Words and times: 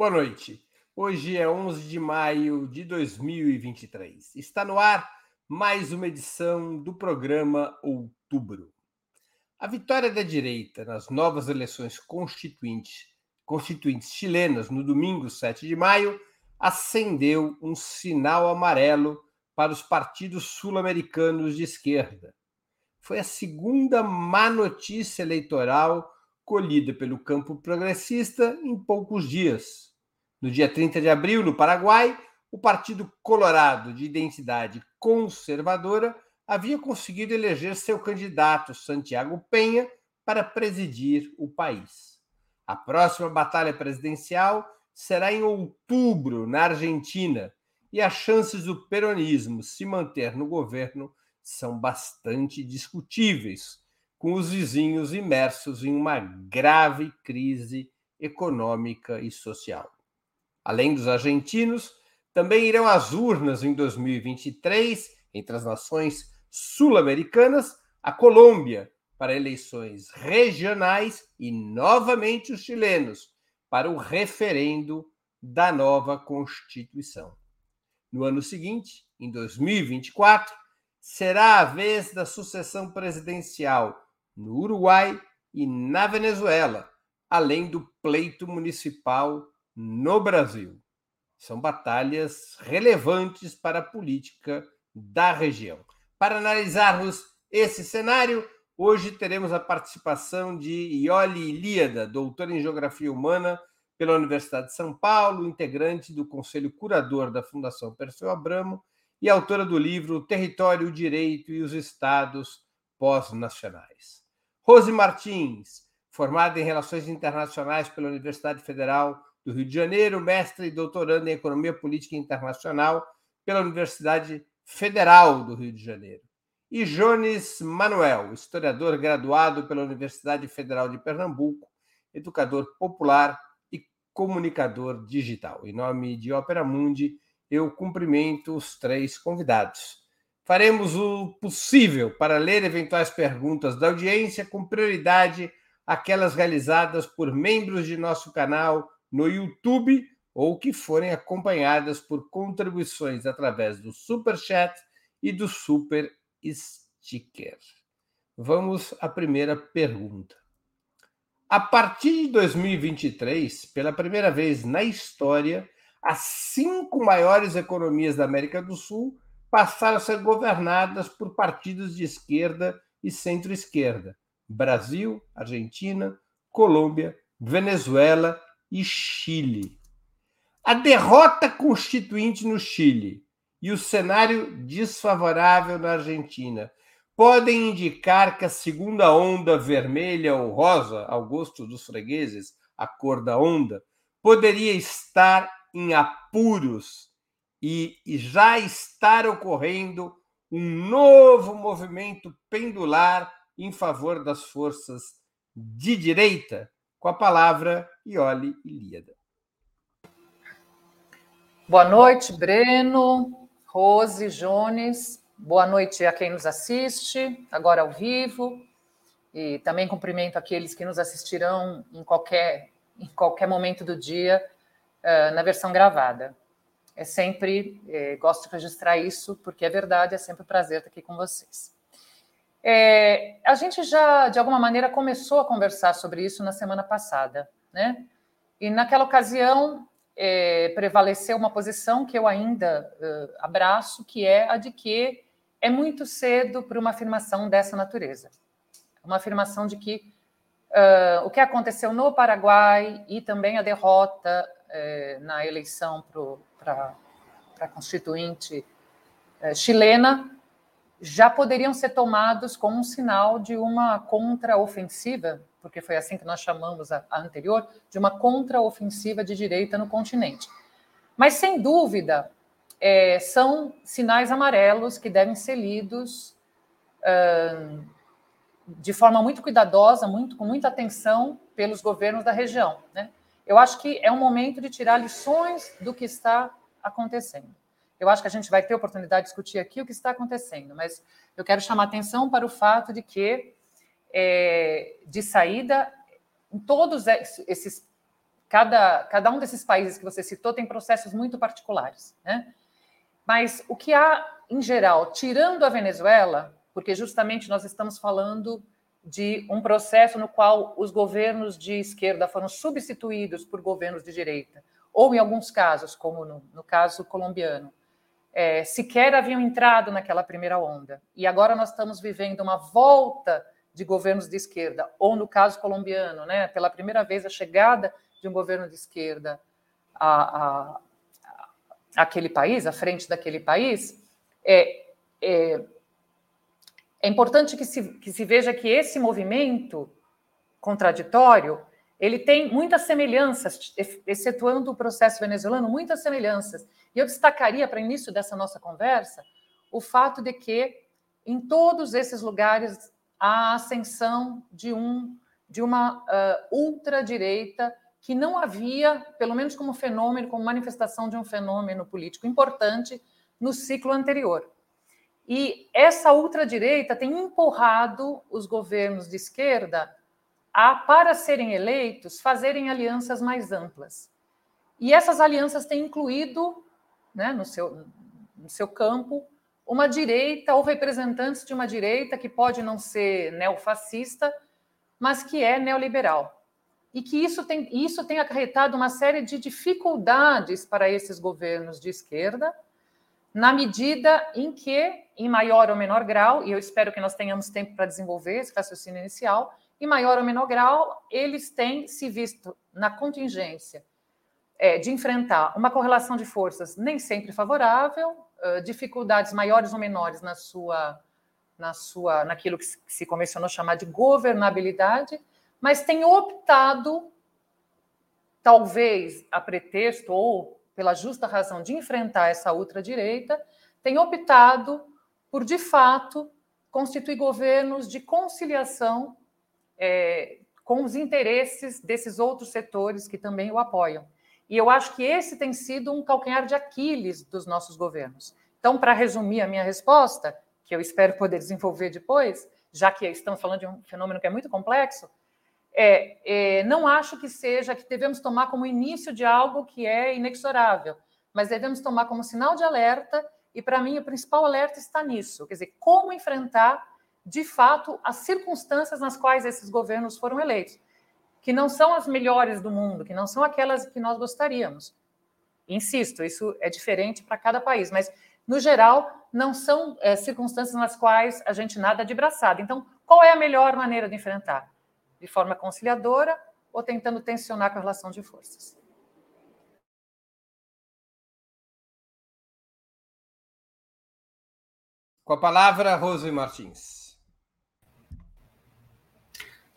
Boa 0.00 0.12
noite. 0.12 0.64
Hoje 0.96 1.36
é 1.36 1.46
11 1.46 1.86
de 1.86 2.00
maio 2.00 2.66
de 2.66 2.84
2023. 2.84 4.34
Está 4.34 4.64
no 4.64 4.78
ar 4.78 5.06
mais 5.46 5.92
uma 5.92 6.08
edição 6.08 6.82
do 6.82 6.94
programa 6.94 7.78
Outubro. 7.82 8.72
A 9.58 9.66
vitória 9.66 10.10
da 10.10 10.22
direita 10.22 10.86
nas 10.86 11.10
novas 11.10 11.50
eleições 11.50 11.98
constituintes, 11.98 13.08
constituintes 13.44 14.10
chilenas 14.12 14.70
no 14.70 14.82
domingo 14.82 15.28
7 15.28 15.68
de 15.68 15.76
maio 15.76 16.18
acendeu 16.58 17.58
um 17.60 17.74
sinal 17.74 18.48
amarelo 18.48 19.22
para 19.54 19.70
os 19.70 19.82
partidos 19.82 20.44
sul-americanos 20.44 21.58
de 21.58 21.64
esquerda. 21.64 22.34
Foi 23.02 23.18
a 23.18 23.22
segunda 23.22 24.02
má 24.02 24.48
notícia 24.48 25.22
eleitoral 25.22 26.10
colhida 26.42 26.94
pelo 26.94 27.18
campo 27.18 27.54
progressista 27.60 28.58
em 28.64 28.82
poucos 28.82 29.28
dias. 29.28 29.89
No 30.40 30.50
dia 30.50 30.72
30 30.72 31.02
de 31.02 31.08
abril, 31.08 31.44
no 31.44 31.54
Paraguai, 31.54 32.18
o 32.50 32.58
Partido 32.58 33.12
Colorado 33.22 33.92
de 33.92 34.04
identidade 34.04 34.82
conservadora 34.98 36.16
havia 36.46 36.78
conseguido 36.78 37.34
eleger 37.34 37.76
seu 37.76 37.98
candidato, 37.98 38.74
Santiago 38.74 39.44
Penha, 39.50 39.86
para 40.24 40.42
presidir 40.42 41.30
o 41.36 41.46
país. 41.46 42.18
A 42.66 42.74
próxima 42.74 43.28
batalha 43.28 43.72
presidencial 43.74 44.66
será 44.94 45.30
em 45.32 45.42
outubro, 45.42 46.46
na 46.46 46.62
Argentina, 46.62 47.52
e 47.92 48.00
as 48.00 48.14
chances 48.14 48.64
do 48.64 48.88
peronismo 48.88 49.62
se 49.62 49.84
manter 49.84 50.36
no 50.36 50.46
governo 50.46 51.12
são 51.42 51.78
bastante 51.78 52.64
discutíveis, 52.64 53.78
com 54.18 54.32
os 54.32 54.50
vizinhos 54.50 55.12
imersos 55.12 55.84
em 55.84 55.94
uma 55.94 56.18
grave 56.18 57.12
crise 57.22 57.90
econômica 58.18 59.20
e 59.20 59.30
social. 59.30 59.90
Além 60.64 60.94
dos 60.94 61.08
argentinos, 61.08 61.92
também 62.32 62.66
irão 62.66 62.86
às 62.86 63.12
urnas 63.12 63.62
em 63.62 63.74
2023, 63.74 65.08
entre 65.34 65.56
as 65.56 65.64
nações 65.64 66.30
sul-americanas, 66.50 67.76
a 68.02 68.12
Colômbia, 68.12 68.90
para 69.18 69.34
eleições 69.34 70.08
regionais, 70.14 71.22
e 71.38 71.50
novamente 71.52 72.52
os 72.52 72.60
chilenos, 72.60 73.28
para 73.68 73.90
o 73.90 73.96
referendo 73.96 75.04
da 75.42 75.72
nova 75.72 76.18
Constituição. 76.18 77.36
No 78.12 78.24
ano 78.24 78.42
seguinte, 78.42 79.04
em 79.18 79.30
2024, 79.30 80.54
será 81.00 81.60
a 81.60 81.64
vez 81.64 82.12
da 82.12 82.26
sucessão 82.26 82.92
presidencial 82.92 83.96
no 84.36 84.56
Uruguai 84.56 85.20
e 85.52 85.66
na 85.66 86.06
Venezuela, 86.06 86.90
além 87.28 87.70
do 87.70 87.86
pleito 88.02 88.46
municipal 88.46 89.49
no 89.74 90.20
Brasil. 90.20 90.80
São 91.38 91.60
batalhas 91.60 92.56
relevantes 92.60 93.54
para 93.54 93.78
a 93.78 93.82
política 93.82 94.66
da 94.94 95.32
região. 95.32 95.78
Para 96.18 96.38
analisarmos 96.38 97.24
esse 97.50 97.82
cenário, 97.82 98.46
hoje 98.76 99.12
teremos 99.12 99.52
a 99.52 99.58
participação 99.58 100.58
de 100.58 100.70
Ioli 100.70 101.50
Ilíada, 101.50 102.06
doutora 102.06 102.52
em 102.52 102.60
Geografia 102.60 103.10
Humana 103.10 103.60
pela 103.96 104.16
Universidade 104.16 104.68
de 104.68 104.74
São 104.74 104.94
Paulo, 104.94 105.46
integrante 105.46 106.12
do 106.12 106.26
Conselho 106.26 106.72
Curador 106.72 107.30
da 107.30 107.42
Fundação 107.42 107.94
Perseu 107.94 108.30
Abramo 108.30 108.82
e 109.20 109.28
autora 109.28 109.64
do 109.64 109.76
livro 109.76 110.26
Território, 110.26 110.88
o 110.88 110.92
Direito 110.92 111.52
e 111.52 111.62
os 111.62 111.72
Estados 111.72 112.64
Pós-Nacionais. 112.98 114.22
Rose 114.62 114.90
Martins, 114.92 115.82
formada 116.10 116.58
em 116.58 116.64
Relações 116.64 117.08
Internacionais 117.08 117.88
pela 117.88 118.08
Universidade 118.08 118.62
Federal 118.62 119.20
do 119.44 119.52
Rio 119.52 119.64
de 119.64 119.74
Janeiro, 119.74 120.20
mestre 120.20 120.66
e 120.66 120.70
doutorando 120.70 121.28
em 121.28 121.32
Economia 121.32 121.72
Política 121.72 122.16
Internacional 122.16 123.04
pela 123.44 123.60
Universidade 123.60 124.44
Federal 124.64 125.44
do 125.44 125.54
Rio 125.54 125.72
de 125.72 125.82
Janeiro. 125.82 126.22
E 126.70 126.84
Jones 126.84 127.60
Manuel, 127.60 128.32
historiador 128.32 128.96
graduado 128.96 129.66
pela 129.66 129.82
Universidade 129.82 130.46
Federal 130.46 130.88
de 130.88 130.98
Pernambuco, 130.98 131.68
educador 132.14 132.66
popular 132.78 133.40
e 133.72 133.82
comunicador 134.12 135.04
digital. 135.06 135.66
Em 135.66 135.72
nome 135.72 136.16
de 136.16 136.32
Ópera 136.32 136.62
Mundi, 136.62 137.16
eu 137.50 137.70
cumprimento 137.70 138.54
os 138.54 138.78
três 138.78 139.18
convidados. 139.18 139.98
Faremos 140.44 140.94
o 140.94 141.34
possível 141.40 142.16
para 142.16 142.38
ler 142.38 142.64
eventuais 142.64 143.10
perguntas 143.10 143.78
da 143.78 143.88
audiência, 143.88 144.44
com 144.44 144.64
prioridade 144.64 145.50
aquelas 145.84 146.34
realizadas 146.34 147.06
por 147.06 147.34
membros 147.34 147.86
de 147.86 147.96
nosso 147.96 148.32
canal 148.32 148.88
no 149.10 149.26
YouTube 149.26 150.06
ou 150.34 150.58
que 150.58 150.72
forem 150.72 151.10
acompanhadas 151.10 152.00
por 152.00 152.30
contribuições 152.30 153.26
através 153.26 153.80
do 153.80 153.92
Super 153.92 154.36
Chat 154.36 154.74
e 155.22 155.32
do 155.32 155.48
Super 155.48 156.10
Sticker. 156.42 157.58
Vamos 158.36 158.94
à 159.00 159.08
primeira 159.08 159.56
pergunta. 159.56 160.36
A 161.48 161.58
partir 161.58 162.26
de 162.26 162.28
2023, 162.28 163.66
pela 163.66 163.92
primeira 163.92 164.30
vez 164.30 164.64
na 164.64 164.82
história, 164.82 165.68
as 166.02 166.18
cinco 166.18 167.04
maiores 167.04 167.56
economias 167.56 168.16
da 168.16 168.24
América 168.24 168.62
do 168.62 168.76
Sul 168.76 169.18
passaram 169.50 169.96
a 169.96 170.00
ser 170.00 170.22
governadas 170.22 171.08
por 171.08 171.34
partidos 171.34 171.96
de 171.96 172.04
esquerda 172.04 172.80
e 173.02 173.10
centro-esquerda: 173.10 174.16
Brasil, 174.48 175.20
Argentina, 175.34 176.16
Colômbia, 176.50 177.18
Venezuela 177.38 178.40
e 178.70 178.84
Chile. 178.84 179.78
A 180.64 180.74
derrota 180.74 181.48
constituinte 181.50 182.46
no 182.46 182.58
Chile 182.58 183.24
e 183.60 183.70
o 183.70 183.78
cenário 183.78 184.64
desfavorável 184.64 185.78
na 185.78 185.92
Argentina 185.92 186.70
podem 187.16 187.70
indicar 187.70 188.38
que 188.38 188.44
a 188.44 188.48
segunda 188.48 189.14
onda 189.14 189.58
vermelha 189.58 190.34
ou 190.34 190.52
rosa, 190.52 191.04
ao 191.06 191.26
gosto 191.26 191.66
dos 191.66 191.84
fregueses, 191.84 192.54
a 192.78 192.86
cor 192.86 193.22
da 193.22 193.38
onda, 193.38 193.82
poderia 194.22 194.72
estar 194.72 195.50
em 195.74 195.92
apuros 195.92 197.10
e, 197.60 197.96
e 198.06 198.16
já 198.16 198.58
estar 198.58 199.26
ocorrendo 199.26 200.14
um 200.50 200.60
novo 200.60 201.54
movimento 201.54 202.34
pendular 202.48 203.32
em 203.56 203.70
favor 203.70 204.24
das 204.24 204.44
forças 204.44 205.02
de 205.54 205.96
direita? 205.96 206.70
Com 207.00 207.08
a 207.08 207.14
palavra, 207.14 207.90
Ioli 208.06 208.54
Ilíada. 208.62 209.14
Boa 211.66 211.88
noite, 211.88 212.30
Breno, 212.30 213.48
Rose, 213.64 214.28
Jones. 214.28 215.24
Boa 215.38 215.66
noite 215.66 216.04
a 216.04 216.12
quem 216.12 216.28
nos 216.28 216.44
assiste, 216.44 217.48
agora 217.50 217.80
ao 217.80 217.90
vivo. 217.90 218.62
E 219.32 219.60
também 219.60 219.88
cumprimento 219.88 220.36
aqueles 220.36 220.74
que 220.74 220.84
nos 220.84 220.98
assistirão 220.98 221.82
em 221.90 222.04
qualquer, 222.04 222.68
em 222.98 223.06
qualquer 223.06 223.48
momento 223.48 223.82
do 223.82 223.98
dia 223.98 224.46
uh, 225.02 225.34
na 225.34 225.42
versão 225.42 225.72
gravada. 225.72 226.36
É 226.94 227.04
sempre, 227.04 227.80
é, 227.88 228.16
gosto 228.16 228.42
de 228.42 228.50
registrar 228.50 228.98
isso, 228.98 229.36
porque 229.36 229.64
é 229.64 229.70
verdade, 229.70 230.14
é 230.14 230.18
sempre 230.18 230.42
um 230.42 230.46
prazer 230.46 230.80
estar 230.80 230.90
aqui 230.90 231.00
com 231.00 231.16
vocês. 231.16 231.79
É, 232.62 233.38
a 233.44 233.54
gente 233.54 233.82
já, 233.82 234.28
de 234.28 234.38
alguma 234.38 234.58
maneira, 234.58 234.88
começou 234.88 235.40
a 235.40 235.44
conversar 235.44 235.94
sobre 235.94 236.24
isso 236.24 236.44
na 236.44 236.52
semana 236.52 236.82
passada, 236.82 237.48
né? 237.72 238.04
E 238.60 238.68
naquela 238.68 239.04
ocasião 239.04 239.88
é, 240.14 240.68
prevaleceu 240.74 241.36
uma 241.36 241.48
posição 241.48 242.04
que 242.04 242.18
eu 242.18 242.26
ainda 242.26 242.92
uh, 243.00 243.34
abraço, 243.38 244.04
que 244.04 244.26
é 244.26 244.50
a 244.50 244.58
de 244.58 244.70
que 244.70 245.24
é 245.62 245.70
muito 245.70 246.04
cedo 246.04 246.62
para 246.62 246.78
uma 246.78 246.90
afirmação 246.90 247.48
dessa 247.48 247.74
natureza. 247.74 248.30
Uma 249.02 249.16
afirmação 249.16 249.66
de 249.66 249.76
que 249.76 250.12
uh, 250.70 251.24
o 251.24 251.30
que 251.30 251.40
aconteceu 251.40 251.94
no 251.94 252.12
Paraguai 252.12 253.02
e 253.08 253.22
também 253.22 253.56
a 253.56 253.62
derrota 253.62 254.46
uh, 254.68 255.24
na 255.24 255.46
eleição 255.46 256.04
para 256.58 256.94
a 257.58 257.68
constituinte 257.68 258.62
chilena 259.54 260.30
já 261.00 261.30
poderiam 261.30 261.72
ser 261.72 261.90
tomados 261.90 262.56
como 262.56 262.78
um 262.78 262.82
sinal 262.82 263.38
de 263.38 263.56
uma 263.56 263.98
contraofensiva, 263.98 265.40
porque 265.62 265.80
foi 265.80 265.96
assim 265.96 266.18
que 266.18 266.24
nós 266.24 266.40
chamamos 266.40 266.92
a, 266.92 267.04
a 267.10 267.20
anterior, 267.20 267.66
de 267.90 267.98
uma 267.98 268.10
contraofensiva 268.10 269.24
de 269.24 269.34
direita 269.34 269.78
no 269.78 269.88
continente. 269.88 270.48
Mas, 271.16 271.34
sem 271.34 271.60
dúvida, 271.60 272.30
é, 272.80 273.18
são 273.18 273.74
sinais 273.84 274.30
amarelos 274.32 274.96
que 274.98 275.10
devem 275.10 275.34
ser 275.34 275.54
lidos 275.54 276.34
uh, 277.00 277.84
de 278.66 278.92
forma 278.92 279.22
muito 279.22 279.42
cuidadosa, 279.42 280.06
muito, 280.06 280.36
com 280.36 280.44
muita 280.44 280.68
atenção 280.68 281.38
pelos 281.54 281.82
governos 281.82 282.24
da 282.24 282.32
região. 282.32 282.78
Né? 282.94 283.10
Eu 283.46 283.58
acho 283.58 283.80
que 283.80 283.98
é 284.02 284.10
um 284.10 284.18
momento 284.18 284.60
de 284.60 284.70
tirar 284.70 284.96
lições 284.98 285.76
do 285.80 285.92
que 285.92 286.04
está 286.04 286.50
acontecendo. 286.82 287.54
Eu 288.00 288.08
acho 288.08 288.22
que 288.22 288.28
a 288.28 288.30
gente 288.30 288.50
vai 288.50 288.62
ter 288.62 288.74
oportunidade 288.74 289.24
de 289.24 289.28
discutir 289.28 289.58
aqui 289.58 289.82
o 289.82 289.86
que 289.86 289.92
está 289.92 290.10
acontecendo, 290.10 290.74
mas 290.74 291.04
eu 291.36 291.44
quero 291.44 291.60
chamar 291.60 291.84
atenção 291.84 292.30
para 292.30 292.46
o 292.46 292.48
fato 292.48 292.94
de 292.94 293.02
que, 293.02 293.54
é, 294.12 294.96
de 295.06 295.22
saída, 295.22 295.92
em 296.50 296.58
todos 296.58 297.06
esses 297.06 297.86
cada, 298.48 299.04
cada 299.04 299.30
um 299.30 299.38
desses 299.38 299.62
países 299.62 299.96
que 299.96 300.04
você 300.04 300.24
citou 300.24 300.52
tem 300.52 300.66
processos 300.66 301.12
muito 301.12 301.38
particulares, 301.38 302.16
né? 302.24 302.52
Mas 303.24 303.62
o 303.68 303.76
que 303.76 303.94
há, 303.94 304.26
em 304.50 304.60
geral, 304.60 305.12
tirando 305.12 305.64
a 305.64 305.68
Venezuela, 305.68 306.58
porque 306.74 306.94
justamente 306.94 307.48
nós 307.48 307.64
estamos 307.64 307.98
falando 307.98 308.60
de 309.04 309.46
um 309.48 309.60
processo 309.60 310.18
no 310.18 310.26
qual 310.26 310.74
os 310.76 310.90
governos 310.90 311.56
de 311.56 311.74
esquerda 311.74 312.26
foram 312.26 312.48
substituídos 312.48 313.44
por 313.44 313.60
governos 313.60 314.02
de 314.02 314.12
direita, 314.12 314.64
ou 314.92 315.14
em 315.14 315.18
alguns 315.18 315.50
casos, 315.50 315.94
como 315.94 316.24
no, 316.24 316.42
no 316.52 316.64
caso 316.64 317.04
colombiano, 317.04 317.72
é, 318.32 318.64
sequer 318.64 319.14
haviam 319.14 319.40
entrado 319.40 319.90
naquela 319.90 320.22
primeira 320.22 320.58
onda. 320.58 321.02
E 321.16 321.26
agora 321.26 321.54
nós 321.54 321.70
estamos 321.70 322.00
vivendo 322.00 322.40
uma 322.40 322.56
volta 322.56 323.44
de 323.72 323.84
governos 323.84 324.28
de 324.28 324.36
esquerda, 324.36 324.90
ou 324.98 325.16
no 325.16 325.28
caso 325.28 325.60
colombiano, 325.60 326.26
né, 326.26 326.48
pela 326.48 326.68
primeira 326.68 327.02
vez 327.02 327.24
a 327.24 327.28
chegada 327.28 327.94
de 328.20 328.28
um 328.28 328.32
governo 328.32 328.68
de 328.68 328.74
esquerda 328.74 329.40
a, 329.94 330.38
a, 330.38 330.80
a 331.96 332.02
aquele 332.02 332.28
país, 332.28 332.66
à 332.66 332.72
frente 332.72 333.08
daquele 333.08 333.40
país, 333.40 334.04
é, 334.44 334.86
é 335.22 335.64
é 337.02 337.08
importante 337.08 337.56
que 337.56 337.64
se, 337.64 337.94
que 337.94 338.12
se 338.12 338.24
veja 338.24 338.52
que 338.52 338.68
esse 338.68 338.98
movimento 338.98 339.90
contraditório 340.60 341.58
ele 342.00 342.18
tem 342.18 342.50
muitas 342.50 342.82
semelhanças, 342.82 343.74
excetuando 344.06 344.70
o 344.70 344.74
processo 344.74 345.20
venezuelano, 345.20 345.68
muitas 345.68 346.02
semelhanças. 346.02 346.66
E 346.94 346.98
eu 346.98 347.04
destacaria 347.04 347.68
para 347.68 347.78
início 347.78 348.10
dessa 348.10 348.34
nossa 348.34 348.58
conversa 348.58 349.22
o 349.70 349.82
fato 349.82 350.22
de 350.22 350.32
que 350.32 350.74
em 351.26 351.38
todos 351.40 351.92
esses 351.92 352.22
lugares 352.22 352.90
há 353.18 353.50
a 353.50 353.54
ascensão 353.54 354.42
de 354.50 354.72
um 354.72 355.16
de 355.46 355.60
uma 355.60 355.96
uh, 355.98 356.56
ultradireita 356.56 357.74
que 358.00 358.14
não 358.14 358.38
havia, 358.38 359.04
pelo 359.18 359.34
menos 359.34 359.56
como 359.56 359.74
fenômeno, 359.74 360.28
como 360.28 360.44
manifestação 360.44 361.08
de 361.08 361.16
um 361.16 361.24
fenômeno 361.24 361.84
político 361.84 362.24
importante 362.24 363.02
no 363.38 363.52
ciclo 363.52 363.90
anterior. 363.90 364.48
E 365.28 365.68
essa 365.74 366.12
ultradireita 366.12 366.94
tem 366.94 367.18
empurrado 367.18 368.22
os 368.30 368.46
governos 368.46 369.08
de 369.08 369.16
esquerda 369.16 369.92
a, 370.52 370.74
para 370.74 371.14
serem 371.14 371.52
eleitos, 371.52 372.20
fazerem 372.20 372.70
alianças 372.70 373.20
mais 373.20 373.52
amplas. 373.52 374.10
E 374.78 374.92
essas 374.92 375.20
alianças 375.20 375.66
têm 375.66 375.84
incluído, 375.84 376.64
né, 377.14 377.32
no, 377.32 377.44
seu, 377.44 377.86
no 378.36 378.48
seu 378.48 378.66
campo, 378.66 379.26
uma 379.66 379.86
direita 379.86 380.54
ou 380.54 380.62
representantes 380.62 381.44
de 381.44 381.54
uma 381.54 381.66
direita 381.66 382.18
que 382.18 382.28
pode 382.28 382.62
não 382.62 382.78
ser 382.78 383.32
neofascista, 383.32 384.34
mas 384.98 385.22
que 385.22 385.44
é 385.44 385.58
neoliberal. 385.58 386.44
E 386.92 387.02
que 387.02 387.22
isso 387.22 387.44
tem, 387.44 387.68
isso 387.72 388.04
tem 388.04 388.18
acarretado 388.18 388.76
uma 388.76 388.88
série 388.88 389.22
de 389.22 389.38
dificuldades 389.38 390.64
para 390.64 390.90
esses 390.90 391.20
governos 391.20 391.78
de 391.78 391.88
esquerda, 391.88 392.52
na 393.32 393.52
medida 393.52 394.28
em 394.34 394.52
que, 394.52 395.04
em 395.16 395.28
maior 395.28 395.70
ou 395.70 395.76
menor 395.76 396.02
grau, 396.02 396.44
e 396.44 396.50
eu 396.50 396.58
espero 396.58 396.92
que 396.92 397.00
nós 397.00 397.14
tenhamos 397.14 397.48
tempo 397.48 397.76
para 397.76 397.86
desenvolver 397.86 398.38
esse 398.38 398.52
raciocínio 398.52 398.98
inicial, 398.98 399.54
em 399.80 399.86
maior 399.86 400.18
ou 400.18 400.24
menor 400.24 400.46
grau, 400.46 401.06
eles 401.10 401.50
têm 401.50 401.88
se 401.88 402.10
visto 402.10 402.56
na 402.72 402.90
contingência 402.90 403.84
é, 404.58 404.78
de 404.78 404.90
enfrentar 404.90 405.56
uma 405.56 405.70
correlação 405.70 406.16
de 406.16 406.26
forças 406.26 406.76
nem 406.76 406.98
sempre 406.98 407.32
favorável, 407.32 408.10
uh, 408.10 408.62
dificuldades 408.62 409.32
maiores 409.32 409.72
ou 409.72 409.78
menores 409.78 410.20
na 410.20 410.34
sua, 410.34 411.00
na 411.56 411.72
sua, 411.72 412.26
naquilo 412.26 412.58
que 412.58 412.64
se 412.86 413.06
começou 413.06 413.42
a 413.42 413.48
chamar 413.48 413.76
de 413.76 413.86
governabilidade, 413.86 415.18
mas 415.58 415.82
têm 415.82 416.04
optado, 416.04 417.10
talvez 418.42 419.24
a 419.30 419.40
pretexto 419.40 420.12
ou 420.12 420.60
pela 420.74 420.94
justa 420.94 421.26
razão 421.26 421.62
de 421.62 421.72
enfrentar 421.72 422.28
essa 422.28 422.52
ultradireita, 422.52 423.40
tem 423.82 423.98
optado 423.98 424.84
por, 425.30 425.42
de 425.42 425.58
fato, 425.58 426.30
constituir 426.70 427.16
governos 427.16 427.88
de 427.88 428.00
conciliação 428.00 429.16
é, 429.80 430.38
com 430.62 430.84
os 430.84 430.94
interesses 430.94 431.80
desses 431.80 432.20
outros 432.20 432.50
setores 432.50 433.08
que 433.08 433.18
também 433.18 433.50
o 433.50 433.58
apoiam. 433.58 434.06
E 434.48 434.56
eu 434.56 434.68
acho 434.68 434.94
que 434.94 435.02
esse 435.02 435.36
tem 435.36 435.52
sido 435.52 435.92
um 435.92 436.04
calcanhar 436.04 436.44
de 436.44 436.54
Aquiles 436.54 437.24
dos 437.24 437.46
nossos 437.46 437.76
governos. 437.76 438.36
Então, 438.58 438.78
para 438.78 438.92
resumir 438.92 439.40
a 439.40 439.48
minha 439.48 439.64
resposta, 439.64 440.36
que 440.66 440.74
eu 440.74 440.80
espero 440.80 441.14
poder 441.14 441.38
desenvolver 441.38 441.90
depois, 441.90 442.48
já 442.72 442.90
que 442.90 443.06
estamos 443.08 443.40
falando 443.40 443.60
de 443.60 443.66
um 443.66 443.82
fenômeno 443.84 444.20
que 444.20 444.26
é 444.26 444.30
muito 444.30 444.48
complexo, 444.48 445.10
é, 445.72 446.18
é, 446.60 446.64
não 446.64 446.86
acho 446.86 447.18
que 447.18 447.28
seja 447.28 447.74
que 447.74 447.88
devemos 447.88 448.20
tomar 448.20 448.50
como 448.50 448.66
início 448.66 449.12
de 449.12 449.24
algo 449.24 449.64
que 449.64 449.86
é 449.86 450.14
inexorável, 450.14 450.96
mas 451.32 451.48
devemos 451.48 451.80
tomar 451.80 452.06
como 452.06 452.24
sinal 452.24 452.54
de 452.54 452.64
alerta, 452.64 453.24
e 453.54 453.62
para 453.62 453.80
mim 453.80 453.98
o 453.98 454.04
principal 454.04 454.44
alerta 454.44 454.78
está 454.78 455.02
nisso, 455.02 455.46
quer 455.46 455.54
dizer, 455.54 455.74
como 455.78 456.12
enfrentar 456.12 456.84
de 457.30 457.44
fato 457.44 457.98
as 458.04 458.16
circunstâncias 458.16 459.00
nas 459.00 459.16
quais 459.16 459.44
esses 459.44 459.70
governos 459.70 460.18
foram 460.18 460.40
eleitos, 460.40 460.78
que 461.40 461.52
não 461.52 461.68
são 461.68 461.94
as 461.94 462.06
melhores 462.06 462.60
do 462.60 462.70
mundo, 462.70 463.04
que 463.04 463.14
não 463.14 463.26
são 463.26 463.42
aquelas 463.42 463.86
que 463.86 464.00
nós 464.00 464.18
gostaríamos. 464.18 464.94
Insisto, 465.66 466.22
isso 466.22 466.54
é 466.60 466.68
diferente 466.68 467.22
para 467.22 467.38
cada 467.38 467.60
país, 467.60 467.90
mas 467.90 468.12
no 468.46 468.58
geral 468.60 469.28
não 469.32 469.54
são 469.54 469.96
é, 470.00 470.16
circunstâncias 470.16 470.74
nas 470.74 470.96
quais 470.96 471.42
a 471.46 471.52
gente 471.52 471.78
nada 471.78 472.04
de 472.04 472.12
braçada. 472.12 472.60
Então, 472.60 472.84
qual 473.06 473.22
é 473.22 473.30
a 473.30 473.36
melhor 473.36 473.76
maneira 473.76 474.08
de 474.08 474.16
enfrentar? 474.16 474.68
de 475.20 475.26
forma 475.26 475.54
conciliadora 475.54 476.40
ou 476.72 476.82
tentando 476.82 477.20
tensionar 477.20 477.70
com 477.70 477.78
a 477.78 477.80
relação 477.80 478.10
de 478.10 478.22
forças. 478.22 478.76
Com 485.24 485.34
a 485.34 485.40
palavra, 485.40 485.94
Rose 485.94 486.30
Martins. 486.32 486.99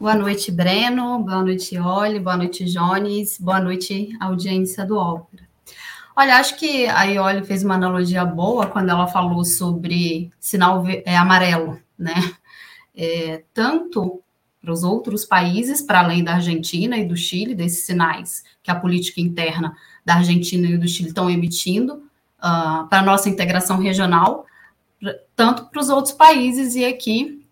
Boa 0.03 0.15
noite, 0.15 0.51
Breno. 0.51 1.19
Boa 1.19 1.41
noite, 1.41 1.79
Oli. 1.79 2.19
Boa 2.19 2.35
noite, 2.35 2.65
Jones. 2.65 3.37
Boa 3.39 3.61
noite, 3.61 4.09
audiência 4.19 4.85
do 4.85 4.97
Ópera. 4.97 5.47
Olha, 6.13 6.35
acho 6.35 6.59
que 6.59 6.85
a 6.87 7.03
Ioli 7.05 7.45
fez 7.45 7.63
uma 7.63 7.75
analogia 7.75 8.25
boa 8.25 8.67
quando 8.67 8.89
ela 8.89 9.07
falou 9.07 9.45
sobre 9.45 10.29
sinal 10.41 10.83
é, 11.05 11.15
amarelo, 11.15 11.79
né? 11.97 12.15
É, 12.93 13.45
tanto 13.53 14.21
para 14.61 14.73
os 14.73 14.83
outros 14.83 15.23
países, 15.23 15.81
para 15.81 16.01
além 16.01 16.21
da 16.21 16.33
Argentina 16.33 16.97
e 16.97 17.05
do 17.05 17.15
Chile, 17.15 17.55
desses 17.55 17.85
sinais 17.85 18.43
que 18.61 18.69
a 18.69 18.75
política 18.75 19.21
interna 19.21 19.73
da 20.03 20.15
Argentina 20.15 20.67
e 20.67 20.77
do 20.77 20.85
Chile 20.85 21.07
estão 21.07 21.29
emitindo 21.29 21.93
uh, 22.39 22.85
para 22.89 22.99
a 22.99 23.03
nossa 23.03 23.29
integração 23.29 23.77
regional, 23.77 24.45
tanto 25.33 25.67
para 25.67 25.79
os 25.79 25.87
outros 25.87 26.13
países, 26.13 26.75
e 26.75 26.83
aqui 26.83 27.42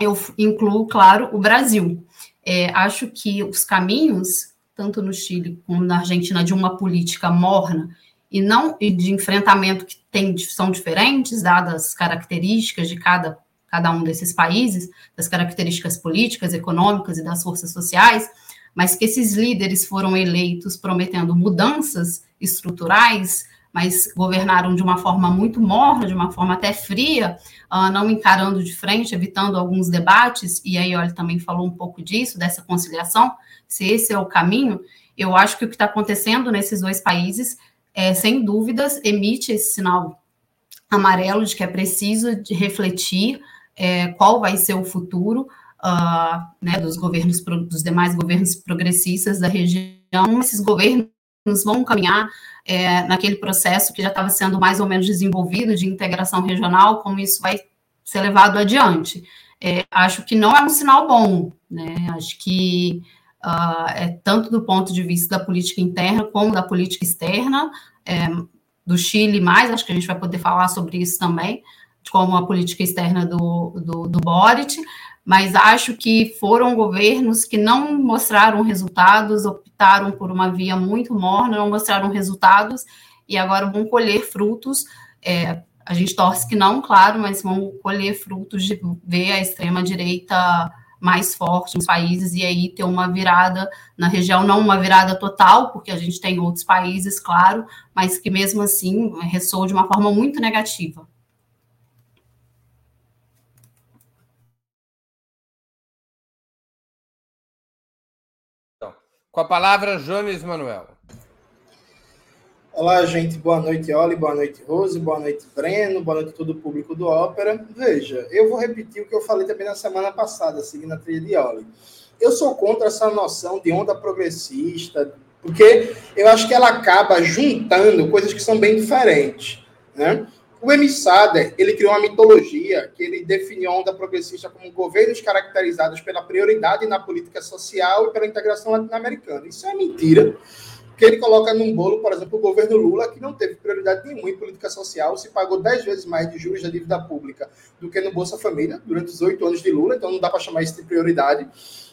eu 0.00 0.18
incluo, 0.36 0.86
claro, 0.86 1.30
o 1.32 1.38
Brasil. 1.38 2.04
É, 2.44 2.70
acho 2.70 3.08
que 3.08 3.42
os 3.42 3.64
caminhos, 3.64 4.52
tanto 4.74 5.00
no 5.00 5.12
Chile 5.12 5.62
como 5.66 5.82
na 5.82 5.98
Argentina, 5.98 6.44
de 6.44 6.52
uma 6.52 6.76
política 6.76 7.30
morna 7.30 7.88
e 8.30 8.40
não 8.40 8.76
e 8.80 8.90
de 8.90 9.12
enfrentamento 9.12 9.86
que 9.86 9.96
tem, 10.10 10.36
são 10.38 10.70
diferentes, 10.70 11.42
dadas 11.42 11.86
as 11.86 11.94
características 11.94 12.88
de 12.88 12.96
cada 12.96 13.38
cada 13.74 13.90
um 13.90 14.04
desses 14.04 14.32
países, 14.32 14.88
das 15.16 15.26
características 15.26 15.96
políticas, 15.96 16.54
econômicas 16.54 17.18
e 17.18 17.24
das 17.24 17.42
forças 17.42 17.72
sociais, 17.72 18.30
mas 18.72 18.94
que 18.94 19.04
esses 19.04 19.34
líderes 19.34 19.84
foram 19.84 20.16
eleitos 20.16 20.76
prometendo 20.76 21.34
mudanças 21.34 22.22
estruturais, 22.40 23.46
mas 23.74 24.06
governaram 24.16 24.72
de 24.76 24.82
uma 24.84 24.96
forma 24.96 25.28
muito 25.28 25.60
morna, 25.60 26.06
de 26.06 26.14
uma 26.14 26.30
forma 26.30 26.54
até 26.54 26.72
fria, 26.72 27.36
uh, 27.72 27.90
não 27.90 28.08
encarando 28.08 28.62
de 28.62 28.72
frente, 28.72 29.16
evitando 29.16 29.58
alguns 29.58 29.88
debates, 29.88 30.62
e 30.64 30.78
aí 30.78 30.94
olha 30.94 31.12
também 31.12 31.40
falou 31.40 31.66
um 31.66 31.72
pouco 31.72 32.00
disso, 32.00 32.38
dessa 32.38 32.62
conciliação, 32.62 33.32
se 33.66 33.84
esse 33.84 34.12
é 34.12 34.18
o 34.18 34.26
caminho, 34.26 34.80
eu 35.18 35.36
acho 35.36 35.58
que 35.58 35.64
o 35.64 35.68
que 35.68 35.74
está 35.74 35.86
acontecendo 35.86 36.52
nesses 36.52 36.82
dois 36.82 37.00
países, 37.00 37.58
é, 37.92 38.14
sem 38.14 38.44
dúvidas, 38.44 39.00
emite 39.02 39.50
esse 39.50 39.74
sinal 39.74 40.22
amarelo 40.88 41.44
de 41.44 41.56
que 41.56 41.64
é 41.64 41.66
preciso 41.66 42.40
de 42.40 42.54
refletir 42.54 43.40
é, 43.74 44.08
qual 44.12 44.38
vai 44.38 44.56
ser 44.56 44.74
o 44.74 44.84
futuro 44.84 45.48
uh, 45.84 46.38
né, 46.62 46.78
dos 46.80 46.96
governos, 46.96 47.40
dos 47.42 47.82
demais 47.82 48.14
governos 48.14 48.54
progressistas 48.54 49.40
da 49.40 49.48
região. 49.48 49.98
Esses 50.38 50.60
governos 50.60 51.08
vão 51.64 51.82
caminhar 51.82 52.28
é, 52.64 53.02
naquele 53.04 53.36
processo 53.36 53.92
que 53.92 54.02
já 54.02 54.08
estava 54.08 54.30
sendo 54.30 54.58
mais 54.58 54.80
ou 54.80 54.86
menos 54.86 55.06
desenvolvido 55.06 55.74
de 55.76 55.86
integração 55.86 56.42
regional, 56.42 57.02
como 57.02 57.20
isso 57.20 57.40
vai 57.42 57.60
ser 58.02 58.22
levado 58.22 58.58
adiante. 58.58 59.24
É, 59.62 59.84
acho 59.90 60.24
que 60.24 60.34
não 60.34 60.56
é 60.56 60.62
um 60.62 60.68
sinal 60.68 61.06
bom, 61.06 61.52
né? 61.70 61.94
Acho 62.14 62.38
que 62.38 63.02
uh, 63.44 63.88
é 63.94 64.08
tanto 64.22 64.50
do 64.50 64.62
ponto 64.62 64.92
de 64.92 65.02
vista 65.02 65.38
da 65.38 65.44
política 65.44 65.80
interna 65.80 66.24
como 66.24 66.52
da 66.52 66.62
política 66.62 67.04
externa, 67.04 67.70
é, 68.04 68.28
do 68.86 68.98
Chile 68.98 69.40
mais, 69.40 69.70
acho 69.70 69.84
que 69.84 69.92
a 69.92 69.94
gente 69.94 70.06
vai 70.06 70.18
poder 70.18 70.38
falar 70.38 70.68
sobre 70.68 70.98
isso 70.98 71.18
também, 71.18 71.62
como 72.10 72.36
a 72.36 72.46
política 72.46 72.82
externa 72.82 73.24
do, 73.24 73.70
do, 73.82 74.06
do 74.06 74.20
Boric, 74.20 74.76
mas 75.24 75.54
acho 75.54 75.96
que 75.96 76.36
foram 76.38 76.74
governos 76.74 77.44
que 77.44 77.56
não 77.56 77.94
mostraram 78.02 78.62
resultados, 78.62 79.46
optaram 79.46 80.12
por 80.12 80.30
uma 80.30 80.50
via 80.50 80.76
muito 80.76 81.14
morna, 81.14 81.56
não 81.56 81.70
mostraram 81.70 82.10
resultados 82.10 82.84
e 83.28 83.38
agora 83.38 83.70
vão 83.70 83.86
colher 83.86 84.20
frutos. 84.20 84.84
É, 85.22 85.62
a 85.86 85.94
gente 85.94 86.14
torce 86.14 86.46
que 86.48 86.54
não, 86.56 86.82
claro, 86.82 87.18
mas 87.18 87.42
vão 87.42 87.72
colher 87.82 88.14
frutos 88.14 88.64
de 88.64 88.80
ver 89.06 89.32
a 89.32 89.40
extrema-direita 89.40 90.70
mais 91.00 91.34
forte 91.34 91.76
nos 91.76 91.84
países 91.84 92.32
e 92.32 92.42
aí 92.44 92.70
ter 92.70 92.84
uma 92.84 93.06
virada 93.08 93.68
na 93.96 94.08
região, 94.08 94.42
não 94.42 94.58
uma 94.58 94.80
virada 94.80 95.14
total, 95.14 95.70
porque 95.70 95.90
a 95.90 95.98
gente 95.98 96.20
tem 96.20 96.38
outros 96.38 96.64
países, 96.64 97.20
claro, 97.20 97.66
mas 97.94 98.18
que 98.18 98.30
mesmo 98.30 98.62
assim 98.62 99.12
ressoa 99.20 99.66
de 99.66 99.74
uma 99.74 99.86
forma 99.86 100.10
muito 100.10 100.40
negativa. 100.40 101.06
Então, 108.76 108.94
com 109.34 109.40
a 109.40 109.44
palavra, 109.44 109.98
Jones 109.98 110.44
Manuel. 110.44 110.86
Olá, 112.72 113.04
gente. 113.04 113.36
Boa 113.36 113.60
noite, 113.60 113.92
Oli. 113.92 114.14
Boa 114.14 114.32
noite, 114.32 114.62
Rose. 114.64 114.96
Boa 114.96 115.18
noite, 115.18 115.44
Breno. 115.56 116.00
Boa 116.00 116.22
noite 116.22 116.36
todo 116.36 116.50
o 116.50 116.54
público 116.54 116.94
do 116.94 117.08
Ópera. 117.08 117.66
Veja, 117.76 118.28
eu 118.30 118.48
vou 118.48 118.60
repetir 118.60 119.02
o 119.02 119.08
que 119.08 119.14
eu 119.14 119.20
falei 119.20 119.44
também 119.44 119.66
na 119.66 119.74
semana 119.74 120.12
passada, 120.12 120.62
seguindo 120.62 120.92
a 120.94 120.96
trilha 120.96 121.20
de 121.20 121.36
Oli. 121.36 121.66
Eu 122.20 122.30
sou 122.30 122.54
contra 122.54 122.86
essa 122.86 123.10
noção 123.10 123.58
de 123.58 123.72
onda 123.72 123.92
progressista, 123.92 125.14
porque 125.42 125.96
eu 126.16 126.28
acho 126.28 126.46
que 126.46 126.54
ela 126.54 126.68
acaba 126.68 127.20
juntando 127.20 128.08
coisas 128.12 128.32
que 128.32 128.40
são 128.40 128.56
bem 128.56 128.76
diferentes, 128.76 129.64
né? 129.96 130.28
O 130.64 130.72
Emi 130.72 130.88
Sader, 130.88 131.52
ele 131.58 131.74
criou 131.74 131.92
uma 131.92 132.00
mitologia 132.00 132.90
que 132.94 133.02
ele 133.02 133.22
definiu 133.22 133.70
a 133.70 133.78
onda 133.78 133.92
progressista 133.92 134.48
como 134.48 134.72
governos 134.72 135.20
caracterizados 135.20 136.00
pela 136.00 136.22
prioridade 136.22 136.86
na 136.86 136.98
política 136.98 137.42
social 137.42 138.06
e 138.06 138.12
pela 138.14 138.24
integração 138.24 138.72
latino-americana. 138.72 139.46
Isso 139.46 139.66
é 139.66 139.74
mentira 139.74 140.34
que 140.96 141.04
ele 141.04 141.18
coloca 141.18 141.52
num 141.52 141.74
bolo, 141.76 142.00
por 142.00 142.14
exemplo, 142.14 142.38
o 142.38 142.40
governo 142.40 142.78
Lula, 142.78 143.12
que 143.12 143.20
não 143.20 143.34
teve 143.34 143.56
prioridade 143.56 144.08
nenhuma 144.08 144.30
em 144.30 144.38
política 144.38 144.70
social, 144.70 145.18
se 145.18 145.28
pagou 145.28 145.60
dez 145.60 145.84
vezes 145.84 146.06
mais 146.06 146.30
de 146.30 146.38
juros 146.38 146.62
da 146.62 146.70
dívida 146.70 146.98
pública 146.98 147.50
do 147.78 147.90
que 147.90 148.00
no 148.00 148.10
Bolsa 148.10 148.38
Família 148.38 148.80
durante 148.86 149.08
os 149.08 149.20
oito 149.20 149.46
anos 149.46 149.60
de 149.60 149.70
Lula, 149.70 149.96
então 149.96 150.10
não 150.10 150.18
dá 150.18 150.30
para 150.30 150.40
chamar 150.40 150.62
isso 150.62 150.76
de 150.76 150.82
prioridade. 150.84 151.46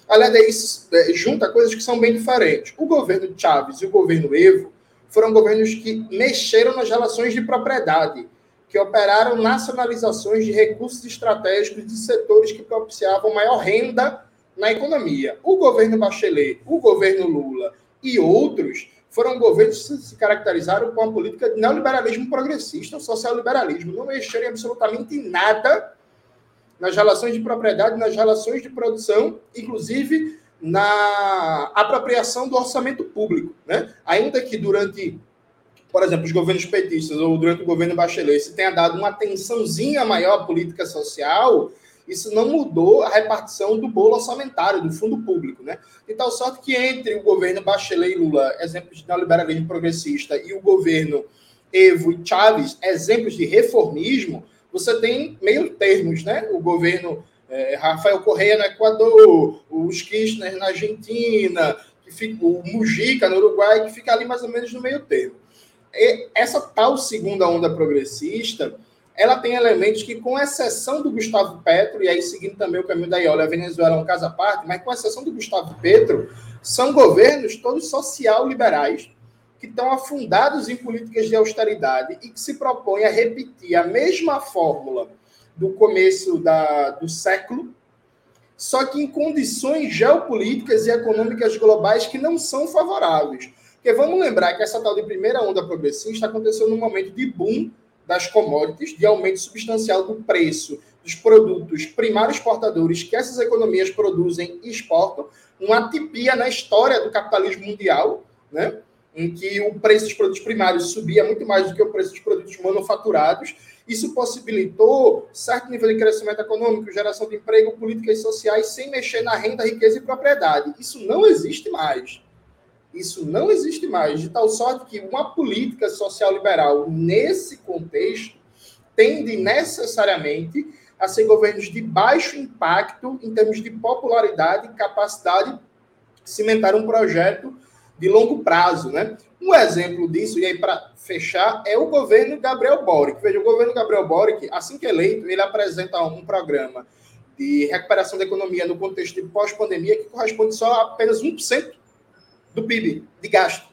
Além 0.07 0.31
disso, 0.31 0.87
é, 0.93 1.11
junta 1.11 1.51
coisas 1.51 1.75
que 1.75 1.83
são 1.83 1.99
bem 1.99 2.13
diferentes. 2.13 2.73
O 2.77 2.85
governo 2.85 3.33
Chávez 3.35 3.81
e 3.81 3.85
o 3.85 3.89
governo 3.89 4.33
Evo 4.33 4.71
foram 5.09 5.33
governos 5.33 5.75
que 5.75 6.07
mexeram 6.09 6.73
nas 6.73 6.89
relações 6.89 7.33
de 7.33 7.41
propriedade, 7.41 8.29
que 8.71 8.79
operaram 8.79 9.35
nacionalizações 9.35 10.45
de 10.45 10.53
recursos 10.53 11.03
estratégicos 11.03 11.85
de 11.85 11.97
setores 11.97 12.53
que 12.53 12.63
propiciavam 12.63 13.33
maior 13.33 13.57
renda 13.57 14.23
na 14.55 14.71
economia. 14.71 15.37
O 15.43 15.57
governo 15.57 15.97
Bachelet, 15.97 16.61
o 16.65 16.79
governo 16.79 17.27
Lula 17.27 17.73
e 18.01 18.17
outros 18.17 18.89
foram 19.09 19.37
governos 19.37 19.85
que 19.85 19.97
se 19.97 20.15
caracterizaram 20.15 20.95
com 20.95 21.03
a 21.03 21.11
política 21.11 21.49
de 21.49 21.59
neoliberalismo 21.59 22.29
progressista, 22.29 22.97
social-liberalismo, 22.97 23.91
não 23.91 24.05
mexeram 24.05 24.47
absolutamente 24.47 25.17
nada 25.17 25.93
nas 26.79 26.95
relações 26.95 27.33
de 27.33 27.41
propriedade, 27.41 27.99
nas 27.99 28.15
relações 28.15 28.61
de 28.61 28.69
produção, 28.69 29.37
inclusive 29.53 30.39
na 30.61 31.71
apropriação 31.75 32.47
do 32.47 32.55
orçamento 32.55 33.03
público. 33.03 33.53
Né? 33.65 33.93
Ainda 34.05 34.39
que 34.39 34.57
durante, 34.57 35.19
por 35.91 36.03
exemplo, 36.03 36.25
os 36.25 36.31
governos 36.31 36.65
petistas 36.65 37.17
ou 37.17 37.37
durante 37.37 37.63
o 37.63 37.65
governo 37.65 37.95
Bachelet 37.95 38.39
se 38.39 38.53
tenha 38.53 38.71
dado 38.71 38.97
uma 38.97 39.09
atençãozinha 39.09 40.05
maior 40.05 40.41
à 40.41 40.43
política 40.45 40.85
social, 40.85 41.71
isso 42.07 42.33
não 42.33 42.47
mudou 42.47 43.03
a 43.03 43.09
repartição 43.09 43.77
do 43.77 43.87
bolo 43.87 44.15
orçamentário, 44.15 44.81
do 44.81 44.91
fundo 44.91 45.17
público. 45.19 45.63
Né? 45.63 45.77
De 46.07 46.13
tal 46.13 46.31
sorte 46.31 46.59
que 46.61 46.75
entre 46.75 47.15
o 47.15 47.23
governo 47.23 47.61
Bachelet 47.61 48.13
e 48.13 48.17
Lula, 48.17 48.55
exemplos 48.59 48.99
de 48.99 49.07
neoliberalismo 49.07 49.67
progressista, 49.67 50.37
e 50.37 50.53
o 50.53 50.61
governo 50.61 51.25
Evo 51.71 52.11
e 52.11 52.19
Chaves, 52.23 52.77
exemplos 52.81 53.33
de 53.33 53.45
reformismo, 53.45 54.43
você 54.71 54.99
tem 54.99 55.37
meio 55.41 55.71
termos, 55.71 56.23
né? 56.23 56.47
O 56.51 56.59
governo 56.59 57.23
é, 57.49 57.75
Rafael 57.75 58.19
Correia 58.21 58.57
no 58.57 58.63
Equador, 58.63 59.61
os 59.69 60.01
Kirchner 60.01 60.57
na 60.57 60.67
Argentina, 60.67 61.75
que 62.03 62.11
fica, 62.11 62.45
o 62.45 62.63
Mujica 62.65 63.29
no 63.29 63.37
Uruguai, 63.37 63.85
que 63.85 63.93
fica 63.93 64.13
ali 64.13 64.25
mais 64.25 64.41
ou 64.41 64.49
menos 64.49 64.71
no 64.71 64.81
meio 64.81 65.01
termo. 65.01 65.35
Essa 66.33 66.61
tal 66.61 66.97
segunda 66.97 67.47
onda 67.47 67.69
progressista, 67.73 68.75
ela 69.15 69.37
tem 69.39 69.53
elementos 69.53 70.03
que, 70.03 70.15
com 70.15 70.39
exceção 70.39 71.01
do 71.01 71.11
Gustavo 71.11 71.61
Petro, 71.61 72.03
e 72.03 72.07
aí 72.07 72.21
seguindo 72.21 72.55
também 72.55 72.81
o 72.81 72.87
caminho 72.87 73.09
da 73.09 73.17
Iola, 73.17 73.43
a 73.43 73.47
Venezuela 73.47 73.95
é 73.95 73.99
um 73.99 74.05
caso 74.05 74.25
à 74.25 74.29
parte, 74.29 74.67
mas 74.67 74.81
com 74.81 74.91
exceção 74.91 75.23
do 75.23 75.31
Gustavo 75.31 75.75
Petro, 75.81 76.29
são 76.61 76.93
governos 76.93 77.55
todos 77.57 77.89
social-liberais, 77.89 79.09
que 79.59 79.67
estão 79.67 79.91
afundados 79.91 80.69
em 80.69 80.75
políticas 80.75 81.27
de 81.27 81.35
austeridade 81.35 82.17
e 82.23 82.29
que 82.29 82.39
se 82.39 82.55
propõem 82.55 83.05
a 83.05 83.11
repetir 83.11 83.75
a 83.75 83.83
mesma 83.83 84.39
fórmula 84.39 85.09
do 85.55 85.73
começo 85.73 86.39
da, 86.39 86.91
do 86.91 87.07
século, 87.07 87.73
só 88.57 88.85
que 88.85 89.01
em 89.01 89.07
condições 89.07 89.93
geopolíticas 89.93 90.87
e 90.87 90.91
econômicas 90.91 91.57
globais 91.57 92.07
que 92.07 92.17
não 92.17 92.37
são 92.37 92.67
favoráveis. 92.67 93.49
Porque 93.81 93.97
vamos 93.97 94.19
lembrar 94.19 94.53
que 94.53 94.61
essa 94.61 94.79
tal 94.79 94.93
de 94.93 95.01
primeira 95.01 95.41
onda 95.41 95.65
progressista 95.65 96.27
aconteceu 96.27 96.69
num 96.69 96.77
momento 96.77 97.11
de 97.11 97.25
boom 97.25 97.71
das 98.05 98.27
commodities, 98.27 98.95
de 98.95 99.07
aumento 99.07 99.39
substancial 99.39 100.03
do 100.05 100.15
preço 100.15 100.79
dos 101.03 101.15
produtos 101.15 101.87
primários 101.87 102.37
exportadores 102.37 103.01
que 103.01 103.15
essas 103.15 103.39
economias 103.39 103.89
produzem 103.89 104.59
e 104.63 104.69
exportam, 104.69 105.27
uma 105.59 105.79
atipia 105.79 106.35
na 106.35 106.47
história 106.47 107.01
do 107.01 107.09
capitalismo 107.09 107.65
mundial, 107.65 108.23
né? 108.51 108.77
em 109.15 109.33
que 109.33 109.59
o 109.61 109.73
preço 109.79 110.05
dos 110.05 110.13
produtos 110.13 110.41
primários 110.41 110.91
subia 110.91 111.23
muito 111.23 111.45
mais 111.45 111.67
do 111.67 111.75
que 111.75 111.81
o 111.81 111.91
preço 111.91 112.11
dos 112.11 112.19
produtos 112.19 112.55
manufaturados. 112.59 113.55
Isso 113.87 114.13
possibilitou 114.13 115.27
certo 115.33 115.71
nível 115.71 115.89
de 115.89 115.97
crescimento 115.97 116.39
econômico, 116.39 116.91
geração 116.91 117.27
de 117.27 117.35
emprego, 117.35 117.71
políticas 117.77 118.21
sociais, 118.21 118.67
sem 118.67 118.91
mexer 118.91 119.21
na 119.21 119.35
renda, 119.35 119.65
riqueza 119.65 119.97
e 119.97 120.01
propriedade. 120.01 120.73
Isso 120.79 120.99
não 120.99 121.25
existe 121.25 121.69
mais. 121.71 122.21
Isso 122.93 123.25
não 123.25 123.49
existe 123.49 123.87
mais, 123.87 124.19
de 124.19 124.29
tal 124.29 124.49
sorte 124.49 124.85
que 124.85 124.99
uma 124.99 125.33
política 125.33 125.89
social 125.89 126.33
liberal, 126.33 126.89
nesse 126.89 127.57
contexto, 127.57 128.35
tende 128.95 129.37
necessariamente 129.37 130.67
a 130.99 131.07
ser 131.07 131.23
governos 131.23 131.71
de 131.71 131.81
baixo 131.81 132.37
impacto 132.37 133.19
em 133.23 133.33
termos 133.33 133.61
de 133.61 133.71
popularidade 133.71 134.67
e 134.67 134.73
capacidade 134.75 135.53
de 135.53 135.59
cimentar 136.29 136.75
um 136.75 136.85
projeto 136.85 137.55
de 137.97 138.09
longo 138.09 138.43
prazo. 138.43 138.91
Né? 138.91 139.17
Um 139.41 139.55
exemplo 139.55 140.07
disso, 140.07 140.37
e 140.37 140.45
aí 140.45 140.57
para 140.59 140.91
fechar, 140.97 141.63
é 141.65 141.77
o 141.77 141.87
governo 141.87 142.39
Gabriel 142.39 142.83
Boric. 142.83 143.21
Veja, 143.21 143.39
o 143.39 143.43
governo 143.43 143.73
Gabriel 143.73 144.07
Boric, 144.07 144.47
assim 144.51 144.77
que 144.77 144.85
eleito, 144.85 145.27
ele 145.27 145.41
apresenta 145.41 145.99
um 146.03 146.23
programa 146.23 146.85
de 147.37 147.65
recuperação 147.65 148.19
da 148.19 148.25
economia 148.25 148.67
no 148.67 148.77
contexto 148.77 149.15
de 149.15 149.27
pós-pandemia 149.27 149.97
que 149.97 150.09
corresponde 150.09 150.53
só 150.53 150.71
a 150.71 150.81
apenas 150.83 151.23
1% 151.23 151.71
do 152.53 152.63
PIB 152.63 153.07
de 153.21 153.29
gasto. 153.29 153.69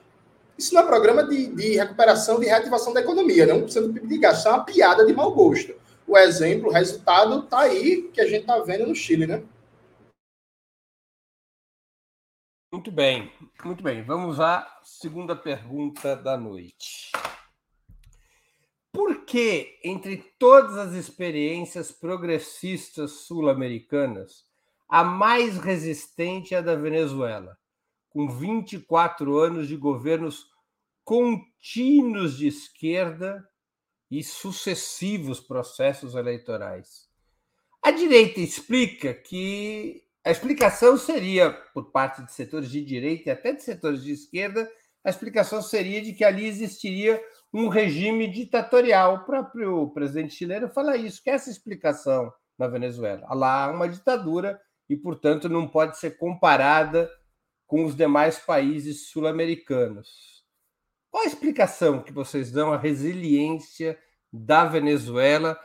Isso 0.56 0.74
não 0.74 0.82
é 0.82 0.86
programa 0.86 1.24
de, 1.24 1.46
de 1.54 1.76
recuperação, 1.76 2.40
de 2.40 2.46
reativação 2.46 2.92
da 2.92 3.00
economia, 3.00 3.46
não 3.46 3.62
1% 3.62 3.86
do 3.86 3.92
PIB 3.92 4.08
de 4.08 4.18
gasto. 4.18 4.40
Isso 4.40 4.48
é 4.48 4.50
uma 4.50 4.64
piada 4.64 5.06
de 5.06 5.12
mau 5.12 5.32
gosto. 5.32 5.74
O 6.06 6.16
exemplo, 6.16 6.68
o 6.68 6.72
resultado 6.72 7.44
está 7.44 7.60
aí 7.60 8.10
que 8.12 8.20
a 8.20 8.26
gente 8.26 8.40
está 8.40 8.58
vendo 8.60 8.86
no 8.86 8.94
Chile, 8.94 9.26
né? 9.26 9.44
Muito 12.72 12.90
bem, 12.92 13.32
muito 13.64 13.82
bem. 13.82 14.02
Vamos 14.02 14.40
à 14.40 14.66
segunda 14.82 15.34
pergunta 15.34 16.14
da 16.14 16.36
noite. 16.36 17.12
Por 18.92 19.24
que, 19.24 19.78
entre 19.84 20.16
todas 20.38 20.76
as 20.76 20.92
experiências 20.94 21.92
progressistas 21.92 23.10
sul-americanas, 23.26 24.46
a 24.88 25.04
mais 25.04 25.58
resistente 25.58 26.54
é 26.54 26.58
a 26.58 26.62
da 26.62 26.74
Venezuela? 26.74 27.57
Com 28.18 28.26
24 28.26 29.38
anos 29.38 29.68
de 29.68 29.76
governos 29.76 30.50
contínuos 31.04 32.36
de 32.36 32.48
esquerda 32.48 33.48
e 34.10 34.24
sucessivos 34.24 35.38
processos 35.38 36.16
eleitorais. 36.16 37.08
A 37.80 37.92
direita 37.92 38.40
explica 38.40 39.14
que 39.14 40.02
a 40.24 40.32
explicação 40.32 40.98
seria, 40.98 41.52
por 41.72 41.92
parte 41.92 42.20
de 42.24 42.32
setores 42.32 42.68
de 42.68 42.84
direita 42.84 43.28
e 43.28 43.32
até 43.32 43.52
de 43.52 43.62
setores 43.62 44.02
de 44.02 44.10
esquerda, 44.10 44.68
a 45.04 45.10
explicação 45.10 45.62
seria 45.62 46.02
de 46.02 46.12
que 46.12 46.24
ali 46.24 46.44
existiria 46.44 47.22
um 47.54 47.68
regime 47.68 48.26
ditatorial. 48.26 49.14
O 49.14 49.24
próprio 49.26 49.90
presidente 49.90 50.34
chileno 50.34 50.68
fala 50.68 50.96
isso, 50.96 51.22
que 51.22 51.30
essa 51.30 51.50
explicação 51.50 52.32
na 52.58 52.66
Venezuela. 52.66 53.32
Lá 53.32 53.66
há 53.66 53.70
uma 53.70 53.88
ditadura 53.88 54.60
e, 54.88 54.96
portanto, 54.96 55.48
não 55.48 55.68
pode 55.68 55.96
ser 55.98 56.18
comparada 56.18 57.08
com 57.68 57.84
os 57.84 57.94
demais 57.94 58.40
países 58.40 59.08
sul-americanos. 59.10 60.44
Qual 61.08 61.22
a 61.22 61.26
explicação 61.26 62.02
que 62.02 62.12
vocês 62.12 62.50
dão 62.50 62.72
à 62.72 62.76
resiliência 62.76 63.96
da 64.32 64.64
Venezuela 64.64 65.56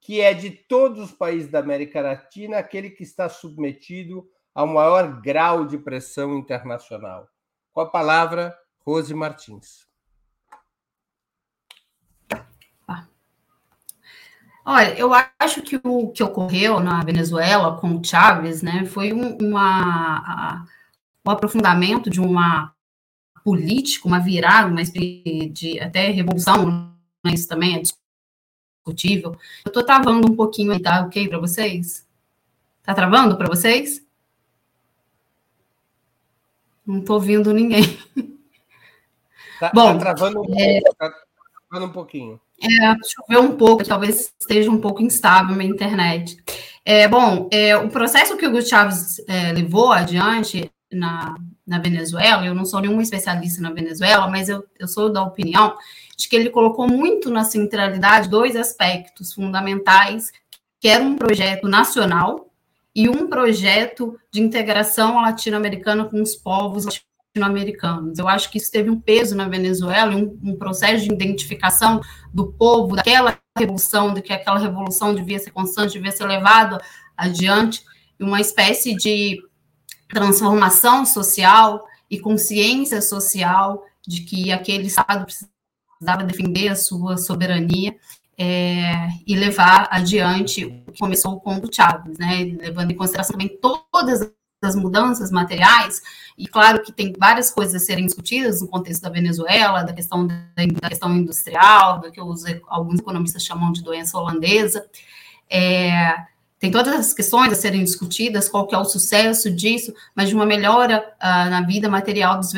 que 0.00 0.20
é 0.20 0.32
de 0.32 0.50
todos 0.50 1.10
os 1.10 1.12
países 1.12 1.50
da 1.50 1.58
América 1.58 2.00
Latina 2.00 2.58
aquele 2.58 2.90
que 2.90 3.02
está 3.02 3.28
submetido 3.28 4.26
ao 4.54 4.66
maior 4.66 5.20
grau 5.20 5.66
de 5.66 5.78
pressão 5.78 6.36
internacional. 6.36 7.28
Com 7.72 7.80
a 7.80 7.90
palavra, 7.90 8.56
Rose 8.80 9.14
Martins. 9.14 9.86
Olha, 14.64 14.98
eu 14.98 15.10
acho 15.38 15.62
que 15.62 15.80
o 15.82 16.10
que 16.10 16.22
ocorreu 16.22 16.78
na 16.80 17.02
Venezuela 17.02 17.78
com 17.80 17.96
o 17.96 18.04
Chávez, 18.04 18.62
né, 18.62 18.84
foi 18.84 19.12
um, 19.14 19.38
uma, 19.38 20.66
um 21.28 21.30
aprofundamento 21.30 22.08
de 22.08 22.20
uma 22.20 22.72
política, 23.44 24.08
uma 24.08 24.18
virada, 24.18 24.68
uma 24.68 24.80
espécie 24.80 25.50
de 25.50 25.78
até 25.78 26.08
revolução, 26.08 26.94
né, 27.24 27.32
isso 27.34 27.46
também 27.46 27.76
é 27.76 27.82
discutível. 27.82 29.32
Eu 29.64 29.68
estou 29.68 29.84
travando 29.84 30.30
um 30.30 30.34
pouquinho 30.34 30.72
aí, 30.72 30.80
tá 30.80 31.02
ok 31.02 31.28
para 31.28 31.38
vocês? 31.38 32.06
Tá 32.82 32.94
travando 32.94 33.36
para 33.36 33.46
vocês? 33.46 34.02
Não 36.86 37.00
estou 37.00 37.16
ouvindo 37.16 37.52
ninguém. 37.52 37.98
Tá, 39.60 39.72
Bom, 39.74 39.94
tá 39.94 39.98
travando 39.98 40.40
um, 40.40 40.58
é... 40.58 40.80
tá 40.96 41.12
travando 41.68 41.90
um 41.90 41.92
pouquinho. 41.92 42.40
É, 42.62 42.94
choveu 43.04 43.42
um 43.42 43.56
pouco, 43.56 43.84
talvez 43.84 44.32
esteja 44.38 44.70
um 44.70 44.80
pouco 44.80 45.02
instável 45.02 45.54
a 45.54 45.58
minha 45.58 45.68
internet. 45.68 46.36
É, 46.84 47.08
bom, 47.08 47.48
é, 47.50 47.76
o 47.76 47.88
processo 47.90 48.36
que 48.36 48.46
o 48.46 48.48
Hugo 48.50 48.62
Chávez 48.62 49.18
é, 49.28 49.52
levou 49.52 49.92
adiante 49.92 50.70
na, 50.92 51.34
na 51.66 51.78
Venezuela, 51.78 52.44
eu 52.46 52.54
não 52.54 52.64
sou 52.64 52.80
nenhuma 52.80 53.02
especialista 53.02 53.60
na 53.60 53.70
Venezuela, 53.70 54.28
mas 54.28 54.48
eu, 54.48 54.64
eu 54.78 54.88
sou 54.88 55.10
da 55.12 55.22
opinião 55.22 55.76
de 56.16 56.28
que 56.28 56.34
ele 56.34 56.50
colocou 56.50 56.88
muito 56.88 57.30
na 57.30 57.44
centralidade 57.44 58.28
dois 58.28 58.56
aspectos 58.56 59.32
fundamentais, 59.32 60.32
que 60.80 60.88
era 60.88 61.02
um 61.02 61.16
projeto 61.16 61.68
nacional 61.68 62.50
e 62.94 63.08
um 63.08 63.28
projeto 63.28 64.18
de 64.32 64.40
integração 64.40 65.20
latino-americana 65.20 66.06
com 66.06 66.20
os 66.20 66.34
povos 66.34 66.86
latino-americanos. 66.86 68.18
Eu 68.18 68.26
acho 68.26 68.50
que 68.50 68.58
isso 68.58 68.72
teve 68.72 68.90
um 68.90 69.00
peso 69.00 69.36
na 69.36 69.48
Venezuela, 69.48 70.16
um, 70.16 70.38
um, 70.42 70.56
processo 70.56 71.04
de 71.04 71.12
identificação 71.12 72.00
do 72.32 72.52
povo, 72.52 72.96
daquela 72.96 73.38
revolução, 73.56 74.12
de 74.12 74.22
que 74.22 74.32
aquela 74.32 74.58
revolução 74.58 75.14
devia 75.14 75.38
ser 75.38 75.50
constante, 75.50 75.92
devia 75.92 76.10
ser 76.10 76.26
levada 76.26 76.80
adiante, 77.16 77.84
uma 78.18 78.40
espécie 78.40 78.96
de 78.96 79.40
transformação 80.08 81.04
social 81.04 81.86
e 82.10 82.18
consciência 82.18 83.02
social 83.02 83.84
de 84.06 84.22
que 84.22 84.50
aquele 84.50 84.86
Estado 84.86 85.26
precisava 85.26 86.24
defender 86.24 86.68
a 86.68 86.76
sua 86.76 87.16
soberania 87.16 87.94
é, 88.38 89.08
e 89.26 89.34
levar 89.34 89.88
adiante 89.90 90.64
o 90.64 90.92
que 90.92 90.98
começou 90.98 91.40
com 91.40 91.56
o 91.56 91.72
Chávez, 91.72 92.18
né, 92.18 92.56
levando 92.58 92.92
em 92.92 92.96
consideração 92.96 93.32
também 93.32 93.58
todas 93.60 94.32
as 94.62 94.74
mudanças 94.74 95.30
materiais, 95.30 96.00
e 96.36 96.46
claro 96.46 96.82
que 96.82 96.92
tem 96.92 97.12
várias 97.16 97.50
coisas 97.50 97.80
a 97.80 97.84
serem 97.84 98.06
discutidas 98.06 98.60
no 98.60 98.68
contexto 98.68 99.02
da 99.02 99.10
Venezuela, 99.10 99.82
da 99.82 99.92
questão, 99.92 100.26
da, 100.26 100.88
questão 100.88 101.14
industrial, 101.14 102.00
do 102.00 102.10
que 102.10 102.20
os, 102.20 102.44
alguns 102.66 103.00
economistas 103.00 103.44
chamam 103.44 103.72
de 103.72 103.82
doença 103.82 104.16
holandesa, 104.16 104.84
é, 105.50 106.14
tem 106.58 106.70
todas 106.70 106.94
as 106.94 107.14
questões 107.14 107.52
a 107.52 107.54
serem 107.54 107.84
discutidas, 107.84 108.48
qual 108.48 108.66
que 108.66 108.74
é 108.74 108.78
o 108.78 108.84
sucesso 108.84 109.50
disso, 109.50 109.94
mas 110.14 110.28
de 110.28 110.34
uma 110.34 110.44
melhora 110.44 111.04
uh, 111.16 111.50
na 111.50 111.62
vida 111.62 111.88
material 111.88 112.38
dos 112.38 112.52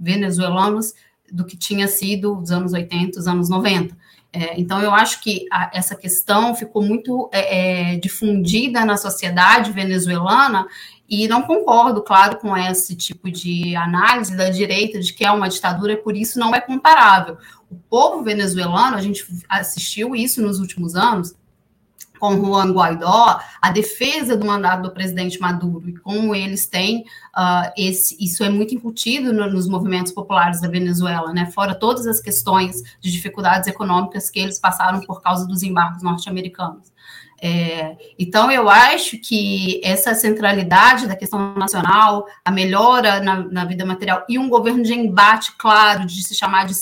venezuelanos 0.00 0.94
do 1.30 1.44
que 1.44 1.56
tinha 1.56 1.86
sido 1.86 2.38
os 2.38 2.50
anos 2.50 2.72
80, 2.72 3.18
os 3.18 3.26
anos 3.26 3.48
90. 3.48 3.94
É, 4.32 4.58
então, 4.58 4.80
eu 4.80 4.92
acho 4.92 5.22
que 5.22 5.46
a, 5.50 5.70
essa 5.72 5.94
questão 5.94 6.54
ficou 6.56 6.82
muito 6.82 7.28
é, 7.32 7.92
é, 7.92 7.96
difundida 7.96 8.84
na 8.84 8.96
sociedade 8.96 9.70
venezuelana 9.70 10.66
e 11.08 11.28
não 11.28 11.42
concordo, 11.42 12.02
claro, 12.02 12.38
com 12.38 12.56
esse 12.56 12.96
tipo 12.96 13.30
de 13.30 13.76
análise 13.76 14.36
da 14.36 14.50
direita 14.50 14.98
de 14.98 15.12
que 15.12 15.24
é 15.24 15.30
uma 15.30 15.48
ditadura 15.48 15.92
e 15.92 15.98
por 15.98 16.16
isso 16.16 16.38
não 16.38 16.52
é 16.52 16.60
comparável. 16.60 17.38
O 17.70 17.76
povo 17.76 18.24
venezuelano, 18.24 18.96
a 18.96 19.00
gente 19.00 19.24
assistiu 19.48 20.16
isso 20.16 20.42
nos 20.42 20.58
últimos 20.58 20.96
anos, 20.96 21.34
com 22.24 22.42
Juan 22.42 22.72
Guaidó, 22.72 23.38
a 23.60 23.70
defesa 23.70 24.34
do 24.34 24.46
mandato 24.46 24.84
do 24.84 24.92
presidente 24.92 25.38
Maduro 25.38 25.90
e 25.90 25.96
como 25.96 26.34
eles 26.34 26.66
têm 26.66 27.00
uh, 27.36 27.70
esse, 27.76 28.16
isso 28.18 28.42
é 28.42 28.48
muito 28.48 28.74
incutido 28.74 29.30
no, 29.30 29.50
nos 29.50 29.68
movimentos 29.68 30.10
populares 30.10 30.58
da 30.62 30.68
Venezuela, 30.68 31.34
né? 31.34 31.50
Fora 31.50 31.74
todas 31.74 32.06
as 32.06 32.20
questões 32.20 32.82
de 32.98 33.12
dificuldades 33.12 33.68
econômicas 33.68 34.30
que 34.30 34.40
eles 34.40 34.58
passaram 34.58 35.00
por 35.02 35.20
causa 35.20 35.46
dos 35.46 35.62
embargos 35.62 36.02
norte-americanos. 36.02 36.94
É, 37.42 37.98
então, 38.18 38.50
eu 38.50 38.70
acho 38.70 39.18
que 39.18 39.78
essa 39.84 40.14
centralidade 40.14 41.06
da 41.06 41.14
questão 41.14 41.54
nacional, 41.54 42.24
a 42.42 42.50
melhora 42.50 43.20
na, 43.20 43.36
na 43.44 43.64
vida 43.66 43.84
material 43.84 44.24
e 44.26 44.38
um 44.38 44.48
governo 44.48 44.82
de 44.82 44.94
embate 44.94 45.52
claro, 45.58 46.06
de 46.06 46.26
se 46.26 46.34
chamar 46.34 46.64
de 46.64 46.72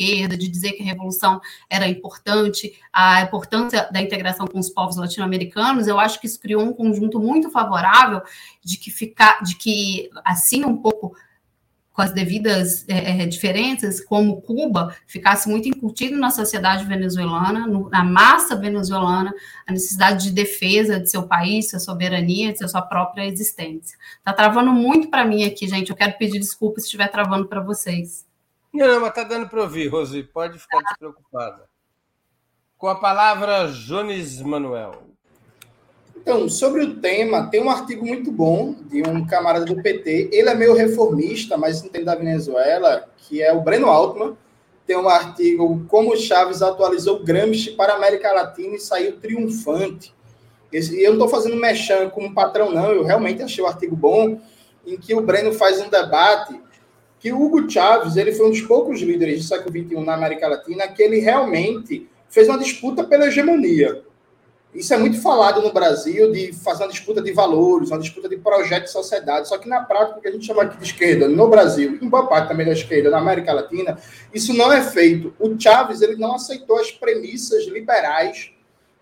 esquerda, 0.00 0.36
de 0.36 0.48
dizer 0.48 0.72
que 0.72 0.82
a 0.82 0.86
revolução 0.86 1.40
era 1.68 1.86
importante, 1.86 2.72
a 2.92 3.22
importância 3.22 3.88
da 3.92 4.00
integração 4.00 4.46
com 4.46 4.58
os 4.58 4.70
povos 4.70 4.96
latino-americanos, 4.96 5.86
eu 5.86 6.00
acho 6.00 6.20
que 6.20 6.26
isso 6.26 6.40
criou 6.40 6.62
um 6.62 6.72
conjunto 6.72 7.20
muito 7.20 7.50
favorável 7.50 8.22
de 8.64 8.78
que 8.78 8.90
ficar, 8.90 9.42
de 9.42 9.56
que 9.56 10.08
assim 10.24 10.64
um 10.64 10.76
pouco 10.76 11.14
com 11.92 12.02
as 12.02 12.12
devidas 12.12 12.88
é, 12.88 13.22
é 13.22 13.26
diferenças, 13.26 14.00
como 14.00 14.40
Cuba 14.40 14.94
ficasse 15.06 15.48
muito 15.48 15.68
incutido 15.68 16.16
na 16.16 16.30
sociedade 16.30 16.84
venezuelana, 16.84 17.66
no, 17.66 17.90
na 17.90 18.04
massa 18.04 18.56
venezuelana, 18.56 19.34
a 19.66 19.72
necessidade 19.72 20.24
de 20.24 20.30
defesa 20.30 21.00
de 21.00 21.10
seu 21.10 21.24
país, 21.24 21.68
sua 21.68 21.80
soberania, 21.80 22.52
de 22.52 22.68
sua 22.68 22.80
própria 22.80 23.26
existência. 23.26 23.98
Está 24.18 24.32
travando 24.32 24.72
muito 24.72 25.10
para 25.10 25.26
mim 25.26 25.44
aqui, 25.44 25.66
gente. 25.66 25.90
Eu 25.90 25.96
quero 25.96 26.16
pedir 26.16 26.38
desculpas 26.38 26.84
se 26.84 26.86
estiver 26.86 27.08
travando 27.08 27.48
para 27.48 27.60
vocês. 27.60 28.29
Não, 28.72 29.00
mas 29.00 29.10
está 29.10 29.24
dando 29.24 29.48
para 29.48 29.62
ouvir, 29.62 29.88
Rosi. 29.88 30.22
Pode 30.22 30.58
ficar 30.58 30.80
despreocupada. 30.80 31.68
Com 32.78 32.88
a 32.88 32.94
palavra, 32.94 33.66
Jones 33.68 34.40
Manuel. 34.40 35.02
Então, 36.16 36.48
sobre 36.48 36.82
o 36.82 37.00
tema, 37.00 37.48
tem 37.50 37.62
um 37.62 37.70
artigo 37.70 38.06
muito 38.06 38.30
bom 38.30 38.74
de 38.88 39.02
um 39.02 39.26
camarada 39.26 39.64
do 39.64 39.82
PT. 39.82 40.28
Ele 40.32 40.48
é 40.48 40.54
meio 40.54 40.74
reformista, 40.74 41.56
mas 41.56 41.82
entende 41.82 42.04
da 42.04 42.14
Venezuela, 42.14 43.08
que 43.16 43.42
é 43.42 43.52
o 43.52 43.62
Breno 43.62 43.88
Altman. 43.88 44.36
Tem 44.86 44.96
um 44.96 45.08
artigo 45.08 45.84
Como 45.88 46.16
Chaves 46.16 46.62
atualizou 46.62 47.24
Gramsci 47.24 47.72
para 47.72 47.94
a 47.94 47.96
América 47.96 48.32
Latina 48.32 48.76
e 48.76 48.80
saiu 48.80 49.18
triunfante. 49.18 50.14
E 50.72 50.76
eu 51.04 51.14
não 51.14 51.24
estou 51.24 51.28
fazendo 51.28 51.56
mexão 51.56 52.08
com 52.10 52.24
um 52.24 52.34
patrão, 52.34 52.70
não. 52.70 52.92
Eu 52.92 53.04
realmente 53.04 53.42
achei 53.42 53.62
o 53.64 53.66
artigo 53.66 53.96
bom, 53.96 54.40
em 54.86 54.96
que 54.96 55.14
o 55.14 55.22
Breno 55.22 55.52
faz 55.52 55.80
um 55.80 55.88
debate 55.88 56.60
que 57.20 57.32
Hugo 57.32 57.70
Chávez 57.70 58.16
ele 58.16 58.32
foi 58.32 58.46
um 58.46 58.50
dos 58.50 58.62
poucos 58.62 59.00
líderes 59.00 59.40
do 59.40 59.46
século 59.46 59.70
XXI 59.70 60.00
na 60.00 60.14
América 60.14 60.48
Latina 60.48 60.88
que 60.88 61.02
ele 61.02 61.18
realmente 61.18 62.08
fez 62.30 62.48
uma 62.48 62.58
disputa 62.58 63.04
pela 63.04 63.26
hegemonia. 63.26 64.02
Isso 64.72 64.94
é 64.94 64.96
muito 64.96 65.20
falado 65.20 65.60
no 65.60 65.72
Brasil 65.72 66.30
de 66.30 66.52
fazer 66.52 66.84
uma 66.84 66.90
disputa 66.90 67.20
de 67.20 67.32
valores, 67.32 67.90
uma 67.90 67.98
disputa 67.98 68.28
de 68.28 68.36
projeto 68.36 68.84
de 68.84 68.92
sociedade. 68.92 69.48
Só 69.48 69.58
que 69.58 69.68
na 69.68 69.80
prática, 69.80 70.18
o 70.18 70.22
que 70.22 70.28
a 70.28 70.32
gente 70.32 70.46
chama 70.46 70.62
aqui 70.62 70.78
de 70.78 70.84
esquerda, 70.84 71.28
no 71.28 71.48
Brasil, 71.48 71.98
em 72.00 72.08
boa 72.08 72.26
parte 72.28 72.48
também 72.48 72.64
da 72.64 72.72
esquerda, 72.72 73.10
na 73.10 73.18
América 73.18 73.52
Latina, 73.52 73.98
isso 74.32 74.54
não 74.54 74.72
é 74.72 74.80
feito. 74.80 75.34
O 75.40 75.58
Chávez 75.58 76.00
ele 76.02 76.14
não 76.14 76.36
aceitou 76.36 76.78
as 76.78 76.90
premissas 76.90 77.66
liberais, 77.66 78.52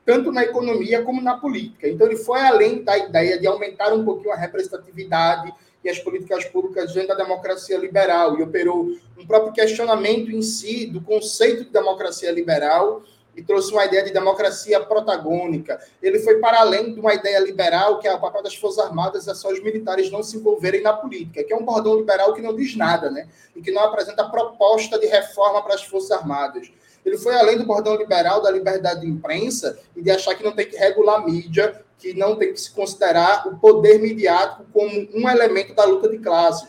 tanto 0.06 0.32
na 0.32 0.42
economia 0.42 1.02
como 1.02 1.20
na 1.20 1.36
política. 1.36 1.86
Então 1.86 2.06
ele 2.06 2.16
foi 2.16 2.40
além 2.40 2.82
da 2.82 2.96
ideia 2.96 3.38
de 3.38 3.46
aumentar 3.46 3.92
um 3.92 4.06
pouquinho 4.06 4.32
a 4.32 4.36
representatividade, 4.36 5.52
e 5.82 5.88
as 5.88 5.98
políticas 5.98 6.44
públicas 6.44 6.92
dentro 6.92 7.08
da 7.08 7.22
democracia 7.22 7.78
liberal, 7.78 8.38
e 8.38 8.42
operou 8.42 8.92
um 9.16 9.26
próprio 9.26 9.52
questionamento 9.52 10.30
em 10.30 10.42
si 10.42 10.86
do 10.86 11.00
conceito 11.00 11.64
de 11.64 11.70
democracia 11.70 12.30
liberal 12.30 13.02
e 13.38 13.42
trouxe 13.42 13.72
uma 13.72 13.84
ideia 13.84 14.02
de 14.02 14.12
democracia 14.12 14.80
protagônica. 14.80 15.80
Ele 16.02 16.18
foi 16.18 16.40
para 16.40 16.60
além 16.60 16.92
de 16.92 16.98
uma 16.98 17.14
ideia 17.14 17.38
liberal, 17.38 18.00
que 18.00 18.08
é 18.08 18.12
o 18.12 18.20
papel 18.20 18.42
das 18.42 18.56
Forças 18.56 18.84
Armadas, 18.84 19.28
é 19.28 19.34
só 19.34 19.48
os 19.52 19.62
militares 19.62 20.10
não 20.10 20.24
se 20.24 20.36
envolverem 20.36 20.82
na 20.82 20.92
política, 20.92 21.44
que 21.44 21.52
é 21.52 21.56
um 21.56 21.64
bordão 21.64 21.96
liberal 21.96 22.34
que 22.34 22.42
não 22.42 22.54
diz 22.56 22.76
nada, 22.76 23.10
né? 23.10 23.28
E 23.54 23.62
que 23.62 23.70
não 23.70 23.82
apresenta 23.82 24.28
proposta 24.28 24.98
de 24.98 25.06
reforma 25.06 25.62
para 25.62 25.74
as 25.74 25.84
Forças 25.84 26.10
Armadas. 26.10 26.68
Ele 27.04 27.16
foi 27.16 27.32
além 27.36 27.56
do 27.56 27.64
bordão 27.64 27.94
liberal 27.94 28.42
da 28.42 28.50
liberdade 28.50 29.02
de 29.02 29.06
imprensa 29.06 29.78
e 29.94 30.02
de 30.02 30.10
achar 30.10 30.34
que 30.34 30.42
não 30.42 30.52
tem 30.52 30.66
que 30.66 30.76
regular 30.76 31.24
mídia 31.24 31.80
que 31.98 32.14
não 32.14 32.36
tem 32.36 32.52
que 32.52 32.60
se 32.60 32.70
considerar 32.70 33.46
o 33.48 33.58
poder 33.58 33.98
midiático 34.00 34.64
como 34.72 35.08
um 35.14 35.28
elemento 35.28 35.74
da 35.74 35.84
luta 35.84 36.08
de 36.08 36.18
classes. 36.18 36.68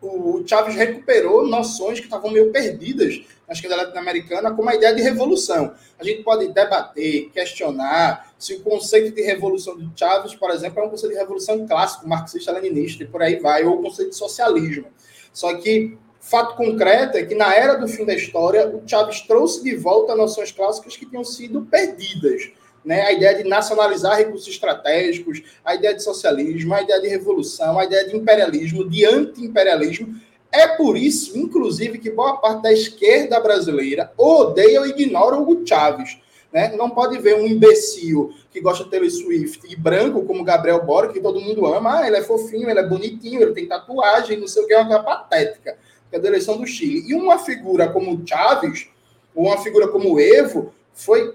O 0.00 0.42
Chaves 0.46 0.76
recuperou 0.76 1.46
noções 1.46 1.98
que 1.98 2.06
estavam 2.06 2.30
meio 2.30 2.52
perdidas 2.52 3.20
na 3.46 3.52
esquerda 3.52 3.76
latino-americana, 3.76 4.54
como 4.54 4.70
a 4.70 4.74
ideia 4.74 4.94
de 4.94 5.02
revolução. 5.02 5.74
A 5.98 6.04
gente 6.04 6.22
pode 6.22 6.48
debater, 6.52 7.30
questionar 7.30 8.32
se 8.38 8.54
o 8.54 8.60
conceito 8.60 9.14
de 9.14 9.22
revolução 9.22 9.76
de 9.76 9.90
Chaves, 9.96 10.34
por 10.34 10.50
exemplo, 10.50 10.80
é 10.80 10.86
um 10.86 10.90
conceito 10.90 11.12
de 11.12 11.18
revolução 11.18 11.66
clássico, 11.66 12.08
marxista-leninista, 12.08 13.02
e 13.02 13.06
por 13.06 13.22
aí 13.22 13.36
vai, 13.36 13.64
ou 13.64 13.78
o 13.78 13.82
conceito 13.82 14.10
de 14.10 14.16
socialismo. 14.16 14.86
Só 15.32 15.54
que 15.54 15.98
fato 16.20 16.56
concreto 16.56 17.16
é 17.16 17.24
que 17.24 17.34
na 17.34 17.54
era 17.54 17.74
do 17.74 17.88
fim 17.88 18.04
da 18.04 18.14
história, 18.14 18.68
o 18.68 18.86
Chaves 18.86 19.22
trouxe 19.22 19.64
de 19.64 19.74
volta 19.74 20.14
noções 20.14 20.52
clássicas 20.52 20.96
que 20.96 21.06
tinham 21.06 21.24
sido 21.24 21.62
perdidas 21.62 22.52
né? 22.88 23.02
a 23.02 23.12
ideia 23.12 23.34
de 23.34 23.46
nacionalizar 23.46 24.16
recursos 24.16 24.48
estratégicos, 24.48 25.42
a 25.62 25.74
ideia 25.74 25.94
de 25.94 26.02
socialismo, 26.02 26.72
a 26.72 26.80
ideia 26.80 26.98
de 26.98 27.06
revolução, 27.06 27.78
a 27.78 27.84
ideia 27.84 28.08
de 28.08 28.16
imperialismo, 28.16 28.88
de 28.88 29.04
anti-imperialismo. 29.04 30.18
É 30.50 30.66
por 30.66 30.96
isso, 30.96 31.38
inclusive, 31.38 31.98
que 31.98 32.10
boa 32.10 32.38
parte 32.38 32.62
da 32.62 32.72
esquerda 32.72 33.38
brasileira 33.40 34.10
odeia 34.16 34.80
ou 34.80 34.86
ignora 34.86 35.36
Hugo 35.36 35.66
Chávez. 35.66 36.18
Né? 36.50 36.74
Não 36.78 36.88
pode 36.88 37.18
ver 37.18 37.36
um 37.36 37.46
imbecil 37.46 38.32
que 38.50 38.58
gosta 38.58 38.84
de 38.84 38.90
Taylor 38.90 39.10
Swift 39.10 39.70
e 39.70 39.76
branco 39.76 40.24
como 40.24 40.42
Gabriel 40.42 40.82
Bora, 40.82 41.12
que 41.12 41.20
todo 41.20 41.42
mundo 41.42 41.66
ama. 41.66 42.00
Ah, 42.00 42.06
ele 42.06 42.16
é 42.16 42.22
fofinho, 42.22 42.70
ele 42.70 42.80
é 42.80 42.86
bonitinho, 42.88 43.42
ele 43.42 43.52
tem 43.52 43.68
tatuagem, 43.68 44.38
não 44.38 44.48
sei 44.48 44.62
o 44.62 44.66
que, 44.66 44.72
é 44.72 44.78
uma 44.78 44.86
coisa 44.86 45.02
patética. 45.02 45.76
Que 46.08 46.16
é 46.16 46.18
a 46.18 46.26
eleição 46.26 46.56
do 46.56 46.66
Chile. 46.66 47.04
E 47.06 47.14
uma 47.14 47.38
figura 47.38 47.90
como 47.90 48.26
Chávez, 48.26 48.88
ou 49.34 49.48
uma 49.48 49.58
figura 49.58 49.88
como 49.88 50.18
Evo, 50.18 50.72
foi 50.98 51.32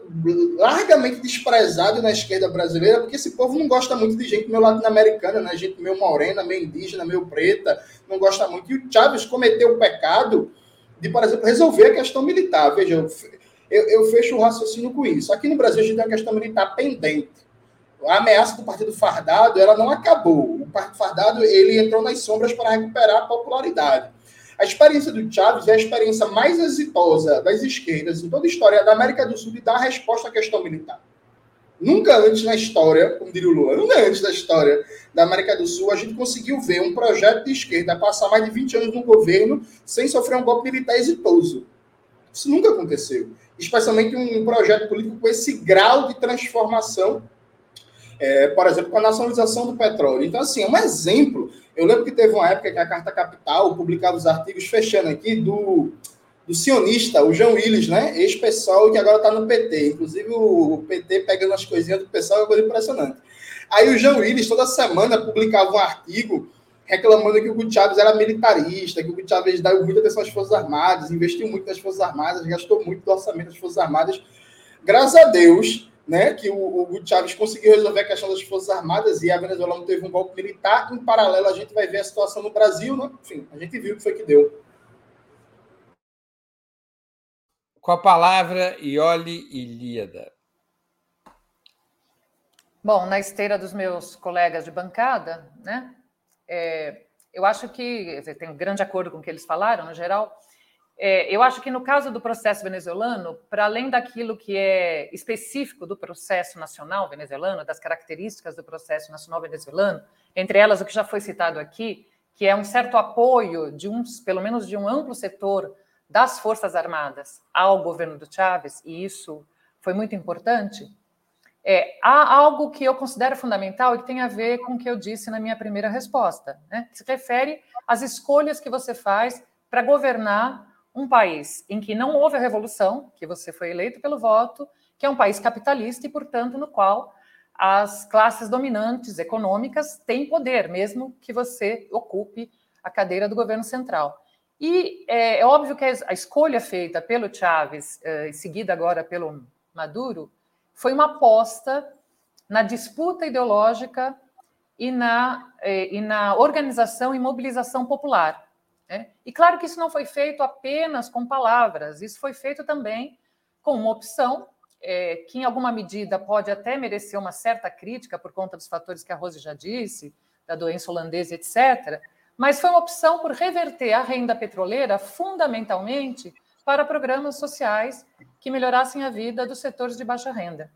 largamente 0.57 1.21
desprezado 1.21 2.01
na 2.01 2.11
esquerda 2.11 2.49
brasileira, 2.49 2.99
porque 2.99 3.15
esse 3.15 3.31
povo 3.31 3.57
não 3.57 3.65
gosta 3.65 3.95
muito 3.95 4.17
de 4.17 4.25
gente 4.25 4.49
meio 4.49 4.61
latino-americana, 4.61 5.39
né? 5.39 5.55
gente 5.55 5.81
meio 5.81 5.97
morena, 5.97 6.43
meio 6.43 6.65
indígena, 6.65 7.05
meio 7.05 7.25
preta, 7.27 7.81
não 8.09 8.19
gosta 8.19 8.45
muito. 8.49 8.69
E 8.69 8.75
o 8.75 8.91
Chávez 8.91 9.23
cometeu 9.23 9.73
o 9.73 9.79
pecado 9.79 10.51
de, 10.99 11.07
por 11.07 11.23
exemplo, 11.23 11.45
resolver 11.45 11.85
a 11.85 11.93
questão 11.93 12.21
militar. 12.23 12.75
Veja, 12.75 13.07
eu, 13.71 13.87
eu 13.87 14.11
fecho 14.11 14.35
o 14.35 14.41
raciocínio 14.41 14.91
com 14.91 15.05
isso. 15.05 15.31
Aqui 15.31 15.47
no 15.47 15.55
Brasil 15.55 15.79
a 15.79 15.83
gente 15.83 15.95
tem 15.95 16.03
uma 16.03 16.11
questão 16.11 16.33
militar 16.33 16.75
pendente. 16.75 17.29
A 18.05 18.17
ameaça 18.17 18.57
do 18.57 18.63
Partido 18.63 18.91
Fardado, 18.91 19.61
ela 19.61 19.77
não 19.77 19.89
acabou. 19.89 20.55
O 20.55 20.67
Partido 20.73 20.97
Fardado, 20.97 21.41
ele 21.41 21.79
entrou 21.79 22.01
nas 22.01 22.19
sombras 22.19 22.51
para 22.51 22.71
recuperar 22.71 23.23
a 23.23 23.27
popularidade. 23.27 24.11
A 24.57 24.63
experiência 24.63 25.11
do 25.11 25.31
Chaves 25.31 25.67
é 25.67 25.73
a 25.73 25.77
experiência 25.77 26.27
mais 26.27 26.59
exitosa 26.59 27.41
das 27.41 27.63
esquerdas 27.63 28.23
em 28.23 28.29
toda 28.29 28.45
a 28.45 28.49
história 28.49 28.83
da 28.83 28.93
América 28.93 29.25
do 29.25 29.37
Sul 29.37 29.51
de 29.51 29.61
dar 29.61 29.77
resposta 29.77 30.27
à 30.27 30.31
questão 30.31 30.63
militar. 30.63 31.01
Nunca 31.79 32.17
antes 32.17 32.43
na 32.43 32.55
história, 32.55 33.17
como 33.17 33.31
diria 33.31 33.49
o 33.49 33.51
Lula, 33.51 33.75
nunca 33.75 33.99
antes 33.99 34.21
da 34.21 34.31
história 34.31 34.85
da 35.13 35.23
América 35.23 35.57
do 35.57 35.67
Sul, 35.67 35.91
a 35.91 35.95
gente 35.95 36.13
conseguiu 36.13 36.61
ver 36.61 36.81
um 36.81 36.93
projeto 36.93 37.43
de 37.43 37.51
esquerda 37.51 37.97
passar 37.97 38.29
mais 38.29 38.45
de 38.45 38.51
20 38.51 38.77
anos 38.77 38.95
no 38.95 39.03
governo 39.03 39.61
sem 39.85 40.07
sofrer 40.07 40.37
um 40.37 40.43
golpe 40.43 40.71
militar 40.71 40.95
exitoso. 40.95 41.65
Isso 42.31 42.49
nunca 42.49 42.69
aconteceu. 42.69 43.31
Especialmente 43.59 44.15
um 44.15 44.45
projeto 44.45 44.87
político 44.87 45.17
com 45.19 45.27
esse 45.27 45.57
grau 45.57 46.07
de 46.07 46.15
transformação, 46.15 47.21
é, 48.23 48.47
por 48.47 48.67
exemplo, 48.67 48.91
com 48.91 48.97
a 48.97 49.01
nacionalização 49.01 49.65
do 49.67 49.77
petróleo. 49.77 50.23
Então, 50.23 50.41
assim, 50.41 50.63
é 50.63 50.69
um 50.69 50.77
exemplo 50.77 51.51
eu 51.75 51.85
lembro 51.85 52.05
que 52.05 52.11
teve 52.11 52.33
uma 52.33 52.47
época 52.47 52.71
que 52.71 52.77
a 52.77 52.85
Carta 52.85 53.11
Capital 53.11 53.75
publicava 53.75 54.15
os 54.15 54.27
artigos 54.27 54.65
fechando 54.65 55.09
aqui 55.09 55.35
do, 55.35 55.91
do 56.47 56.53
sionista, 56.53 57.23
o 57.23 57.33
João 57.33 57.53
Willis, 57.53 57.87
né? 57.87 58.15
Ex-pessoal 58.15 58.91
que 58.91 58.97
agora 58.97 59.17
está 59.17 59.31
no 59.31 59.47
PT. 59.47 59.89
Inclusive 59.89 60.29
o 60.29 60.85
PT 60.87 61.21
pegando 61.21 61.53
as 61.53 61.65
coisinhas 61.65 61.99
do 61.99 62.07
pessoal 62.07 62.39
é 62.39 62.41
uma 62.43 62.47
coisa 62.47 62.63
impressionante. 62.63 63.17
Aí 63.71 63.89
o 63.89 63.97
João 63.97 64.19
Willis 64.19 64.47
toda 64.47 64.67
semana 64.67 65.17
publicava 65.17 65.71
um 65.71 65.77
artigo 65.77 66.47
reclamando 66.85 67.41
que 67.41 67.49
o 67.49 67.53
Hugo 67.53 67.71
Chávez 67.71 67.97
era 67.97 68.13
militarista, 68.13 69.01
que 69.01 69.09
o 69.09 69.13
Hugo 69.13 69.27
Chávez 69.27 69.59
deu 69.59 69.83
muita 69.83 70.01
atenção 70.01 70.21
às 70.21 70.29
Forças 70.29 70.53
Armadas, 70.53 71.09
investiu 71.09 71.47
muito 71.47 71.65
nas 71.65 71.79
Forças 71.79 72.01
Armadas, 72.01 72.45
gastou 72.45 72.85
muito 72.85 73.03
do 73.03 73.11
orçamento 73.11 73.47
das 73.47 73.57
Forças 73.57 73.79
Armadas. 73.79 74.21
Graças 74.83 75.15
a 75.15 75.23
Deus, 75.29 75.89
né, 76.07 76.33
que 76.33 76.49
o 76.49 76.81
Hugo 76.81 77.05
Chávez 77.05 77.33
conseguiu 77.33 77.75
resolver 77.75 78.01
a 78.01 78.07
questão 78.07 78.29
das 78.29 78.41
Forças 78.41 78.69
Armadas 78.69 79.23
e 79.23 79.31
a 79.31 79.39
Venezuela 79.39 79.77
não 79.77 79.85
teve 79.85 80.05
um 80.05 80.11
golpe 80.11 80.35
militar. 80.35 80.91
Em 80.91 81.03
paralelo, 81.03 81.47
a 81.47 81.53
gente 81.53 81.73
vai 81.73 81.87
ver 81.87 81.99
a 81.99 82.03
situação 82.03 82.43
no 82.43 82.51
Brasil, 82.51 82.95
né? 82.95 83.09
Enfim, 83.21 83.47
a 83.51 83.57
gente 83.57 83.79
viu 83.79 83.93
o 83.93 83.97
que 83.97 84.03
foi 84.03 84.13
que 84.13 84.23
deu. 84.23 84.61
Com 87.79 87.91
a 87.91 87.97
palavra, 88.01 88.77
Ioli 88.79 89.47
Ilíada. 89.51 90.31
Bom, 92.83 93.05
na 93.05 93.17
esteira 93.17 93.57
dos 93.57 93.73
meus 93.73 94.15
colegas 94.15 94.65
de 94.65 94.71
bancada, 94.71 95.49
né, 95.63 95.95
é, 96.45 97.05
eu 97.33 97.45
acho 97.45 97.69
que 97.69 98.21
tem 98.37 98.49
um 98.49 98.57
grande 98.57 98.83
acordo 98.83 99.09
com 99.09 99.19
o 99.19 99.21
que 99.21 99.29
eles 99.29 99.45
falaram, 99.45 99.85
no 99.85 99.93
geral, 99.93 100.37
é, 101.05 101.27
eu 101.29 101.43
acho 101.43 101.59
que 101.59 101.69
no 101.69 101.81
caso 101.81 102.09
do 102.11 102.21
processo 102.21 102.63
venezuelano, 102.63 103.37
para 103.49 103.65
além 103.65 103.89
daquilo 103.89 104.37
que 104.37 104.55
é 104.55 105.13
específico 105.13 105.85
do 105.85 105.97
processo 105.97 106.57
nacional 106.57 107.09
venezuelano, 107.09 107.65
das 107.65 107.77
características 107.77 108.55
do 108.55 108.63
processo 108.63 109.11
nacional 109.11 109.41
venezuelano, 109.41 110.01
entre 110.33 110.57
elas 110.57 110.79
o 110.79 110.85
que 110.85 110.93
já 110.93 111.03
foi 111.03 111.19
citado 111.19 111.59
aqui, 111.59 112.07
que 112.33 112.45
é 112.45 112.55
um 112.55 112.63
certo 112.63 112.95
apoio 112.95 113.69
de 113.69 113.89
uns, 113.89 114.21
pelo 114.21 114.39
menos 114.39 114.65
de 114.65 114.77
um 114.77 114.87
amplo 114.87 115.13
setor 115.13 115.75
das 116.09 116.39
Forças 116.39 116.73
Armadas 116.73 117.41
ao 117.53 117.83
governo 117.83 118.17
do 118.17 118.33
Chávez, 118.33 118.81
e 118.85 119.03
isso 119.03 119.45
foi 119.81 119.93
muito 119.93 120.15
importante. 120.15 120.85
É, 121.65 121.99
há 122.01 122.33
algo 122.33 122.71
que 122.71 122.85
eu 122.85 122.95
considero 122.95 123.35
fundamental 123.35 123.93
e 123.93 123.97
que 123.97 124.07
tem 124.07 124.21
a 124.21 124.29
ver 124.29 124.59
com 124.59 124.75
o 124.75 124.77
que 124.77 124.89
eu 124.89 124.95
disse 124.95 125.29
na 125.29 125.41
minha 125.41 125.57
primeira 125.57 125.89
resposta, 125.89 126.57
né? 126.71 126.87
que 126.89 126.97
se 126.97 127.03
refere 127.05 127.59
às 127.85 128.01
escolhas 128.01 128.61
que 128.61 128.69
você 128.69 128.95
faz 128.95 129.43
para 129.69 129.81
governar 129.81 130.71
um 130.93 131.07
país 131.07 131.65
em 131.69 131.79
que 131.79 131.95
não 131.95 132.15
houve 132.15 132.37
a 132.37 132.39
revolução, 132.39 133.11
que 133.15 133.25
você 133.25 133.51
foi 133.51 133.71
eleito 133.71 133.99
pelo 133.99 134.19
voto, 134.19 134.67
que 134.97 135.05
é 135.05 135.09
um 135.09 135.15
país 135.15 135.39
capitalista 135.39 136.05
e, 136.05 136.09
portanto, 136.09 136.57
no 136.57 136.67
qual 136.67 137.13
as 137.55 138.05
classes 138.05 138.49
dominantes 138.49 139.19
econômicas 139.19 139.99
têm 140.05 140.27
poder, 140.27 140.69
mesmo 140.69 141.15
que 141.21 141.33
você 141.33 141.87
ocupe 141.91 142.51
a 142.83 142.89
cadeira 142.89 143.29
do 143.29 143.35
governo 143.35 143.63
central. 143.63 144.19
E 144.59 145.05
é, 145.07 145.39
é 145.39 145.45
óbvio 145.45 145.75
que 145.75 145.83
a 145.83 146.13
escolha 146.13 146.59
feita 146.59 147.01
pelo 147.01 147.33
Chávez, 147.33 147.99
é, 148.03 148.31
seguida 148.31 148.73
agora 148.73 149.03
pelo 149.03 149.43
Maduro, 149.73 150.31
foi 150.73 150.93
uma 150.93 151.15
aposta 151.15 151.87
na 152.47 152.63
disputa 152.63 153.25
ideológica 153.25 154.15
e 154.77 154.91
na, 154.91 155.53
é, 155.61 155.93
e 155.93 156.01
na 156.01 156.35
organização 156.35 157.13
e 157.13 157.19
mobilização 157.19 157.85
popular. 157.85 158.47
Né? 158.87 159.11
E 159.25 159.31
claro 159.31 159.57
que 159.57 159.65
isso 159.65 159.79
não 159.79 159.89
foi 159.89 160.05
feito 160.05 160.43
apenas 160.43 161.09
com 161.09 161.25
palavras, 161.25 162.01
isso 162.01 162.19
foi 162.19 162.33
feito 162.33 162.63
também 162.63 163.17
com 163.61 163.75
uma 163.75 163.91
opção 163.91 164.47
é, 164.81 165.15
que, 165.29 165.39
em 165.39 165.45
alguma 165.45 165.71
medida, 165.71 166.19
pode 166.19 166.51
até 166.51 166.77
merecer 166.77 167.17
uma 167.17 167.31
certa 167.31 167.69
crítica 167.71 168.19
por 168.19 168.33
conta 168.33 168.57
dos 168.57 168.67
fatores 168.67 169.03
que 169.03 169.13
a 169.13 169.15
Rose 169.15 169.39
já 169.39 169.53
disse, 169.53 170.13
da 170.45 170.55
doença 170.55 170.91
holandesa, 170.91 171.35
etc., 171.35 172.01
mas 172.35 172.59
foi 172.59 172.69
uma 172.69 172.79
opção 172.79 173.19
por 173.19 173.31
reverter 173.31 173.93
a 173.93 174.01
renda 174.01 174.35
petroleira 174.35 174.97
fundamentalmente 174.97 176.33
para 176.65 176.83
programas 176.83 177.37
sociais 177.37 178.05
que 178.39 178.49
melhorassem 178.49 179.03
a 179.03 179.09
vida 179.09 179.45
dos 179.45 179.59
setores 179.59 179.95
de 179.95 180.03
baixa 180.03 180.31
renda. 180.31 180.71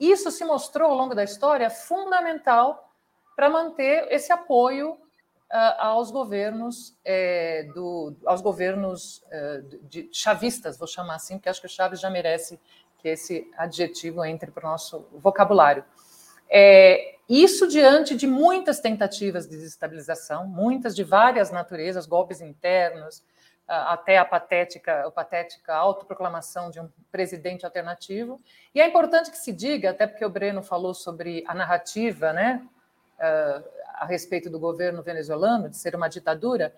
Isso 0.00 0.30
se 0.30 0.44
mostrou 0.44 0.90
ao 0.90 0.96
longo 0.96 1.14
da 1.14 1.22
história 1.22 1.68
fundamental 1.68 2.90
para 3.36 3.50
manter 3.50 4.10
esse 4.10 4.32
apoio 4.32 4.98
aos 5.78 6.10
governos 6.10 6.96
é, 7.04 7.64
do, 7.74 8.16
aos 8.24 8.40
governos 8.40 9.22
é, 9.30 9.62
de 9.82 10.08
chavistas, 10.10 10.78
vou 10.78 10.88
chamar 10.88 11.16
assim, 11.16 11.36
porque 11.36 11.48
acho 11.48 11.60
que 11.60 11.66
o 11.66 11.70
Chaves 11.70 12.00
já 12.00 12.08
merece 12.08 12.58
que 12.98 13.08
esse 13.08 13.50
adjetivo 13.56 14.24
entre 14.24 14.50
para 14.50 14.66
o 14.66 14.70
nosso 14.70 15.06
vocabulário. 15.12 15.84
É, 16.48 17.16
isso 17.28 17.68
diante 17.68 18.14
de 18.14 18.26
muitas 18.26 18.80
tentativas 18.80 19.46
de 19.46 19.56
desestabilização, 19.56 20.46
muitas 20.46 20.94
de 20.94 21.04
várias 21.04 21.50
naturezas, 21.50 22.06
golpes 22.06 22.40
internos, 22.40 23.22
até 23.66 24.18
a 24.18 24.24
patética, 24.24 25.06
a 25.06 25.10
patética 25.10 25.74
autoproclamação 25.74 26.70
de 26.70 26.80
um 26.80 26.88
presidente 27.10 27.64
alternativo. 27.64 28.40
E 28.74 28.80
é 28.80 28.86
importante 28.86 29.30
que 29.30 29.38
se 29.38 29.52
diga, 29.52 29.90
até 29.90 30.06
porque 30.06 30.24
o 30.24 30.30
Breno 30.30 30.62
falou 30.62 30.92
sobre 30.92 31.44
a 31.46 31.54
narrativa, 31.54 32.32
né? 32.32 32.66
A 34.02 34.04
respeito 34.04 34.50
do 34.50 34.58
governo 34.58 35.00
venezuelano, 35.00 35.68
de 35.68 35.76
ser 35.76 35.94
uma 35.94 36.08
ditadura, 36.08 36.74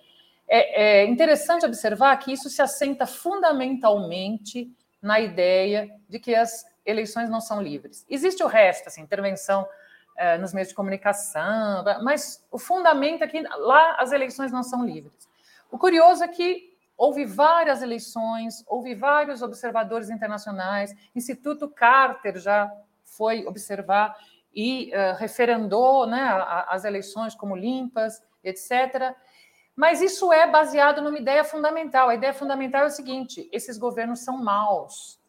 é, 0.46 1.00
é 1.00 1.06
interessante 1.06 1.64
observar 1.64 2.14
que 2.18 2.30
isso 2.30 2.50
se 2.50 2.60
assenta 2.60 3.06
fundamentalmente 3.06 4.70
na 5.00 5.18
ideia 5.20 5.90
de 6.06 6.18
que 6.18 6.34
as 6.34 6.66
eleições 6.84 7.30
não 7.30 7.40
são 7.40 7.62
livres. 7.62 8.04
Existe 8.10 8.42
o 8.42 8.46
resto, 8.46 8.88
assim, 8.88 9.00
intervenção 9.00 9.66
é, 10.18 10.36
nos 10.36 10.52
meios 10.52 10.68
de 10.68 10.74
comunicação, 10.74 11.82
mas 12.02 12.46
o 12.50 12.58
fundamento 12.58 13.24
é 13.24 13.26
que 13.26 13.40
lá 13.40 13.96
as 13.98 14.12
eleições 14.12 14.52
não 14.52 14.62
são 14.62 14.84
livres. 14.84 15.26
O 15.70 15.78
curioso 15.78 16.22
é 16.22 16.28
que 16.28 16.76
houve 16.94 17.24
várias 17.24 17.80
eleições, 17.80 18.62
houve 18.66 18.94
vários 18.94 19.40
observadores 19.40 20.10
internacionais, 20.10 20.94
Instituto 21.14 21.68
Carter 21.68 22.38
já 22.38 22.70
foi 23.02 23.46
observar 23.46 24.14
e 24.54 24.92
uh, 24.94 25.16
referendou 25.16 26.06
né, 26.06 26.22
as 26.68 26.84
eleições 26.84 27.34
como 27.34 27.56
limpas, 27.56 28.22
etc. 28.42 29.14
Mas 29.74 30.00
isso 30.00 30.32
é 30.32 30.46
baseado 30.48 31.02
numa 31.02 31.18
ideia 31.18 31.42
fundamental. 31.42 32.08
A 32.08 32.14
ideia 32.14 32.32
fundamental 32.32 32.84
é 32.84 32.86
o 32.86 32.90
seguinte: 32.90 33.48
esses 33.52 33.76
governos 33.76 34.20
são 34.20 34.38
maus. 34.42 35.20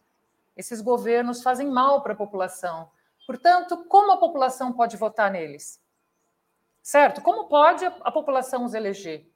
Esses 0.55 0.81
governos 0.81 1.41
fazem 1.41 1.67
mal 1.67 2.01
para 2.01 2.13
a 2.13 2.15
população. 2.17 2.89
Portanto, 3.25 3.85
como 3.89 4.11
a 4.11 4.17
população 4.17 4.71
pode 4.71 4.95
votar 4.95 5.31
neles? 5.31 5.81
Certo? 6.81 7.21
Como 7.21 7.47
pode 7.47 7.83
a 7.83 8.11
população 8.11 8.63
os 8.63 8.73
eleger? 8.73 9.27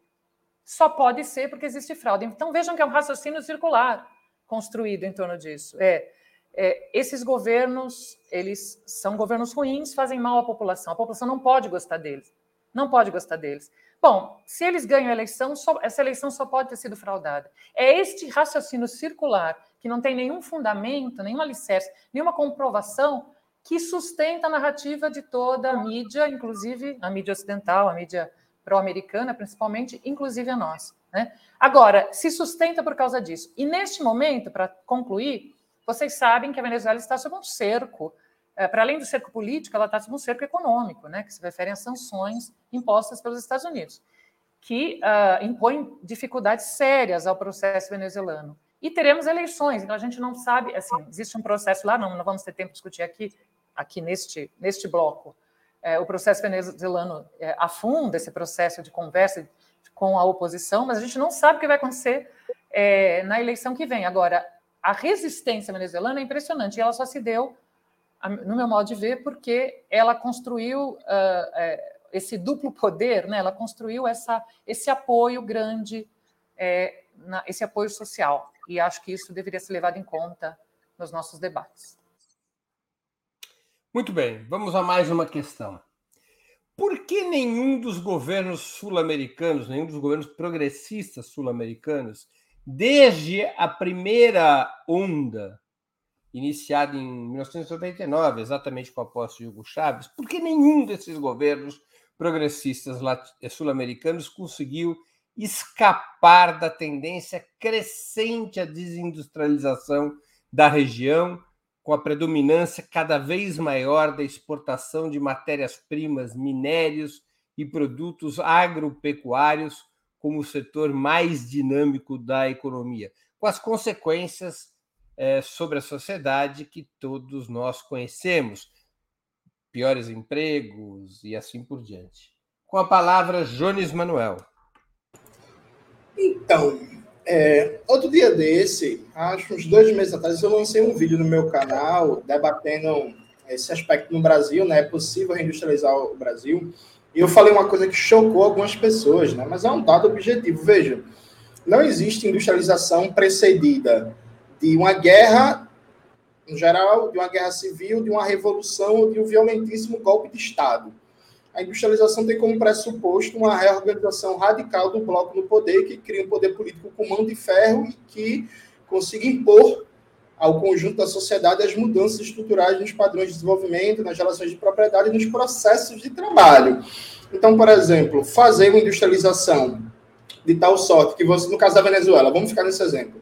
Só 0.63 0.87
pode 0.87 1.23
ser 1.23 1.49
porque 1.49 1.65
existe 1.65 1.95
fraude. 1.95 2.25
Então 2.25 2.51
vejam 2.51 2.75
que 2.75 2.81
é 2.81 2.85
um 2.85 2.91
raciocínio 2.91 3.41
circular 3.41 4.07
construído 4.45 5.03
em 5.03 5.11
torno 5.11 5.37
disso. 5.37 5.75
É, 5.81 6.13
é, 6.61 6.89
esses 6.93 7.23
governos, 7.23 8.19
eles 8.29 8.83
são 8.85 9.15
governos 9.15 9.53
ruins, 9.53 9.93
fazem 9.93 10.19
mal 10.19 10.39
à 10.39 10.43
população. 10.43 10.91
A 10.91 10.95
população 10.95 11.25
não 11.25 11.39
pode 11.39 11.69
gostar 11.69 11.95
deles. 11.95 12.33
Não 12.73 12.89
pode 12.89 13.09
gostar 13.09 13.37
deles. 13.37 13.71
Bom, 14.01 14.37
se 14.45 14.65
eles 14.65 14.83
ganham 14.83 15.07
a 15.07 15.13
eleição, 15.13 15.55
só, 15.55 15.79
essa 15.81 16.01
eleição 16.01 16.29
só 16.29 16.45
pode 16.45 16.67
ter 16.67 16.75
sido 16.75 16.97
fraudada. 16.97 17.49
É 17.73 17.97
este 17.97 18.27
raciocínio 18.27 18.89
circular, 18.89 19.57
que 19.79 19.87
não 19.87 20.01
tem 20.01 20.13
nenhum 20.13 20.41
fundamento, 20.41 21.23
nenhum 21.23 21.39
alicerce, 21.39 21.89
nenhuma 22.13 22.33
comprovação, 22.33 23.27
que 23.63 23.79
sustenta 23.79 24.47
a 24.47 24.49
narrativa 24.49 25.09
de 25.09 25.21
toda 25.21 25.71
a 25.71 25.81
mídia, 25.81 26.27
inclusive 26.27 26.97
a 27.01 27.09
mídia 27.09 27.31
ocidental, 27.31 27.87
a 27.87 27.93
mídia 27.93 28.29
pró-americana, 28.65 29.33
principalmente, 29.33 30.01
inclusive 30.03 30.49
a 30.49 30.57
nossa. 30.57 30.93
Né? 31.13 31.31
Agora, 31.57 32.09
se 32.11 32.29
sustenta 32.29 32.83
por 32.83 32.95
causa 32.95 33.21
disso. 33.21 33.49
E 33.55 33.65
neste 33.65 34.03
momento, 34.03 34.51
para 34.51 34.67
concluir, 34.67 35.55
vocês 35.89 36.13
sabem 36.13 36.51
que 36.51 36.59
a 36.59 36.63
Venezuela 36.63 36.99
está 36.99 37.17
sob 37.17 37.35
um 37.35 37.41
cerco. 37.41 38.13
É, 38.55 38.67
para 38.67 38.83
além 38.83 38.99
do 38.99 39.05
cerco 39.05 39.31
político, 39.31 39.75
ela 39.75 39.85
está 39.85 39.99
sob 39.99 40.13
um 40.13 40.19
cerco 40.19 40.43
econômico, 40.43 41.07
né, 41.07 41.23
que 41.23 41.33
se 41.33 41.41
refere 41.41 41.71
às 41.71 41.79
sanções 41.79 42.53
impostas 42.71 43.19
pelos 43.21 43.39
Estados 43.39 43.65
Unidos, 43.65 43.99
que 44.61 44.99
uh, 45.01 45.43
impõem 45.43 45.97
dificuldades 46.03 46.65
sérias 46.65 47.25
ao 47.25 47.35
processo 47.35 47.89
venezuelano. 47.89 48.55
E 48.79 48.91
teremos 48.91 49.25
eleições, 49.25 49.81
então 49.81 49.95
a 49.95 49.99
gente 49.99 50.19
não 50.19 50.35
sabe, 50.35 50.75
assim, 50.75 50.95
existe 51.07 51.35
um 51.35 51.41
processo 51.41 51.87
lá, 51.87 51.97
não, 51.97 52.15
não 52.15 52.23
vamos 52.23 52.43
ter 52.43 52.53
tempo 52.53 52.69
de 52.69 52.73
discutir 52.73 53.01
aqui, 53.01 53.33
aqui 53.75 53.99
neste, 53.99 54.51
neste 54.59 54.87
bloco. 54.87 55.35
É, 55.81 55.97
o 55.97 56.05
processo 56.05 56.41
venezuelano 56.41 57.27
é, 57.39 57.55
afunda 57.57 58.17
esse 58.17 58.29
processo 58.29 58.83
de 58.83 58.91
conversa 58.91 59.49
com 59.95 60.19
a 60.19 60.23
oposição, 60.23 60.85
mas 60.85 60.99
a 60.99 61.01
gente 61.01 61.17
não 61.17 61.31
sabe 61.31 61.57
o 61.57 61.59
que 61.59 61.67
vai 61.67 61.77
acontecer 61.77 62.29
é, 62.69 63.23
na 63.23 63.39
eleição 63.39 63.75
que 63.75 63.87
vem. 63.87 64.05
Agora, 64.05 64.45
a 64.81 64.91
resistência 64.91 65.73
venezuelana 65.73 66.19
é 66.19 66.23
impressionante 66.23 66.77
e 66.77 66.81
ela 66.81 66.93
só 66.93 67.05
se 67.05 67.19
deu, 67.19 67.55
no 68.45 68.55
meu 68.55 68.67
modo 68.67 68.87
de 68.87 68.95
ver, 68.95 69.23
porque 69.23 69.83
ela 69.89 70.15
construiu 70.15 70.91
uh, 70.91 71.99
esse 72.11 72.37
duplo 72.37 72.71
poder, 72.71 73.27
né? 73.27 73.37
ela 73.37 73.51
construiu 73.51 74.07
essa, 74.07 74.43
esse 74.65 74.89
apoio 74.89 75.41
grande, 75.41 76.07
é, 76.57 77.03
na, 77.15 77.43
esse 77.47 77.63
apoio 77.63 77.89
social. 77.89 78.51
E 78.67 78.79
acho 78.79 79.01
que 79.03 79.13
isso 79.13 79.33
deveria 79.33 79.59
ser 79.59 79.73
levado 79.73 79.97
em 79.97 80.03
conta 80.03 80.57
nos 80.97 81.11
nossos 81.11 81.39
debates. 81.39 81.97
Muito 83.93 84.13
bem, 84.13 84.45
vamos 84.45 84.75
a 84.75 84.83
mais 84.83 85.09
uma 85.09 85.25
questão. 85.25 85.81
Por 86.75 87.05
que 87.05 87.23
nenhum 87.23 87.79
dos 87.79 87.99
governos 87.99 88.61
sul-americanos, 88.61 89.67
nenhum 89.67 89.85
dos 89.85 89.97
governos 89.97 90.27
progressistas 90.27 91.25
sul-americanos, 91.27 92.27
desde 92.71 93.41
a 93.57 93.67
primeira 93.67 94.71
onda, 94.87 95.59
iniciada 96.31 96.95
em 96.95 97.29
1999, 97.31 98.41
exatamente 98.41 98.91
com 98.91 99.01
a 99.01 99.05
posse 99.07 99.39
de 99.39 99.47
Hugo 99.47 99.63
Chávez, 99.63 100.07
porque 100.07 100.39
nenhum 100.39 100.85
desses 100.85 101.17
governos 101.17 101.81
progressistas 102.15 102.99
sul-americanos 103.49 104.29
conseguiu 104.29 104.95
escapar 105.35 106.59
da 106.59 106.69
tendência 106.69 107.43
crescente 107.59 108.59
à 108.59 108.65
desindustrialização 108.65 110.13
da 110.53 110.67
região, 110.67 111.41
com 111.81 111.93
a 111.93 111.97
predominância 111.97 112.87
cada 112.87 113.17
vez 113.17 113.57
maior 113.57 114.15
da 114.15 114.21
exportação 114.21 115.09
de 115.09 115.19
matérias-primas, 115.19 116.35
minérios 116.35 117.23
e 117.57 117.65
produtos 117.65 118.39
agropecuários 118.39 119.88
como 120.19 120.39
o 120.39 120.43
setor 120.43 120.93
mais 120.93 121.49
dinâmico 121.49 122.17
da 122.17 122.49
economia, 122.49 123.11
com 123.39 123.47
as 123.47 123.57
consequências 123.57 124.67
é, 125.17 125.41
sobre 125.41 125.79
a 125.79 125.81
sociedade 125.81 126.65
que 126.65 126.87
todos 126.99 127.47
nós 127.47 127.81
conhecemos, 127.81 128.69
piores 129.71 130.09
empregos 130.09 131.23
e 131.23 131.35
assim 131.35 131.63
por 131.63 131.81
diante. 131.81 132.31
Com 132.67 132.77
a 132.77 132.87
palavra, 132.87 133.45
Jones 133.45 133.91
Manuel. 133.91 134.37
Então, 136.17 136.79
é, 137.25 137.79
outro 137.87 138.09
dia 138.09 138.35
desse, 138.35 139.05
acho 139.15 139.53
uns 139.53 139.65
dois 139.65 139.95
meses 139.95 140.13
atrás, 140.13 140.41
eu 140.41 140.49
lancei 140.49 140.81
um 140.81 140.95
vídeo 140.95 141.17
no 141.17 141.25
meu 141.25 141.49
canal 141.49 142.21
debatendo 142.25 143.13
esse 143.47 143.71
aspecto 143.71 144.13
no 144.13 144.21
Brasil, 144.21 144.65
né? 144.65 144.79
É 144.79 144.83
possível 144.83 145.35
reindustrializar 145.35 145.95
o 145.95 146.15
Brasil. 146.15 146.73
E 147.13 147.19
eu 147.19 147.27
falei 147.27 147.51
uma 147.51 147.67
coisa 147.67 147.87
que 147.87 147.95
chocou 147.95 148.43
algumas 148.43 148.75
pessoas, 148.75 149.33
né? 149.33 149.45
mas 149.49 149.65
é 149.65 149.71
um 149.71 149.81
dado 149.81 150.07
objetivo. 150.07 150.63
Veja, 150.63 151.03
não 151.65 151.81
existe 151.81 152.27
industrialização 152.27 153.11
precedida 153.11 154.15
de 154.61 154.75
uma 154.77 154.93
guerra, 154.93 155.69
em 156.47 156.57
geral, 156.57 157.11
de 157.11 157.17
uma 157.17 157.27
guerra 157.27 157.51
civil, 157.51 158.03
de 158.03 158.09
uma 158.09 158.25
revolução 158.25 158.95
ou 158.95 159.11
de 159.11 159.19
um 159.19 159.25
violentíssimo 159.25 159.99
golpe 159.99 160.29
de 160.29 160.37
Estado. 160.37 160.93
A 161.53 161.63
industrialização 161.63 162.25
tem 162.25 162.37
como 162.37 162.57
pressuposto 162.59 163.37
uma 163.37 163.57
reorganização 163.57 164.37
radical 164.37 164.91
do 164.91 164.99
bloco 164.99 165.35
no 165.35 165.43
poder, 165.43 165.83
que 165.83 165.97
cria 165.97 166.23
um 166.23 166.29
poder 166.29 166.55
político 166.55 166.91
com 166.95 167.07
mão 167.07 167.25
de 167.25 167.35
ferro 167.35 167.85
e 167.85 167.93
que 168.07 168.47
consiga 168.87 169.25
impor 169.25 169.85
ao 170.39 170.61
conjunto 170.61 170.95
da 170.95 171.05
sociedade 171.05 171.61
as 171.61 171.75
mudanças 171.75 172.21
estruturais 172.21 172.79
nos 172.79 172.93
padrões 172.93 173.27
de 173.27 173.33
desenvolvimento, 173.33 174.01
nas 174.01 174.17
relações 174.17 174.49
de 174.49 174.55
propriedade 174.55 175.09
e 175.09 175.13
nos 175.13 175.25
processos 175.25 176.01
de 176.01 176.09
trabalho. 176.09 176.83
Então, 177.31 177.57
por 177.57 177.67
exemplo, 177.67 178.23
fazer 178.23 178.69
uma 178.69 178.79
industrialização 178.79 179.81
de 180.45 180.55
tal 180.55 180.77
sorte 180.77 181.15
que 181.15 181.25
você, 181.25 181.49
no 181.49 181.57
caso 181.57 181.75
da 181.75 181.81
Venezuela, 181.81 182.31
vamos 182.31 182.49
ficar 182.49 182.63
nesse 182.63 182.81
exemplo, 182.81 183.21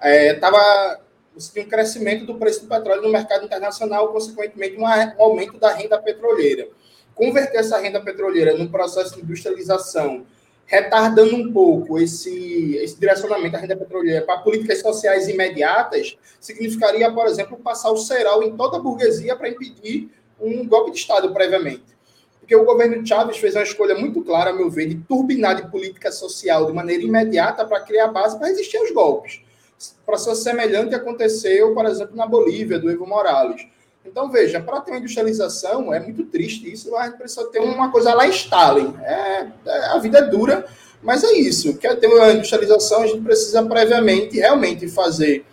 é, 0.00 0.34
tava, 0.34 1.00
você 1.34 1.52
tinha 1.52 1.64
um 1.64 1.68
crescimento 1.68 2.26
do 2.26 2.34
preço 2.34 2.60
do 2.60 2.68
petróleo 2.68 3.02
no 3.02 3.08
mercado 3.08 3.44
internacional, 3.44 4.08
consequentemente 4.12 4.76
um 4.76 4.86
aumento 4.86 5.58
da 5.58 5.72
renda 5.72 5.98
petroleira. 5.98 6.68
Converter 7.14 7.58
essa 7.58 7.78
renda 7.78 8.00
petroleira 8.00 8.56
num 8.56 8.68
processo 8.68 9.16
de 9.16 9.22
industrialização 9.22 10.24
retardando 10.68 11.34
um 11.34 11.50
pouco 11.50 11.98
esse, 11.98 12.76
esse 12.76 13.00
direcionamento 13.00 13.52
da 13.52 13.58
renda 13.58 13.74
petroleira 13.74 14.20
para 14.24 14.38
políticas 14.40 14.80
sociais 14.82 15.26
imediatas, 15.26 16.16
significaria, 16.38 17.10
por 17.10 17.26
exemplo, 17.26 17.56
passar 17.56 17.90
o 17.90 17.96
ceral 17.96 18.42
em 18.42 18.54
toda 18.54 18.76
a 18.76 18.80
burguesia 18.80 19.34
para 19.34 19.48
impedir 19.48 20.10
um 20.38 20.68
golpe 20.68 20.92
de 20.92 20.98
Estado 20.98 21.32
previamente. 21.32 21.96
Porque 22.38 22.54
o 22.54 22.66
governo 22.66 23.04
Chávez 23.04 23.38
fez 23.38 23.54
uma 23.54 23.62
escolha 23.62 23.94
muito 23.94 24.22
clara, 24.22 24.50
a 24.50 24.52
meu 24.52 24.70
ver, 24.70 24.88
de 24.88 24.96
turbinar 24.96 25.56
de 25.56 25.70
política 25.70 26.12
social 26.12 26.66
de 26.66 26.72
maneira 26.72 27.02
imediata 27.02 27.64
para 27.64 27.80
criar 27.80 28.08
base 28.08 28.38
para 28.38 28.48
resistir 28.48 28.76
aos 28.76 28.90
golpes. 28.90 29.40
O 30.02 30.04
processo 30.04 30.42
semelhante 30.42 30.94
aconteceu, 30.94 31.74
por 31.74 31.86
exemplo, 31.86 32.14
na 32.14 32.26
Bolívia, 32.26 32.78
do 32.78 32.90
Evo 32.90 33.06
Morales. 33.06 33.66
Então, 34.10 34.30
veja, 34.30 34.60
para 34.60 34.80
ter 34.80 34.92
uma 34.92 34.98
industrialização, 34.98 35.92
é 35.92 36.00
muito 36.00 36.24
triste 36.24 36.70
isso, 36.70 36.94
a 36.96 37.06
gente 37.06 37.18
precisa 37.18 37.46
ter 37.48 37.60
uma 37.60 37.90
coisa 37.90 38.14
lá 38.14 38.26
em 38.26 38.30
Stalin. 38.30 38.94
É, 39.02 39.46
é, 39.66 39.86
a 39.86 39.98
vida 39.98 40.18
é 40.18 40.22
dura, 40.22 40.66
mas 41.02 41.22
é 41.22 41.32
isso. 41.32 41.76
Quer 41.76 41.98
ter 42.00 42.06
uma 42.06 42.32
industrialização, 42.32 43.02
a 43.02 43.06
gente 43.06 43.22
precisa 43.22 43.62
previamente, 43.62 44.38
realmente, 44.38 44.88
fazer 44.88 45.44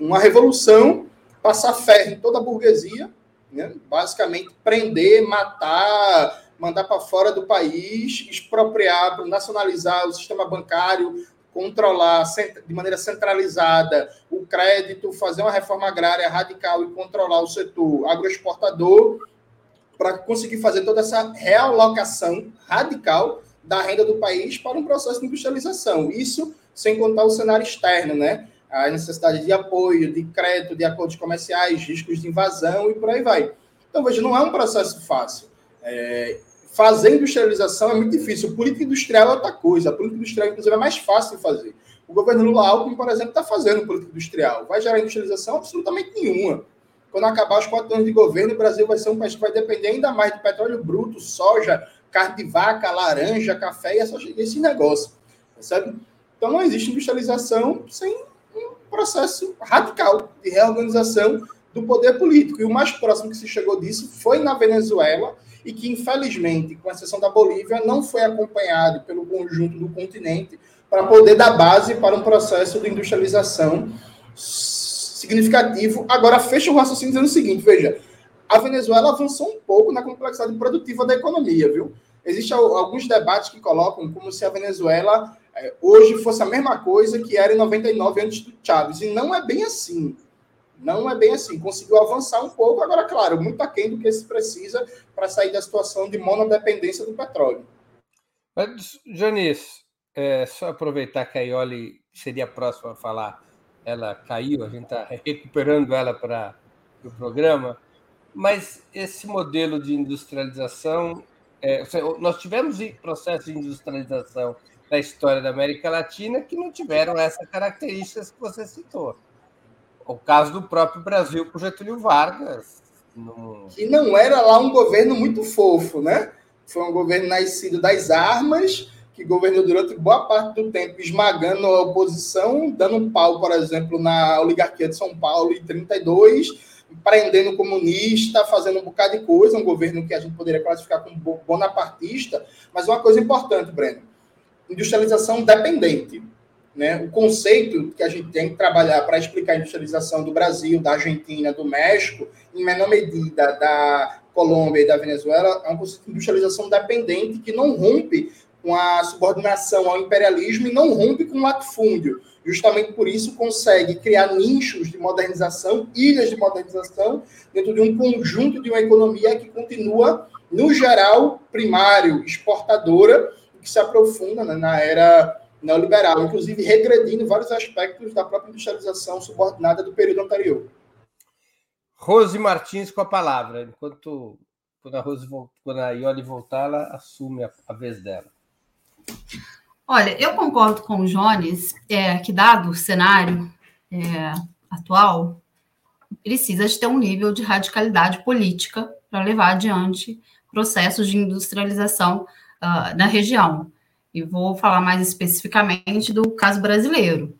uma 0.00 0.18
revolução, 0.18 1.06
passar 1.42 1.74
ferro 1.74 2.12
em 2.12 2.20
toda 2.20 2.38
a 2.38 2.42
burguesia, 2.42 3.10
né? 3.52 3.72
basicamente 3.88 4.50
prender, 4.62 5.26
matar, 5.26 6.42
mandar 6.58 6.84
para 6.84 7.00
fora 7.00 7.32
do 7.32 7.46
país, 7.46 8.26
expropriar, 8.30 9.24
nacionalizar 9.26 10.06
o 10.06 10.12
sistema 10.12 10.48
bancário, 10.48 11.26
controlar 11.54 12.24
de 12.66 12.74
maneira 12.74 12.98
centralizada 12.98 14.10
o 14.28 14.44
crédito, 14.44 15.12
fazer 15.12 15.40
uma 15.42 15.52
reforma 15.52 15.86
agrária 15.86 16.28
radical 16.28 16.82
e 16.82 16.90
controlar 16.90 17.40
o 17.40 17.46
setor 17.46 18.06
agroexportador 18.08 19.26
para 19.96 20.18
conseguir 20.18 20.58
fazer 20.58 20.82
toda 20.82 21.00
essa 21.00 21.32
realocação 21.32 22.52
radical 22.66 23.42
da 23.62 23.80
renda 23.80 24.04
do 24.04 24.16
país 24.16 24.58
para 24.58 24.76
um 24.76 24.84
processo 24.84 25.20
de 25.20 25.26
industrialização. 25.26 26.10
Isso 26.10 26.52
sem 26.74 26.98
contar 26.98 27.24
o 27.24 27.30
cenário 27.30 27.62
externo, 27.62 28.14
né? 28.14 28.48
A 28.68 28.90
necessidade 28.90 29.44
de 29.44 29.52
apoio, 29.52 30.12
de 30.12 30.24
crédito, 30.24 30.74
de 30.74 30.84
acordos 30.84 31.14
comerciais, 31.14 31.84
riscos 31.84 32.20
de 32.20 32.26
invasão 32.26 32.90
e 32.90 32.94
por 32.94 33.08
aí 33.08 33.22
vai. 33.22 33.52
Então, 33.88 34.02
veja, 34.02 34.20
não 34.20 34.36
é 34.36 34.40
um 34.40 34.50
processo 34.50 35.00
fácil. 35.06 35.46
É, 35.80 36.40
fazer 36.74 37.14
industrialização 37.14 37.92
é 37.92 37.94
muito 37.94 38.10
difícil. 38.10 38.54
Política 38.54 38.84
industrial 38.84 39.28
é 39.28 39.34
outra 39.34 39.52
coisa. 39.52 39.90
A 39.90 39.92
política 39.92 40.18
industrial, 40.18 40.48
inclusive, 40.48 40.74
é 40.74 40.78
mais 40.78 40.98
fácil 40.98 41.36
de 41.36 41.42
fazer. 41.42 41.74
O 42.06 42.12
governo 42.12 42.44
Lula 42.44 42.68
Alckmin, 42.68 42.96
por 42.96 43.08
exemplo, 43.08 43.28
está 43.28 43.44
fazendo 43.44 43.86
política 43.86 44.10
industrial. 44.10 44.66
Vai 44.66 44.80
gerar 44.80 44.98
industrialização? 44.98 45.56
Absolutamente 45.56 46.10
nenhuma. 46.14 46.64
Quando 47.12 47.24
acabar 47.24 47.60
os 47.60 47.66
quatro 47.66 47.94
anos 47.94 48.04
de 48.04 48.12
governo, 48.12 48.54
o 48.54 48.58
Brasil 48.58 48.86
vai 48.88 48.98
ser 48.98 49.08
um 49.10 49.16
país 49.16 49.36
que 49.36 49.40
vai 49.40 49.52
depender 49.52 49.88
ainda 49.88 50.12
mais 50.12 50.32
de 50.32 50.42
petróleo 50.42 50.82
bruto, 50.82 51.20
soja, 51.20 51.86
carne 52.10 52.36
de 52.36 52.44
vaca, 52.50 52.90
laranja, 52.90 53.54
café 53.54 53.96
e 53.96 54.00
esse 54.36 54.58
negócio. 54.58 55.12
Percebe? 55.54 55.94
Então 56.36 56.50
não 56.50 56.60
existe 56.60 56.90
industrialização 56.90 57.84
sem 57.88 58.12
um 58.54 58.72
processo 58.90 59.54
radical 59.60 60.32
de 60.42 60.50
reorganização 60.50 61.46
do 61.72 61.84
poder 61.84 62.18
político. 62.18 62.60
E 62.60 62.64
o 62.64 62.70
mais 62.70 62.90
próximo 62.90 63.30
que 63.30 63.36
se 63.36 63.46
chegou 63.46 63.80
disso 63.80 64.10
foi 64.10 64.40
na 64.40 64.54
Venezuela, 64.54 65.36
e 65.64 65.72
que, 65.72 65.90
infelizmente, 65.90 66.76
com 66.76 66.90
exceção 66.90 67.18
da 67.18 67.30
Bolívia, 67.30 67.82
não 67.84 68.02
foi 68.02 68.22
acompanhado 68.22 69.00
pelo 69.02 69.24
conjunto 69.24 69.78
do 69.78 69.88
continente 69.88 70.58
para 70.90 71.04
poder 71.04 71.34
dar 71.34 71.56
base 71.56 71.94
para 71.96 72.14
um 72.14 72.22
processo 72.22 72.78
de 72.80 72.88
industrialização 72.88 73.88
significativo. 74.34 76.04
Agora, 76.08 76.38
fecha 76.38 76.70
o 76.70 76.76
raciocínio 76.76 77.12
dizendo 77.12 77.26
o 77.26 77.32
seguinte: 77.32 77.64
veja, 77.64 78.00
a 78.48 78.58
Venezuela 78.58 79.10
avançou 79.10 79.48
um 79.48 79.60
pouco 79.66 79.92
na 79.92 80.02
complexidade 80.02 80.56
produtiva 80.56 81.06
da 81.06 81.14
economia, 81.14 81.72
viu? 81.72 81.92
Existem 82.24 82.56
alguns 82.56 83.06
debates 83.06 83.50
que 83.50 83.60
colocam 83.60 84.10
como 84.12 84.32
se 84.32 84.44
a 84.44 84.50
Venezuela 84.50 85.36
é, 85.54 85.74
hoje 85.80 86.22
fosse 86.22 86.42
a 86.42 86.46
mesma 86.46 86.78
coisa 86.78 87.18
que 87.22 87.36
era 87.36 87.52
em 87.52 87.56
99 87.56 88.20
antes 88.20 88.40
do 88.40 88.52
Chávez, 88.62 89.00
e 89.02 89.10
não 89.10 89.34
é 89.34 89.44
bem 89.44 89.62
assim. 89.62 90.16
Não 90.78 91.08
é 91.10 91.14
bem 91.14 91.32
assim. 91.32 91.58
Conseguiu 91.58 91.98
avançar 91.98 92.42
um 92.42 92.50
pouco, 92.50 92.82
agora, 92.82 93.04
claro, 93.04 93.40
muito 93.40 93.60
aquém 93.60 93.90
do 93.90 93.98
que 93.98 94.10
se 94.10 94.24
precisa 94.24 94.86
para 95.14 95.28
sair 95.28 95.52
da 95.52 95.62
situação 95.62 96.08
de 96.08 96.18
monodependência 96.18 97.06
do 97.06 97.12
petróleo. 97.12 97.66
Mas, 98.56 98.98
Jonis, 99.06 99.84
é, 100.14 100.46
só 100.46 100.68
aproveitar 100.68 101.26
que 101.26 101.38
a 101.38 101.42
Ioli 101.42 102.00
seria 102.12 102.44
a 102.44 102.48
próxima 102.48 102.92
a 102.92 102.96
falar, 102.96 103.42
ela 103.84 104.14
caiu, 104.14 104.64
a 104.64 104.68
gente 104.68 104.84
está 104.84 105.04
recuperando 105.24 105.94
ela 105.94 106.14
para 106.14 106.54
o 106.98 107.08
pro 107.08 107.18
programa, 107.18 107.78
mas 108.32 108.82
esse 108.94 109.26
modelo 109.26 109.80
de 109.80 109.94
industrialização, 109.94 111.22
é, 111.60 111.82
nós 112.18 112.38
tivemos 112.38 112.78
processos 113.00 113.46
de 113.46 113.58
industrialização 113.58 114.56
da 114.90 114.98
história 114.98 115.42
da 115.42 115.50
América 115.50 115.90
Latina 115.90 116.40
que 116.40 116.56
não 116.56 116.70
tiveram 116.70 117.16
essas 117.18 117.48
características 117.48 118.30
que 118.30 118.40
você 118.40 118.66
citou. 118.66 119.16
O 120.06 120.16
caso 120.16 120.52
do 120.52 120.62
próprio 120.62 121.02
Brasil 121.02 121.46
com 121.46 121.58
Getúlio 121.58 121.98
Vargas. 121.98 122.82
No... 123.16 123.68
Que 123.68 123.86
não 123.86 124.16
era 124.16 124.40
lá 124.40 124.58
um 124.58 124.70
governo 124.70 125.14
muito 125.14 125.42
fofo, 125.42 126.00
né? 126.00 126.32
Foi 126.66 126.82
um 126.82 126.92
governo 126.92 127.28
nascido 127.28 127.80
das 127.80 128.10
armas, 128.10 128.90
que 129.14 129.24
governou 129.24 129.64
durante 129.64 129.94
boa 129.94 130.26
parte 130.26 130.60
do 130.60 130.70
tempo 130.70 131.00
esmagando 131.00 131.66
a 131.66 131.82
oposição, 131.82 132.70
dando 132.70 132.96
um 132.96 133.10
pau, 133.10 133.40
por 133.40 133.52
exemplo, 133.52 133.98
na 133.98 134.40
oligarquia 134.40 134.88
de 134.88 134.96
São 134.96 135.16
Paulo 135.16 135.52
em 135.52 135.62
32, 135.62 136.48
prendendo 137.02 137.56
comunista, 137.56 138.44
fazendo 138.44 138.80
um 138.80 138.84
bocado 138.84 139.18
de 139.18 139.24
coisa, 139.24 139.56
um 139.56 139.64
governo 139.64 140.06
que 140.06 140.14
a 140.14 140.20
gente 140.20 140.34
poderia 140.34 140.62
classificar 140.62 141.02
como 141.02 141.40
bonapartista, 141.46 142.44
mas 142.72 142.88
uma 142.88 143.00
coisa 143.00 143.20
importante, 143.20 143.70
Breno, 143.70 144.02
industrialização 144.68 145.42
dependente. 145.42 146.22
Né? 146.74 146.96
O 146.96 147.10
conceito 147.10 147.92
que 147.96 148.02
a 148.02 148.08
gente 148.08 148.30
tem 148.32 148.48
que 148.48 148.56
trabalhar 148.56 149.02
para 149.02 149.18
explicar 149.18 149.52
a 149.52 149.56
industrialização 149.56 150.24
do 150.24 150.32
Brasil, 150.32 150.80
da 150.80 150.92
Argentina, 150.92 151.52
do 151.52 151.64
México, 151.64 152.26
em 152.54 152.64
menor 152.64 152.88
medida 152.88 153.52
da 153.52 154.20
Colômbia 154.32 154.82
e 154.82 154.86
da 154.86 154.96
Venezuela, 154.96 155.62
é 155.64 155.70
um 155.70 155.76
conceito 155.76 156.04
de 156.04 156.10
industrialização 156.10 156.68
dependente 156.68 157.38
que 157.38 157.52
não 157.52 157.76
rompe 157.76 158.32
com 158.60 158.74
a 158.74 159.04
subordinação 159.04 159.88
ao 159.88 160.00
imperialismo 160.00 160.66
e 160.66 160.72
não 160.72 160.94
rompe 160.94 161.26
com 161.26 161.38
o 161.38 161.42
latifúndio. 161.42 162.20
Justamente 162.44 162.92
por 162.92 163.06
isso 163.06 163.36
consegue 163.36 163.94
criar 163.96 164.34
nichos 164.34 164.90
de 164.90 164.98
modernização, 164.98 165.88
ilhas 165.94 166.30
de 166.30 166.36
modernização, 166.36 167.22
dentro 167.52 167.72
de 167.72 167.80
um 167.80 167.96
conjunto 167.96 168.62
de 168.62 168.70
uma 168.70 168.80
economia 168.80 169.36
que 169.36 169.48
continua, 169.48 170.28
no 170.50 170.72
geral, 170.74 171.40
primário, 171.52 172.24
exportadora, 172.24 173.32
que 173.62 173.70
se 173.70 173.78
aprofunda 173.78 174.44
né, 174.44 174.54
na 174.54 174.80
era 174.80 175.40
neoliberal, 175.64 176.24
inclusive 176.24 176.62
regredindo 176.62 177.26
vários 177.26 177.50
aspectos 177.50 178.12
da 178.12 178.24
própria 178.24 178.50
industrialização 178.50 179.20
subordinada 179.20 179.82
do 179.82 179.92
período 179.92 180.20
anterior. 180.20 180.68
Rose 181.94 182.38
Martins 182.38 182.90
com 182.90 183.00
a 183.00 183.06
palavra, 183.06 183.62
enquanto 183.62 184.38
quando 184.82 184.96
a, 184.96 185.00
Rose, 185.00 185.26
quando 185.64 185.80
a 185.80 185.90
Ioli 185.92 186.22
voltar, 186.22 186.66
ela 186.66 186.84
assume 186.88 187.42
a, 187.42 187.50
a 187.66 187.72
vez 187.72 188.02
dela. 188.02 188.26
Olha, 189.88 190.20
eu 190.20 190.34
concordo 190.34 190.82
com 190.82 191.00
o 191.00 191.06
Jones 191.06 191.74
é, 191.88 192.18
que, 192.18 192.32
dado 192.32 192.70
o 192.70 192.74
cenário 192.74 193.50
é, 193.90 194.32
atual, 194.70 195.40
precisa 196.22 196.66
de 196.66 196.78
ter 196.78 196.86
um 196.86 196.98
nível 196.98 197.32
de 197.32 197.42
radicalidade 197.42 198.22
política 198.24 198.90
para 199.10 199.24
levar 199.24 199.52
adiante 199.52 200.20
processos 200.52 201.08
de 201.08 201.16
industrialização 201.16 202.26
uh, 202.62 202.96
na 202.96 203.06
região. 203.06 203.70
E 204.14 204.22
vou 204.22 204.56
falar 204.56 204.80
mais 204.80 205.06
especificamente 205.06 206.12
do 206.12 206.30
caso 206.30 206.60
brasileiro. 206.60 207.36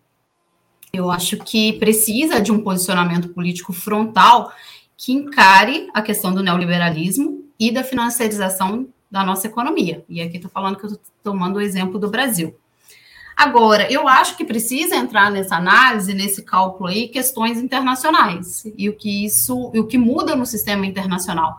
Eu 0.93 1.11
acho 1.11 1.37
que 1.39 1.75
precisa 1.75 2.41
de 2.41 2.53
um 2.53 2.61
posicionamento 2.61 3.29
político 3.29 3.73
frontal 3.73 4.53
que 4.97 5.13
encare 5.13 5.89
a 5.95 6.03
questão 6.03 6.35
do 6.35 6.43
neoliberalismo 6.43 7.45
e 7.59 7.71
da 7.71 7.85
financiarização 7.85 8.89
da 9.11 9.25
nossa 9.25 9.47
economia. 9.47 10.05
E 10.09 10.21
aqui 10.21 10.37
estou 10.37 10.51
falando 10.51 10.77
que 10.77 10.87
estou 10.87 11.01
tomando 11.23 11.57
o 11.57 11.61
exemplo 11.61 11.99
do 11.99 12.11
Brasil. 12.11 12.57
Agora, 13.37 13.91
eu 13.91 14.07
acho 14.07 14.37
que 14.37 14.45
precisa 14.45 14.95
entrar 14.95 15.31
nessa 15.31 15.57
análise, 15.57 16.15
nesse 16.15 16.43
cálculo 16.43 16.89
aí, 16.89 17.09
questões 17.09 17.59
internacionais 17.59 18.65
e 18.77 18.89
o 18.89 18.97
que 18.97 19.25
isso, 19.25 19.57
o 19.75 19.85
que 19.85 19.99
muda 19.99 20.37
no 20.37 20.47
sistema 20.47 20.87
internacional 20.87 21.59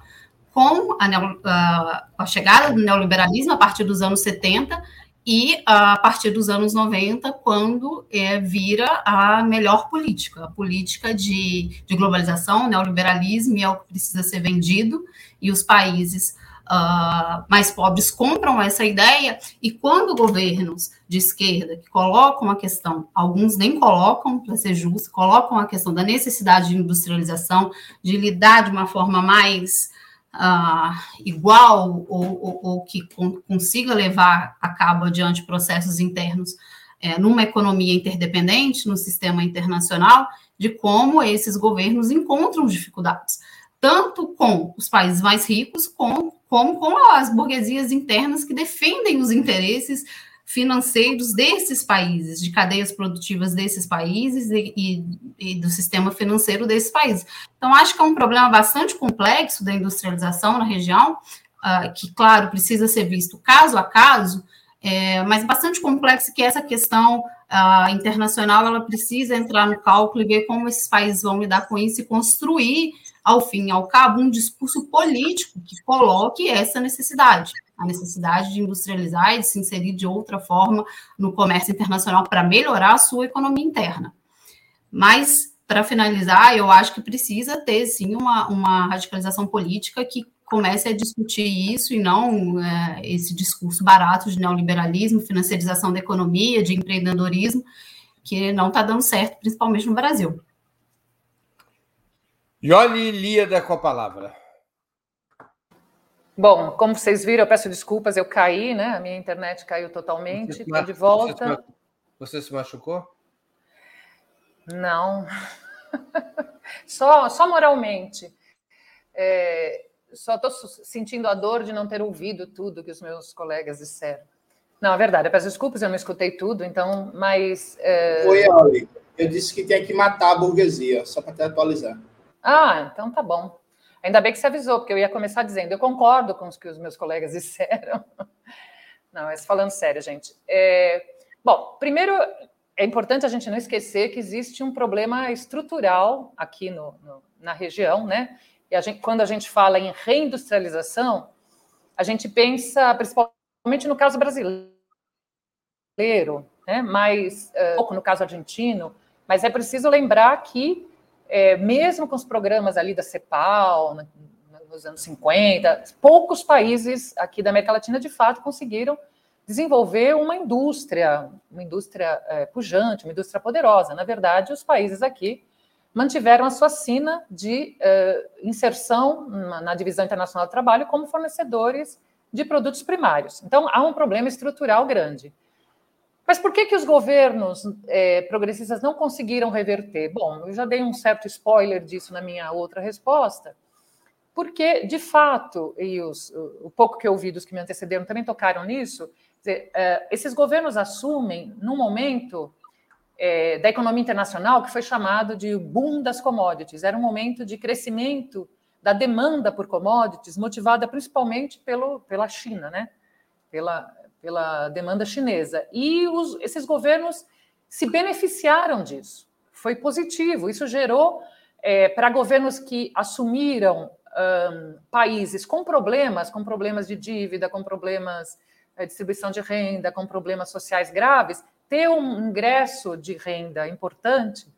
com 0.53 0.97
a, 1.01 2.07
a, 2.17 2.25
chegada 2.25 2.73
do 2.73 2.81
neoliberalismo 2.81 3.51
a 3.51 3.57
partir 3.57 3.83
dos 3.83 4.01
anos 4.01 4.21
70 4.21 4.81
e 5.25 5.61
a 5.65 5.97
partir 5.97 6.29
dos 6.29 6.49
anos 6.49 6.73
90, 6.73 7.33
quando 7.33 8.05
é, 8.11 8.39
vira 8.39 9.01
a 9.03 9.41
melhor 9.43 9.89
política, 9.89 10.43
a 10.43 10.51
política 10.51 11.15
de, 11.15 11.81
de 11.87 11.95
globalização, 11.95 12.69
neoliberalismo, 12.69 13.57
é 13.57 13.67
o 13.67 13.77
que 13.77 13.87
precisa 13.87 14.21
ser 14.21 14.39
vendido, 14.39 15.03
e 15.41 15.51
os 15.51 15.63
países 15.63 16.35
uh, 16.65 17.43
mais 17.49 17.71
pobres 17.71 18.11
compram 18.11 18.61
essa 18.61 18.85
ideia, 18.85 19.39
e 19.59 19.71
quando 19.71 20.15
governos 20.15 20.91
de 21.07 21.17
esquerda 21.17 21.75
que 21.75 21.89
colocam 21.89 22.51
a 22.51 22.55
questão, 22.55 23.07
alguns 23.13 23.57
nem 23.57 23.79
colocam, 23.79 24.39
para 24.39 24.55
ser 24.55 24.75
justo, 24.75 25.09
colocam 25.09 25.57
a 25.57 25.65
questão 25.65 25.91
da 25.91 26.03
necessidade 26.03 26.69
de 26.69 26.77
industrialização, 26.77 27.71
de 28.03 28.15
lidar 28.15 28.65
de 28.65 28.69
uma 28.69 28.85
forma 28.85 29.23
mais 29.23 29.89
uh, 30.35 30.93
igual 31.25 32.05
ou, 32.07 32.39
ou, 32.41 32.59
ou 32.63 32.83
que 32.83 33.07
con 33.13 33.41
consiga 33.47 33.93
levar 33.93 34.55
a 34.61 34.69
cabo 34.69 35.05
adiante 35.05 35.45
processos 35.45 35.99
internos 35.99 36.55
é, 37.01 37.19
numa 37.19 37.43
economia 37.43 37.93
interdependente, 37.93 38.87
no 38.87 38.97
sistema 38.97 39.43
internacional, 39.43 40.27
de 40.57 40.69
como 40.69 41.21
esses 41.21 41.57
governos 41.57 42.09
encontram 42.09 42.65
dificuldades, 42.65 43.39
tanto 43.79 44.27
com 44.29 44.73
os 44.77 44.89
países 44.89 45.21
mais 45.21 45.47
ricos, 45.47 45.87
com, 45.87 46.31
como 46.47 46.79
com 46.79 47.11
as 47.13 47.33
burguesias 47.33 47.91
internas 47.91 48.43
que 48.43 48.53
defendem 48.53 49.17
os 49.17 49.31
interesses 49.31 50.03
financeiros 50.45 51.33
desses 51.33 51.83
países, 51.83 52.39
de 52.39 52.51
cadeias 52.51 52.91
produtivas 52.91 53.55
desses 53.55 53.87
países 53.87 54.51
e, 54.51 54.73
e, 54.77 55.03
e, 55.39 55.55
do 55.59 55.69
sistema 55.69 56.11
financeiro 56.11 56.67
desses 56.67 56.91
países. 56.91 57.25
Então, 57.57 57.73
acho 57.73 57.95
que 57.95 58.01
é 58.01 58.03
um 58.05 58.13
problema 58.13 58.47
bastante 58.49 58.95
complexo 58.95 59.65
da 59.65 59.73
industrialização 59.73 60.59
na 60.59 60.63
região, 60.63 61.13
uh, 61.13 61.91
que, 61.95 62.13
claro, 62.13 62.51
precisa 62.51 62.87
ser 62.87 63.05
visto 63.05 63.39
caso 63.39 63.75
a 63.75 63.83
caso, 63.83 64.45
é, 64.81 65.23
mas 65.23 65.43
bastante 65.43 65.81
complexo 65.81 66.31
que 66.31 66.43
essa 66.43 66.61
questão 66.61 67.21
uh, 67.21 67.89
internacional 67.89 68.67
ela 68.67 68.81
precisa 68.81 69.35
entrar 69.35 69.65
no 69.65 69.79
cálculo 69.79 70.23
e 70.23 70.27
ver 70.27 70.41
como 70.45 70.67
esses 70.67 70.87
países 70.87 71.23
vão 71.23 71.39
lidar 71.39 71.67
com 71.67 71.75
isso 71.75 72.01
e 72.01 72.05
construir, 72.05 72.91
ao 73.23 73.41
fim 73.41 73.69
e 73.69 73.71
ao 73.71 73.87
cabo, 73.87 74.21
um 74.21 74.29
discurso 74.29 74.85
político 74.91 75.59
que 75.65 75.81
coloque 75.81 76.47
essa 76.47 76.79
necessidade 76.79 77.51
a 77.77 77.85
necessidade 77.85 78.53
de 78.53 78.61
industrializar 78.61 79.35
e 79.35 79.39
de 79.39 79.47
se 79.47 79.59
inserir 79.59 79.93
de 79.93 80.07
outra 80.07 80.39
forma 80.39 80.85
no 81.17 81.33
comércio 81.33 81.71
internacional 81.71 82.23
para 82.23 82.43
melhorar 82.43 82.93
a 82.93 82.97
sua 82.97 83.25
economia 83.25 83.65
interna. 83.65 84.13
Mas, 84.91 85.53
para 85.67 85.83
finalizar, 85.83 86.55
eu 86.55 86.71
acho 86.71 86.93
que 86.93 87.01
precisa 87.01 87.57
ter, 87.57 87.85
sim, 87.85 88.15
uma, 88.15 88.47
uma 88.47 88.87
radicalização 88.87 89.45
política 89.45 90.05
que 90.05 90.25
comece 90.45 90.87
a 90.87 90.95
discutir 90.95 91.73
isso 91.73 91.93
e 91.93 91.99
não 91.99 92.63
é, 92.63 93.01
esse 93.03 93.33
discurso 93.33 93.83
barato 93.83 94.29
de 94.29 94.39
neoliberalismo, 94.39 95.19
financiarização 95.19 95.91
da 95.91 95.99
economia, 95.99 96.63
de 96.63 96.73
empreendedorismo, 96.73 97.63
que 98.23 98.53
não 98.53 98.69
está 98.69 98.83
dando 98.83 99.01
certo, 99.01 99.39
principalmente 99.39 99.87
no 99.87 99.93
Brasil. 99.93 100.39
Yoli 102.63 103.11
Líada 103.11 103.61
com 103.61 103.73
a 103.73 103.77
palavra. 103.77 104.44
Bom, 106.37 106.71
como 106.71 106.95
vocês 106.95 107.23
viram, 107.23 107.43
eu 107.43 107.47
peço 107.47 107.69
desculpas, 107.69 108.17
eu 108.17 108.25
caí, 108.25 108.73
né? 108.73 108.87
A 108.87 108.99
minha 108.99 109.15
internet 109.15 109.65
caiu 109.65 109.89
totalmente. 109.89 110.61
Estou 110.61 110.83
de 110.83 110.93
volta. 110.93 111.63
Você 112.19 112.41
se, 112.41 112.53
machucou? 112.53 113.05
Não. 114.67 115.25
só, 116.85 117.29
só 117.29 117.47
moralmente. 117.47 118.33
É, 119.13 119.85
só 120.13 120.35
estou 120.35 120.51
sentindo 120.51 121.27
a 121.27 121.33
dor 121.33 121.63
de 121.63 121.71
não 121.71 121.87
ter 121.87 122.01
ouvido 122.01 122.47
tudo 122.47 122.83
que 122.83 122.91
os 122.91 123.01
meus 123.01 123.33
colegas 123.33 123.79
disseram. 123.79 124.23
Não, 124.81 124.93
é 124.93 124.97
verdade, 124.97 125.27
eu 125.27 125.31
peço 125.31 125.45
desculpas, 125.45 125.81
eu 125.81 125.89
não 125.89 125.95
escutei 125.95 126.31
tudo, 126.31 126.63
então, 126.63 127.11
mas. 127.13 127.77
É... 127.79 128.27
Oi, 128.27 128.47
Oli. 128.49 128.89
Eu 129.17 129.29
disse 129.29 129.53
que 129.53 129.65
tinha 129.65 129.83
que 129.85 129.93
matar 129.93 130.33
a 130.33 130.35
burguesia, 130.35 131.05
só 131.05 131.21
para 131.21 131.33
te 131.33 131.41
atualizar. 131.41 131.97
Ah, 132.43 132.91
então 132.91 133.09
tá 133.09 133.23
bom. 133.23 133.57
Ainda 134.05 134.21
bem 134.21 134.31
que 134.31 134.37
você 134.37 134.45
avisou, 134.45 134.77
porque 134.77 134.93
eu 134.93 134.99
ia 134.99 135.09
começar 135.09 135.41
dizendo, 135.41 135.71
eu 135.71 135.79
concordo 135.79 136.35
com 136.35 136.47
os 136.47 136.57
que 136.57 136.67
os 136.67 136.77
meus 136.77 136.95
colegas 136.95 137.31
disseram. 137.33 138.05
Não, 139.11 139.23
mas 139.23 139.43
falando 139.43 139.71
sério, 139.71 139.99
gente. 139.99 140.35
É, 140.47 141.03
bom, 141.43 141.75
primeiro, 141.79 142.13
é 142.77 142.85
importante 142.85 143.25
a 143.25 143.29
gente 143.29 143.49
não 143.49 143.57
esquecer 143.57 144.09
que 144.09 144.19
existe 144.19 144.61
um 144.61 144.71
problema 144.71 145.31
estrutural 145.31 146.33
aqui 146.37 146.69
no, 146.69 146.91
no, 147.01 147.23
na 147.39 147.53
região, 147.53 148.05
né? 148.05 148.39
E 148.69 148.75
a 148.75 148.81
gente, 148.81 148.99
quando 148.99 149.21
a 149.21 149.25
gente 149.25 149.49
fala 149.49 149.79
em 149.79 149.91
reindustrialização, 150.03 151.31
a 151.97 152.03
gente 152.03 152.29
pensa 152.29 152.93
principalmente 152.93 153.87
no 153.87 153.95
caso 153.95 154.19
brasileiro, 154.19 154.69
né? 156.67 156.83
Mas 156.83 157.51
uh, 157.55 157.77
pouco 157.77 157.95
no 157.95 158.03
caso 158.03 158.21
argentino, 158.21 158.95
mas 159.27 159.43
é 159.43 159.49
preciso 159.49 159.89
lembrar 159.89 160.43
que 160.43 160.87
é, 161.27 161.57
mesmo 161.57 162.07
com 162.07 162.15
os 162.15 162.23
programas 162.23 162.77
ali 162.77 162.93
da 162.93 163.03
CEPAL, 163.03 163.95
né, 163.95 164.07
nos 164.69 164.85
anos 164.85 165.01
50, 165.01 165.83
poucos 166.01 166.43
países 166.43 167.13
aqui 167.17 167.41
da 167.41 167.49
América 167.49 167.71
Latina 167.71 167.99
de 167.99 168.09
fato 168.09 168.41
conseguiram 168.41 168.97
desenvolver 169.47 170.15
uma 170.15 170.35
indústria, 170.35 171.29
uma 171.51 171.63
indústria 171.63 172.21
é, 172.27 172.45
pujante, 172.45 173.05
uma 173.05 173.11
indústria 173.11 173.39
poderosa. 173.39 173.93
Na 173.93 174.03
verdade, 174.03 174.51
os 174.51 174.63
países 174.63 175.01
aqui 175.01 175.43
mantiveram 175.93 176.45
a 176.45 176.49
sua 176.49 176.67
sina 176.67 177.23
de 177.29 177.77
é, 177.79 178.29
inserção 178.43 179.29
na, 179.29 179.61
na 179.61 179.75
divisão 179.75 180.03
internacional 180.03 180.47
do 180.47 180.51
trabalho 180.51 180.87
como 180.87 181.07
fornecedores 181.07 181.99
de 182.33 182.43
produtos 182.43 182.83
primários. 182.83 183.41
Então, 183.43 183.67
há 183.71 183.81
um 183.81 183.93
problema 183.93 184.27
estrutural 184.27 184.85
grande. 184.85 185.33
Mas 186.27 186.39
por 186.39 186.51
que, 186.51 186.65
que 186.65 186.75
os 186.75 186.83
governos 186.83 187.63
é, 187.87 188.23
progressistas 188.23 188.81
não 188.81 188.93
conseguiram 188.93 189.49
reverter? 189.49 190.11
Bom, 190.11 190.47
eu 190.47 190.53
já 190.53 190.65
dei 190.65 190.81
um 190.81 190.93
certo 190.93 191.27
spoiler 191.27 191.83
disso 191.83 192.11
na 192.11 192.21
minha 192.21 192.51
outra 192.51 192.81
resposta, 192.81 193.55
porque, 194.33 194.85
de 194.85 194.99
fato, 194.99 195.75
e 195.77 196.01
os, 196.01 196.31
o 196.61 196.69
pouco 196.69 196.97
que 196.97 197.07
eu 197.07 197.11
ouvi 197.11 197.31
dos 197.31 197.45
que 197.45 197.53
me 197.53 197.59
antecederam 197.59 198.05
também 198.05 198.23
tocaram 198.23 198.65
nisso, 198.65 199.09
dizer, 199.39 199.69
é, 199.73 200.07
esses 200.11 200.33
governos 200.33 200.75
assumem 200.75 201.55
num 201.61 201.77
momento 201.77 202.53
é, 203.17 203.59
da 203.59 203.69
economia 203.69 204.01
internacional 204.01 204.63
que 204.63 204.71
foi 204.71 204.81
chamado 204.81 205.37
de 205.37 205.55
boom 205.55 206.01
das 206.01 206.19
commodities. 206.19 206.83
Era 206.83 206.97
um 206.97 207.01
momento 207.01 207.45
de 207.45 207.57
crescimento 207.57 208.49
da 208.81 208.93
demanda 208.93 209.51
por 209.51 209.67
commodities, 209.67 210.37
motivada 210.37 210.87
principalmente 210.87 211.59
pelo, 211.59 212.01
pela 212.01 212.27
China, 212.27 212.69
né? 212.69 212.89
pela, 213.49 213.89
pela 214.25 214.69
demanda 214.69 215.05
chinesa. 215.05 215.67
E 215.71 216.07
os, 216.07 216.35
esses 216.41 216.65
governos 216.65 217.23
se 217.69 217.87
beneficiaram 217.87 218.83
disso. 218.83 219.27
Foi 219.51 219.75
positivo. 219.75 220.49
Isso 220.49 220.65
gerou, 220.65 221.21
é, 221.61 221.89
para 221.89 222.09
governos 222.09 222.57
que 222.57 222.91
assumiram 222.95 223.91
um, 224.17 224.79
países 224.89 225.45
com 225.45 225.63
problemas, 225.63 226.31
com 226.31 226.43
problemas 226.43 226.87
de 226.87 226.95
dívida, 226.95 227.47
com 227.47 227.63
problemas 227.63 228.35
de 228.75 228.87
distribuição 228.87 229.29
de 229.29 229.41
renda, 229.41 229.91
com 229.91 230.07
problemas 230.07 230.49
sociais 230.49 230.89
graves, 230.89 231.43
ter 231.69 231.87
um 231.87 232.27
ingresso 232.27 232.97
de 232.97 233.15
renda 233.15 233.67
importante 233.67 234.51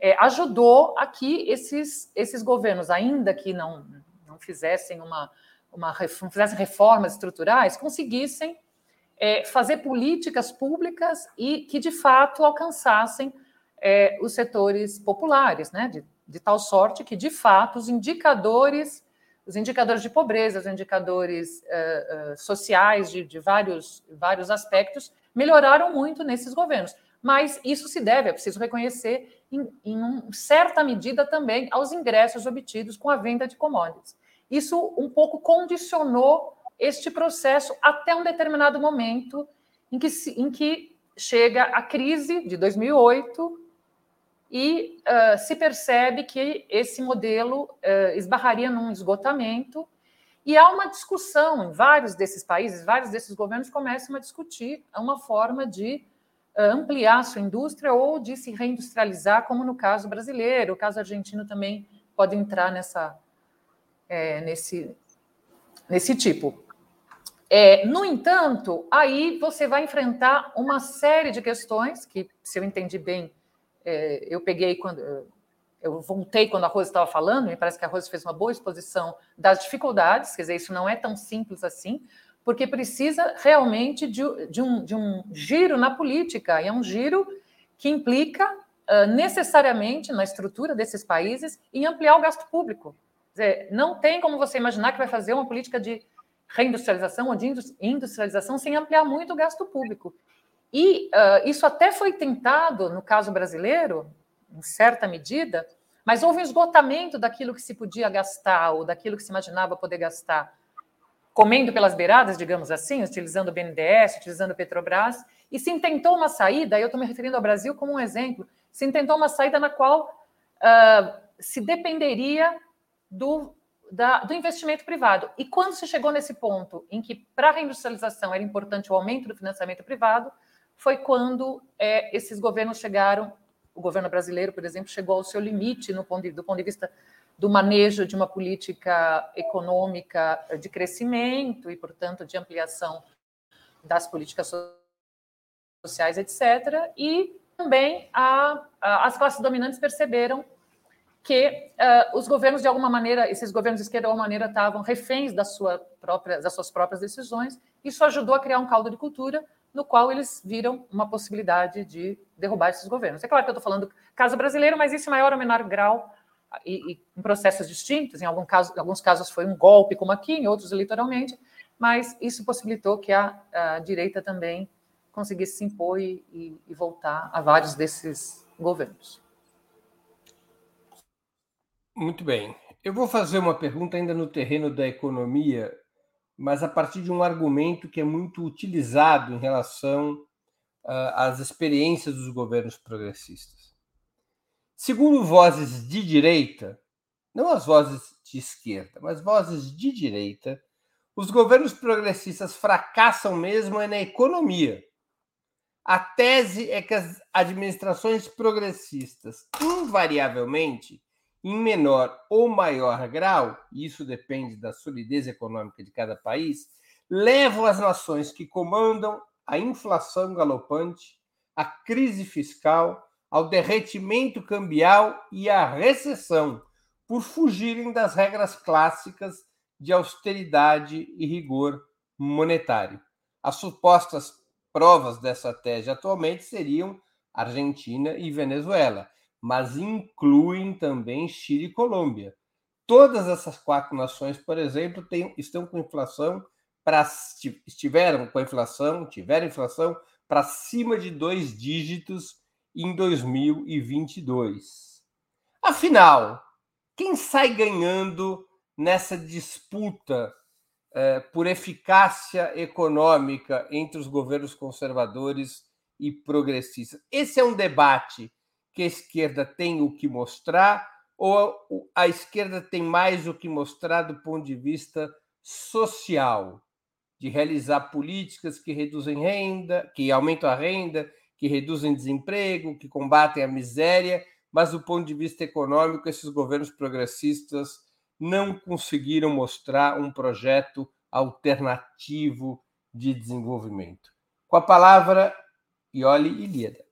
é, 0.00 0.16
ajudou 0.24 0.98
a 0.98 1.06
que 1.06 1.48
esses, 1.48 2.10
esses 2.16 2.42
governos, 2.42 2.90
ainda 2.90 3.32
que 3.32 3.52
não, 3.52 3.86
não 4.26 4.40
fizessem 4.40 5.00
uma, 5.00 5.30
uma 5.72 5.94
não 6.20 6.30
fizessem 6.30 6.58
reformas 6.58 7.12
estruturais, 7.12 7.76
conseguissem 7.76 8.58
é, 9.18 9.44
fazer 9.44 9.78
políticas 9.78 10.50
públicas 10.50 11.26
e 11.38 11.60
que 11.60 11.78
de 11.78 11.90
fato 11.90 12.44
alcançassem 12.44 13.32
é, 13.80 14.18
os 14.20 14.34
setores 14.34 14.98
populares, 14.98 15.70
né? 15.72 15.88
De, 15.88 16.04
de 16.26 16.40
tal 16.40 16.58
sorte 16.58 17.04
que 17.04 17.16
de 17.16 17.30
fato 17.30 17.78
os 17.78 17.88
indicadores 17.88 19.04
os 19.46 19.56
indicadores 19.56 20.02
de 20.02 20.08
pobreza, 20.08 20.58
os 20.58 20.66
indicadores 20.66 21.62
uh, 21.62 22.32
uh, 22.32 22.38
sociais 22.38 23.10
de, 23.10 23.24
de, 23.24 23.38
vários, 23.38 24.02
vários 24.10 24.50
aspectos 24.50 25.12
melhoraram 25.34 25.92
muito 25.92 26.24
nesses 26.24 26.54
governos. 26.54 26.94
Mas 27.20 27.60
isso 27.64 27.88
se 27.88 28.00
deve, 28.00 28.28
é 28.28 28.32
preciso 28.32 28.58
reconhecer, 28.58 29.42
em, 29.50 29.68
em 29.84 30.02
um, 30.02 30.32
certa 30.32 30.82
medida 30.82 31.26
também 31.26 31.68
aos 31.70 31.92
ingressos 31.92 32.46
obtidos 32.46 32.96
com 32.96 33.10
a 33.10 33.16
venda 33.16 33.46
de 33.46 33.56
commodities. 33.56 34.16
Isso 34.50 34.94
um 34.96 35.08
pouco 35.10 35.38
condicionou 35.40 36.56
este 36.78 37.10
processo 37.10 37.74
até 37.80 38.14
um 38.14 38.22
determinado 38.22 38.80
momento 38.80 39.48
em 39.90 39.98
que, 39.98 40.08
em 40.36 40.50
que 40.50 40.96
chega 41.16 41.64
a 41.64 41.82
crise 41.82 42.46
de 42.46 42.56
2008 42.56 43.60
e 44.50 44.98
uh, 45.00 45.38
se 45.38 45.56
percebe 45.56 46.24
que 46.24 46.64
esse 46.68 47.02
modelo 47.02 47.64
uh, 47.64 48.16
esbarraria 48.16 48.70
num 48.70 48.90
esgotamento. 48.90 49.88
E 50.44 50.56
há 50.56 50.68
uma 50.70 50.86
discussão 50.86 51.64
em 51.64 51.72
vários 51.72 52.14
desses 52.14 52.44
países, 52.44 52.84
vários 52.84 53.10
desses 53.10 53.34
governos 53.34 53.70
começam 53.70 54.14
a 54.14 54.18
discutir 54.18 54.84
uma 54.96 55.18
forma 55.18 55.66
de 55.66 56.04
ampliar 56.56 57.24
sua 57.24 57.40
indústria 57.40 57.92
ou 57.92 58.20
de 58.20 58.36
se 58.36 58.52
reindustrializar, 58.52 59.44
como 59.44 59.64
no 59.64 59.74
caso 59.74 60.08
brasileiro. 60.08 60.74
O 60.74 60.76
caso 60.76 61.00
argentino 61.00 61.44
também 61.44 61.88
pode 62.14 62.36
entrar 62.36 62.70
nessa, 62.70 63.18
é, 64.08 64.40
nesse, 64.40 64.94
nesse 65.88 66.14
tipo. 66.14 66.63
É, 67.50 67.86
no 67.86 68.04
entanto, 68.04 68.86
aí 68.90 69.38
você 69.38 69.68
vai 69.68 69.84
enfrentar 69.84 70.52
uma 70.56 70.80
série 70.80 71.30
de 71.30 71.42
questões 71.42 72.04
que, 72.06 72.28
se 72.42 72.58
eu 72.58 72.64
entendi 72.64 72.98
bem, 72.98 73.32
é, 73.84 74.26
eu 74.28 74.40
peguei 74.40 74.76
quando 74.76 75.00
eu 75.84 76.00
voltei 76.00 76.48
quando 76.48 76.64
a 76.64 76.68
Rose 76.68 76.88
estava 76.88 77.06
falando, 77.06 77.48
me 77.48 77.56
parece 77.56 77.78
que 77.78 77.84
a 77.84 77.88
Rose 77.88 78.10
fez 78.10 78.24
uma 78.24 78.32
boa 78.32 78.50
exposição 78.50 79.14
das 79.36 79.62
dificuldades, 79.62 80.34
quer 80.34 80.42
dizer, 80.42 80.56
isso 80.56 80.72
não 80.72 80.88
é 80.88 80.96
tão 80.96 81.14
simples 81.14 81.62
assim, 81.62 82.00
porque 82.42 82.66
precisa 82.66 83.34
realmente 83.36 84.06
de, 84.06 84.22
de, 84.48 84.62
um, 84.62 84.82
de 84.82 84.94
um, 84.94 85.22
giro 85.30 85.76
na 85.76 85.90
política, 85.90 86.60
e 86.62 86.68
é 86.68 86.72
um 86.72 86.82
giro 86.82 87.26
que 87.76 87.90
implica 87.90 88.50
uh, 88.50 89.06
necessariamente 89.14 90.10
na 90.10 90.24
estrutura 90.24 90.74
desses 90.74 91.04
países 91.04 91.60
em 91.72 91.84
ampliar 91.84 92.16
o 92.16 92.22
gasto 92.22 92.48
público. 92.48 92.96
Quer 93.34 93.42
dizer, 93.42 93.68
não 93.70 93.96
tem 93.96 94.22
como 94.22 94.38
você 94.38 94.56
imaginar 94.56 94.92
que 94.92 94.98
vai 94.98 95.08
fazer 95.08 95.34
uma 95.34 95.46
política 95.46 95.78
de 95.78 96.00
reindustrialização 96.54 97.28
ou 97.28 97.34
de 97.34 97.52
industrialização 97.80 98.56
sem 98.56 98.76
ampliar 98.76 99.04
muito 99.04 99.32
o 99.32 99.36
gasto 99.36 99.66
público. 99.66 100.14
E 100.72 101.06
uh, 101.08 101.48
isso 101.48 101.66
até 101.66 101.92
foi 101.92 102.12
tentado 102.12 102.88
no 102.90 103.02
caso 103.02 103.32
brasileiro, 103.32 104.10
em 104.52 104.62
certa 104.62 105.08
medida, 105.08 105.66
mas 106.04 106.22
houve 106.22 106.38
um 106.38 106.42
esgotamento 106.42 107.18
daquilo 107.18 107.54
que 107.54 107.62
se 107.62 107.74
podia 107.74 108.08
gastar 108.08 108.70
ou 108.72 108.84
daquilo 108.84 109.16
que 109.16 109.22
se 109.22 109.30
imaginava 109.30 109.76
poder 109.76 109.98
gastar, 109.98 110.56
comendo 111.32 111.72
pelas 111.72 111.94
beiradas, 111.94 112.38
digamos 112.38 112.70
assim, 112.70 113.02
utilizando 113.02 113.48
o 113.48 113.52
BNDES, 113.52 114.16
utilizando 114.18 114.52
o 114.52 114.54
Petrobras, 114.54 115.24
e 115.50 115.58
se 115.58 115.70
intentou 115.70 116.16
uma 116.16 116.28
saída, 116.28 116.78
eu 116.78 116.86
estou 116.86 117.00
me 117.00 117.06
referindo 117.06 117.36
ao 117.36 117.42
Brasil 117.42 117.74
como 117.74 117.94
um 117.94 118.00
exemplo, 118.00 118.46
se 118.70 118.84
intentou 118.84 119.16
uma 119.16 119.28
saída 119.28 119.58
na 119.58 119.70
qual 119.70 120.08
uh, 120.56 121.20
se 121.38 121.60
dependeria 121.60 122.56
do, 123.10 123.54
da, 123.94 124.20
do 124.24 124.34
investimento 124.34 124.84
privado. 124.84 125.30
E 125.38 125.44
quando 125.44 125.74
se 125.74 125.86
chegou 125.86 126.10
nesse 126.10 126.34
ponto 126.34 126.84
em 126.90 127.00
que, 127.00 127.14
para 127.34 127.50
a 127.50 127.52
reindustrialização, 127.52 128.34
era 128.34 128.42
importante 128.42 128.92
o 128.92 128.96
aumento 128.96 129.28
do 129.28 129.36
financiamento 129.36 129.84
privado, 129.84 130.32
foi 130.76 130.96
quando 130.96 131.62
é, 131.78 132.14
esses 132.14 132.40
governos 132.40 132.78
chegaram, 132.78 133.32
o 133.72 133.80
governo 133.80 134.10
brasileiro, 134.10 134.52
por 134.52 134.64
exemplo, 134.64 134.90
chegou 134.90 135.16
ao 135.16 135.24
seu 135.24 135.40
limite 135.40 135.92
no 135.92 136.04
ponto 136.04 136.22
de, 136.22 136.32
do 136.32 136.42
ponto 136.42 136.56
de 136.56 136.64
vista 136.64 136.90
do 137.38 137.48
manejo 137.48 138.04
de 138.04 138.16
uma 138.16 138.26
política 138.26 139.30
econômica 139.36 140.44
de 140.60 140.68
crescimento 140.68 141.70
e, 141.70 141.76
portanto, 141.76 142.24
de 142.24 142.36
ampliação 142.36 143.02
das 143.82 144.08
políticas 144.08 144.52
sociais, 145.84 146.18
etc. 146.18 146.92
E 146.96 147.40
também 147.56 148.08
a, 148.12 148.66
a, 148.80 149.06
as 149.06 149.16
classes 149.16 149.40
dominantes 149.40 149.78
perceberam 149.78 150.44
que 151.24 151.72
uh, 151.80 152.18
os 152.18 152.28
governos, 152.28 152.60
de 152.60 152.68
alguma 152.68 152.90
maneira, 152.90 153.30
esses 153.30 153.50
governos 153.50 153.80
de 153.80 153.86
esquerda, 153.86 154.06
de 154.06 154.10
alguma 154.10 154.24
maneira, 154.24 154.44
estavam 154.44 154.82
reféns 154.82 155.32
sua 155.42 155.78
própria, 155.98 156.38
das 156.38 156.52
suas 156.52 156.70
próprias 156.70 157.00
decisões. 157.00 157.58
Isso 157.82 158.04
ajudou 158.04 158.34
a 158.34 158.38
criar 158.38 158.58
um 158.58 158.66
caldo 158.66 158.90
de 158.90 158.98
cultura 158.98 159.42
no 159.72 159.86
qual 159.86 160.12
eles 160.12 160.42
viram 160.44 160.86
uma 160.92 161.08
possibilidade 161.08 161.82
de 161.86 162.18
derrubar 162.36 162.68
esses 162.68 162.86
governos. 162.86 163.24
É 163.24 163.28
claro 163.28 163.42
que 163.42 163.50
eu 163.50 163.54
estou 163.54 163.62
falando 163.62 163.90
caso 164.14 164.36
brasileiro, 164.36 164.76
mas 164.76 164.92
isso 164.92 165.08
em 165.08 165.10
maior 165.10 165.32
ou 165.32 165.38
menor 165.38 165.64
grau 165.64 166.14
e, 166.64 166.92
e 166.92 167.00
em 167.16 167.22
processos 167.22 167.66
distintos. 167.66 168.20
Em 168.20 168.26
algum 168.26 168.44
caso, 168.44 168.74
em 168.76 168.78
alguns 168.78 169.00
casos 169.00 169.30
foi 169.30 169.46
um 169.46 169.56
golpe, 169.56 169.96
como 169.96 170.12
aqui, 170.12 170.34
em 170.34 170.46
outros 170.46 170.72
eleitoralmente, 170.72 171.40
mas 171.78 172.16
isso 172.20 172.44
possibilitou 172.44 172.98
que 172.98 173.12
a, 173.12 173.40
a 173.50 173.78
direita 173.78 174.20
também 174.20 174.68
conseguisse 175.10 175.56
se 175.56 175.64
impor 175.64 175.98
e, 175.98 176.22
e, 176.30 176.60
e 176.68 176.74
voltar 176.74 177.30
a 177.32 177.40
vários 177.40 177.74
desses 177.74 178.46
governos. 178.60 179.23
Muito 181.96 182.24
bem. 182.24 182.56
Eu 182.82 182.92
vou 182.92 183.06
fazer 183.06 183.38
uma 183.38 183.54
pergunta 183.54 183.96
ainda 183.96 184.12
no 184.12 184.26
terreno 184.26 184.68
da 184.68 184.84
economia, 184.84 185.72
mas 186.36 186.60
a 186.60 186.68
partir 186.68 187.00
de 187.00 187.12
um 187.12 187.22
argumento 187.22 187.88
que 187.88 188.00
é 188.00 188.04
muito 188.04 188.44
utilizado 188.44 189.32
em 189.32 189.38
relação 189.38 190.14
uh, 190.84 191.14
às 191.14 191.38
experiências 191.38 192.16
dos 192.16 192.28
governos 192.30 192.76
progressistas. 192.76 193.72
Segundo 194.74 195.22
vozes 195.22 195.88
de 195.88 196.04
direita, 196.04 196.76
não 197.32 197.48
as 197.48 197.64
vozes 197.64 198.02
de 198.24 198.38
esquerda, 198.38 198.98
mas 199.00 199.22
vozes 199.22 199.74
de 199.74 199.92
direita, 199.92 200.60
os 201.14 201.30
governos 201.30 201.72
progressistas 201.72 202.56
fracassam 202.56 203.36
mesmo 203.36 203.80
é 203.80 203.86
na 203.86 204.00
economia. 204.00 204.82
A 205.84 206.00
tese 206.00 206.68
é 206.72 206.82
que 206.82 206.92
as 206.92 207.20
administrações 207.32 208.26
progressistas, 208.26 209.46
invariavelmente, 209.60 211.00
em 211.44 211.58
menor 211.58 212.18
ou 212.30 212.48
maior 212.48 213.06
grau, 213.06 213.54
e 213.70 213.84
isso 213.84 214.02
depende 214.02 214.56
da 214.56 214.72
solidez 214.72 215.28
econômica 215.28 215.84
de 215.84 215.92
cada 215.92 216.16
país, 216.16 216.66
levam 217.08 217.66
as 217.66 217.78
nações 217.78 218.32
que 218.32 218.46
comandam 218.46 219.20
a 219.46 219.58
inflação 219.58 220.34
galopante, 220.34 221.20
a 221.54 221.64
crise 221.66 222.24
fiscal, 222.24 223.06
ao 223.30 223.48
derretimento 223.48 224.42
cambial 224.42 225.22
e 225.30 225.50
à 225.50 225.68
recessão, 225.68 226.62
por 227.06 227.20
fugirem 227.20 227.92
das 227.92 228.14
regras 228.14 228.56
clássicas 228.56 229.44
de 229.78 229.92
austeridade 229.92 231.06
e 231.18 231.26
rigor 231.26 231.84
monetário. 232.16 232.98
As 233.42 233.56
supostas 233.56 234.32
provas 234.72 235.18
dessa 235.18 235.52
tese 235.52 235.90
atualmente 235.90 236.42
seriam 236.44 236.98
Argentina 237.34 238.16
e 238.16 238.30
Venezuela, 238.30 239.10
mas 239.44 239.76
incluem 239.76 240.72
também 240.72 241.28
Chile 241.28 241.66
e 241.66 241.72
Colômbia. 241.72 242.34
Todas 242.86 243.28
essas 243.28 243.58
quatro 243.58 243.94
nações, 243.94 244.38
por 244.38 244.56
exemplo, 244.56 245.06
têm, 245.06 245.34
estão 245.36 245.66
com 245.66 245.80
inflação 245.80 246.42
para 246.82 247.06
estiveram 247.66 248.26
com 248.28 248.40
inflação, 248.40 249.06
tiveram 249.06 249.46
inflação 249.46 249.94
para 250.26 250.42
cima 250.44 250.98
de 250.98 251.10
dois 251.10 251.54
dígitos 251.54 252.36
em 252.74 252.96
2022. 252.96 255.02
Afinal, 255.62 256.42
quem 256.96 257.14
sai 257.14 257.52
ganhando 257.52 258.48
nessa 258.74 259.14
disputa 259.14 260.32
eh, 260.94 261.20
por 261.20 261.46
eficácia 261.46 262.58
econômica 262.58 263.68
entre 263.70 264.00
os 264.00 264.06
governos 264.06 264.54
conservadores 264.54 265.64
e 266.00 266.10
progressistas? 266.10 266.98
Esse 267.12 267.38
é 267.38 267.44
um 267.44 267.54
debate 267.54 268.32
que 268.74 268.82
a 268.82 268.86
esquerda 268.86 269.44
tem 269.44 269.80
o 269.80 269.94
que 269.94 270.08
mostrar 270.08 270.94
ou 271.16 271.54
a 271.94 272.08
esquerda 272.08 272.60
tem 272.60 272.82
mais 272.82 273.26
o 273.28 273.34
que 273.34 273.48
mostrar 273.48 274.02
do 274.02 274.20
ponto 274.20 274.44
de 274.44 274.54
vista 274.54 275.08
social, 275.42 276.60
de 277.20 277.28
realizar 277.28 277.80
políticas 277.90 278.58
que 278.58 278.72
reduzem 278.72 279.20
renda, 279.20 279.90
que 279.94 280.10
aumentam 280.10 280.50
a 280.50 280.54
renda, 280.54 281.10
que 281.38 281.46
reduzem 281.46 281.94
desemprego, 281.94 282.78
que 282.78 282.88
combatem 282.88 283.42
a 283.42 283.48
miséria, 283.48 284.24
mas 284.50 284.72
do 284.72 284.82
ponto 284.82 285.06
de 285.06 285.14
vista 285.14 285.44
econômico, 285.44 286.08
esses 286.08 286.28
governos 286.30 286.70
progressistas 286.70 287.78
não 288.18 288.58
conseguiram 288.58 289.30
mostrar 289.30 290.00
um 290.00 290.12
projeto 290.12 290.88
alternativo 291.10 292.62
de 292.92 293.12
desenvolvimento. 293.12 294.10
Com 294.46 294.56
a 294.56 294.62
palavra, 294.62 295.34
Ioli 295.92 296.44
Ilíada. 296.44 296.83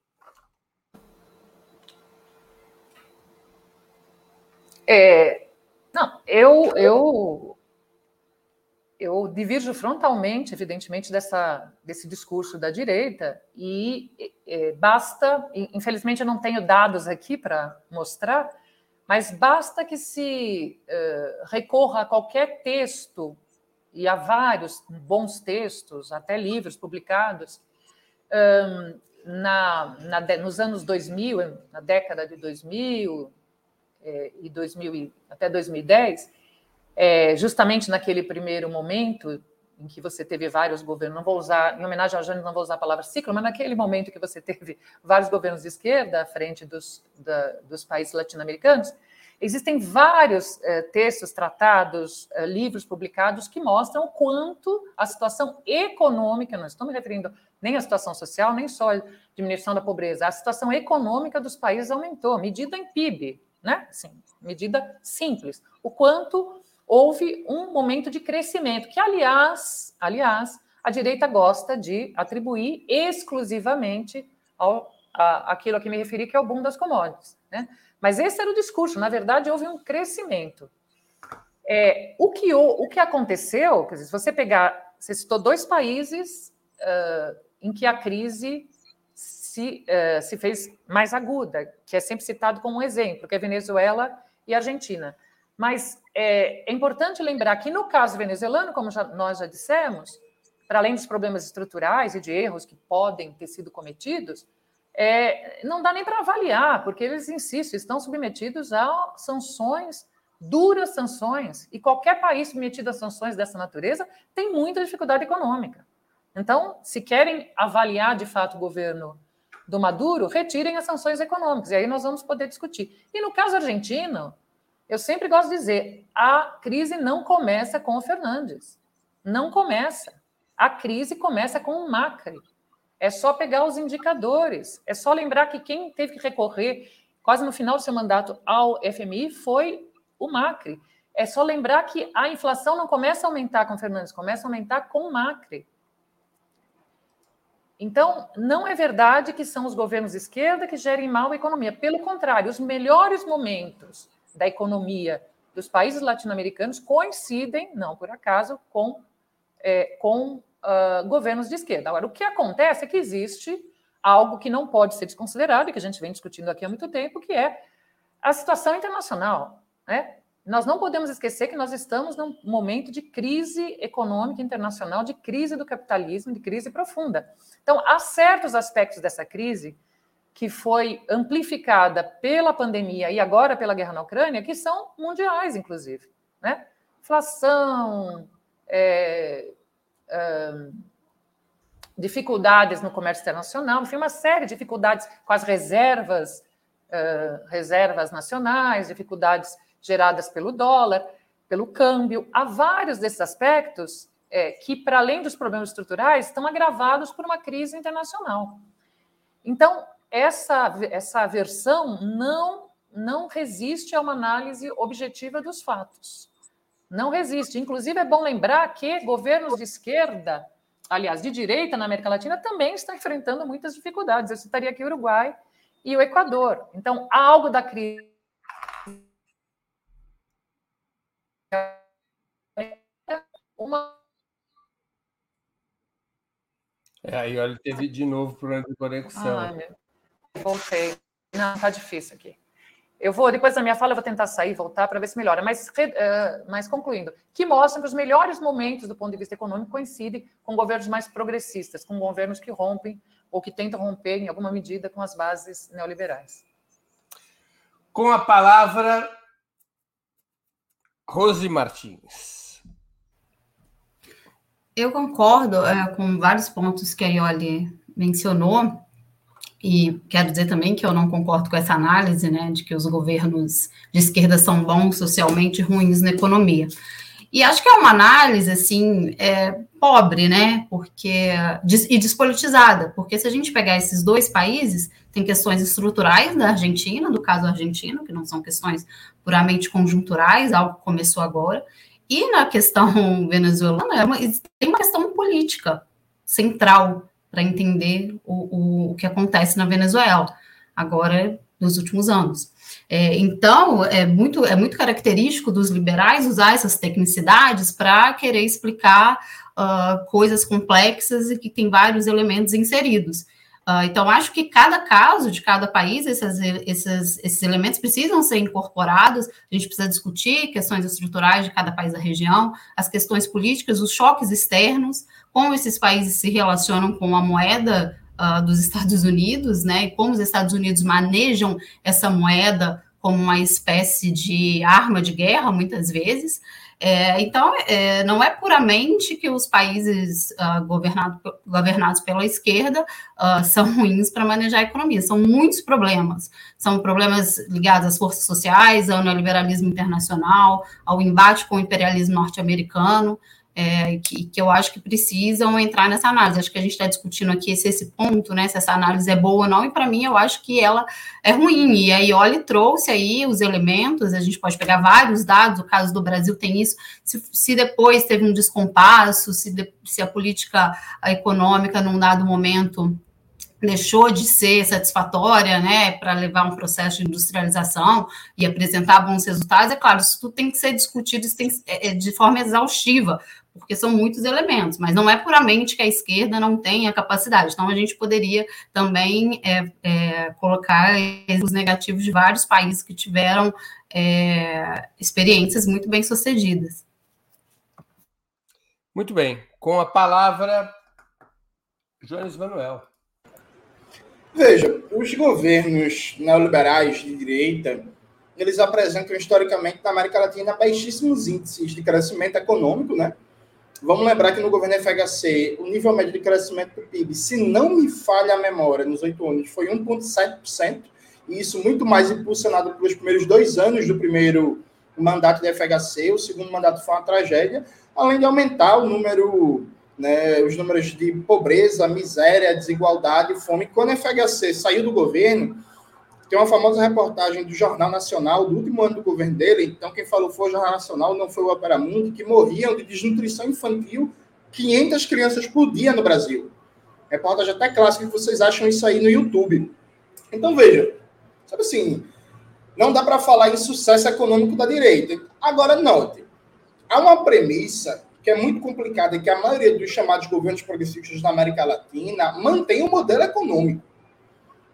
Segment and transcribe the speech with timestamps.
[4.87, 5.49] É,
[5.93, 7.59] não, eu, eu,
[8.99, 14.11] eu divirjo frontalmente, evidentemente, dessa, desse discurso da direita, e
[14.47, 18.51] é, basta, infelizmente eu não tenho dados aqui para mostrar,
[19.07, 23.37] mas basta que se uh, recorra a qualquer texto,
[23.93, 27.61] e há vários bons textos, até livros publicados,
[28.33, 33.31] um, na, na, nos anos 2000, na década de 2000,
[34.05, 36.31] é, e 2000 até 2010,
[36.95, 39.43] é, justamente naquele primeiro momento
[39.83, 42.63] em que você teve vários governos, não vou usar, em homenagem ao Jânio, não vou
[42.63, 46.27] usar a palavra ciclo, mas naquele momento que você teve vários governos de esquerda à
[46.27, 48.95] frente dos, da, dos países latino-americanos,
[49.41, 56.57] existem vários é, textos, tratados, é, livros publicados que mostram o quanto a situação econômica,
[56.57, 59.03] não estou me referindo nem à situação social, nem só à
[59.35, 63.87] diminuição da pobreza, a situação econômica dos países aumentou, medida em PIB, né?
[63.89, 64.11] Assim,
[64.41, 65.63] medida simples.
[65.83, 72.85] O quanto houve um momento de crescimento, que, aliás, aliás, a direita gosta de atribuir
[72.89, 77.37] exclusivamente ao a, aquilo a que me referi, que é o boom das commodities.
[77.51, 77.69] Né?
[78.01, 78.99] Mas esse era o discurso.
[78.99, 80.71] Na verdade, houve um crescimento.
[81.69, 85.65] É, o, que, o, o que aconteceu, quer dizer, se você pegar, você citou dois
[85.65, 88.69] países uh, em que a crise
[89.53, 93.39] se, uh, se fez mais aguda, que é sempre citado como um exemplo, que é
[93.39, 94.11] Venezuela
[94.47, 95.15] e Argentina.
[95.59, 100.19] Mas é, é importante lembrar que, no caso venezuelano, como já, nós já dissemos,
[100.67, 104.49] para além dos problemas estruturais e de erros que podem ter sido cometidos,
[104.95, 110.09] é, não dá nem para avaliar, porque eles, insisto, estão submetidos a sanções,
[110.41, 115.87] duras sanções, e qualquer país submetido a sanções dessa natureza tem muita dificuldade econômica.
[116.35, 119.21] Então, se querem avaliar de fato o governo
[119.73, 123.09] do Maduro, retirem as sanções econômicas, e aí nós vamos poder discutir.
[123.11, 124.35] E no caso argentino,
[124.87, 128.79] eu sempre gosto de dizer, a crise não começa com o Fernandes.
[129.25, 130.13] Não começa.
[130.55, 132.39] A crise começa com o Macri.
[133.01, 134.83] É só pegar os indicadores.
[134.87, 136.93] É só lembrar que quem teve que recorrer
[137.23, 140.79] quase no final do seu mandato ao FMI foi o Macri.
[141.17, 144.49] É só lembrar que a inflação não começa a aumentar com o Fernandes, começa a
[144.51, 145.67] aumentar com o Macri.
[147.83, 151.73] Então, não é verdade que são os governos de esquerda que gerem mal a economia.
[151.73, 155.21] Pelo contrário, os melhores momentos da economia
[155.53, 159.03] dos países latino-americanos coincidem, não por acaso, com,
[159.59, 161.89] é, com uh, governos de esquerda.
[161.91, 163.61] Agora, o que acontece é que existe
[164.01, 166.89] algo que não pode ser desconsiderado e que a gente vem discutindo aqui há muito
[166.89, 167.65] tempo, que é
[168.23, 169.61] a situação internacional.
[169.89, 170.19] Né?
[170.45, 175.57] Nós não podemos esquecer que nós estamos num momento de crise econômica internacional, de crise
[175.57, 177.29] do capitalismo, de crise profunda.
[177.63, 179.79] Então, há certos aspectos dessa crise
[180.35, 186.11] que foi amplificada pela pandemia e agora pela guerra na Ucrânia, que são mundiais, inclusive.
[186.41, 186.67] Né?
[187.01, 188.29] Inflação,
[188.67, 189.53] é,
[190.09, 190.53] é,
[191.97, 196.43] dificuldades no comércio internacional, enfim, uma série de dificuldades com as reservas,
[196.91, 201.05] é, reservas nacionais, dificuldades geradas pelo dólar,
[201.49, 202.27] pelo câmbio.
[202.33, 207.37] Há vários desses aspectos é, que, para além dos problemas estruturais, estão agravados por uma
[207.37, 208.59] crise internacional.
[209.45, 216.31] Então, essa, essa versão não, não resiste a uma análise objetiva dos fatos.
[216.89, 217.59] Não resiste.
[217.59, 220.47] Inclusive, é bom lembrar que governos de esquerda,
[220.89, 224.31] aliás, de direita na América Latina, também estão enfrentando muitas dificuldades.
[224.31, 225.35] Eu citaria aqui o Uruguai
[225.85, 226.69] e o Equador.
[226.75, 228.12] Então, há algo da crise.
[233.65, 234.03] Uma
[237.05, 239.39] é, aí olha, teve de novo problema de conexão.
[239.39, 239.69] Ai,
[240.37, 240.97] Voltei.
[241.35, 242.37] Não, tá difícil aqui.
[243.01, 245.43] Eu vou, depois da minha fala, eu vou tentar sair, voltar para ver se melhora.
[245.43, 249.73] Mas, uh, mas concluindo, que mostram que os melhores momentos do ponto de vista econômico
[249.73, 254.53] coincidem com governos mais progressistas, com governos que rompem ou que tentam romper, em alguma
[254.53, 256.45] medida, com as bases neoliberais.
[257.93, 259.11] Com a palavra,
[261.09, 262.42] Rose Martins.
[264.75, 268.81] Eu concordo é, com vários pontos que a Ioli mencionou.
[269.63, 272.85] E quero dizer também que eu não concordo com essa análise, né, de que os
[272.87, 276.67] governos de esquerda são bons socialmente ruins na economia.
[277.33, 281.31] E acho que é uma análise, assim, é, pobre, né, porque,
[281.89, 287.11] e despolitizada, porque se a gente pegar esses dois países, tem questões estruturais da Argentina,
[287.11, 288.85] do caso argentino, que não são questões
[289.25, 291.65] puramente conjunturais, algo que começou agora,
[292.13, 295.83] e na questão venezuelana, é tem uma questão política
[296.25, 300.27] central, para entender o, o, o, que acontece na Venezuela,
[300.77, 302.53] agora nos últimos anos.
[302.89, 309.19] É, então, é muito, é muito característico dos liberais usar essas tecnicidades para querer explicar
[309.59, 313.25] uh, coisas complexas e que tem vários elementos inseridos.
[313.69, 318.39] Uh, então, acho que cada caso de cada país, esses, esses, esses elementos precisam ser
[318.39, 319.29] incorporados.
[319.29, 323.93] A gente precisa discutir questões estruturais de cada país da região, as questões políticas, os
[323.93, 329.85] choques externos, como esses países se relacionam com a moeda uh, dos Estados Unidos, né?
[329.85, 335.51] E como os Estados Unidos manejam essa moeda como uma espécie de arma de guerra,
[335.53, 336.41] muitas vezes.
[336.85, 343.45] É, então, é, não é puramente que os países uh, governado, governados pela esquerda uh,
[343.45, 346.29] são ruins para manejar a economia, são muitos problemas.
[346.59, 353.17] São problemas ligados às forças sociais, ao neoliberalismo internacional, ao embate com o imperialismo norte-americano
[353.55, 356.41] é, que, que, eu acho que precisam entrar nessa análise.
[356.41, 358.49] Acho que a gente está discutindo aqui esse, ponto, né?
[358.49, 360.87] Se essa análise é boa ou não, e para mim eu acho que ela
[361.23, 361.75] é ruim.
[361.75, 365.93] E aí, Oli trouxe aí os elementos, a gente pode pegar vários dados, o caso
[365.93, 366.77] do Brasil tem isso.
[367.05, 370.73] Se, se depois teve um descompasso, se, de, se a política
[371.05, 372.99] econômica num dado momento
[373.67, 379.73] deixou de ser satisfatória, né, para levar um processo de industrialização e apresentar bons resultados,
[379.73, 383.21] é claro, isso tudo tem que ser discutido tem, é, é, de forma exaustiva,
[383.59, 387.53] porque são muitos elementos, mas não é puramente que a esquerda não tenha capacidade.
[387.53, 390.95] Então, a gente poderia também é, é, colocar
[391.43, 393.53] os negativos de vários países que tiveram
[393.93, 396.85] é, experiências muito bem sucedidas.
[398.95, 399.43] Muito bem.
[399.61, 400.73] Com a palavra,
[402.03, 402.83] Jones Manuel.
[404.35, 407.85] Veja, os governos neoliberais de direita,
[408.37, 413.15] eles apresentam historicamente na América Latina baixíssimos índices de crescimento econômico, né?
[413.83, 417.71] Vamos lembrar que no governo FHC, o nível médio de crescimento do PIB, se não
[417.71, 420.83] me falha a memória, nos oito anos, foi 1,7%,
[421.29, 424.63] e isso muito mais impulsionado pelos primeiros dois anos do primeiro
[424.97, 427.65] mandato do FHC, o segundo mandato foi uma tragédia,
[427.97, 429.67] além de aumentar o número
[429.99, 433.67] né, os números de pobreza, miséria, desigualdade, fome.
[433.67, 435.57] Quando a FHC saiu do governo,
[436.33, 440.07] tem uma famosa reportagem do Jornal Nacional, do último ano do governo dele, então quem
[440.07, 444.11] falou foi o Jornal Nacional, não foi o Opera Mundi, que morriam de desnutrição infantil
[444.51, 446.51] 500 crianças por dia no Brasil.
[447.11, 449.71] Reportagem até clássica vocês acham isso aí no YouTube.
[450.33, 450.95] Então veja,
[451.45, 452.03] sabe assim,
[452.79, 455.23] não dá para falar em sucesso econômico da direita.
[455.39, 456.25] Agora, note,
[456.89, 461.21] há uma premissa que é muito complicado, e que a maioria dos chamados governos progressistas
[461.21, 463.92] da América Latina mantém o um modelo econômico.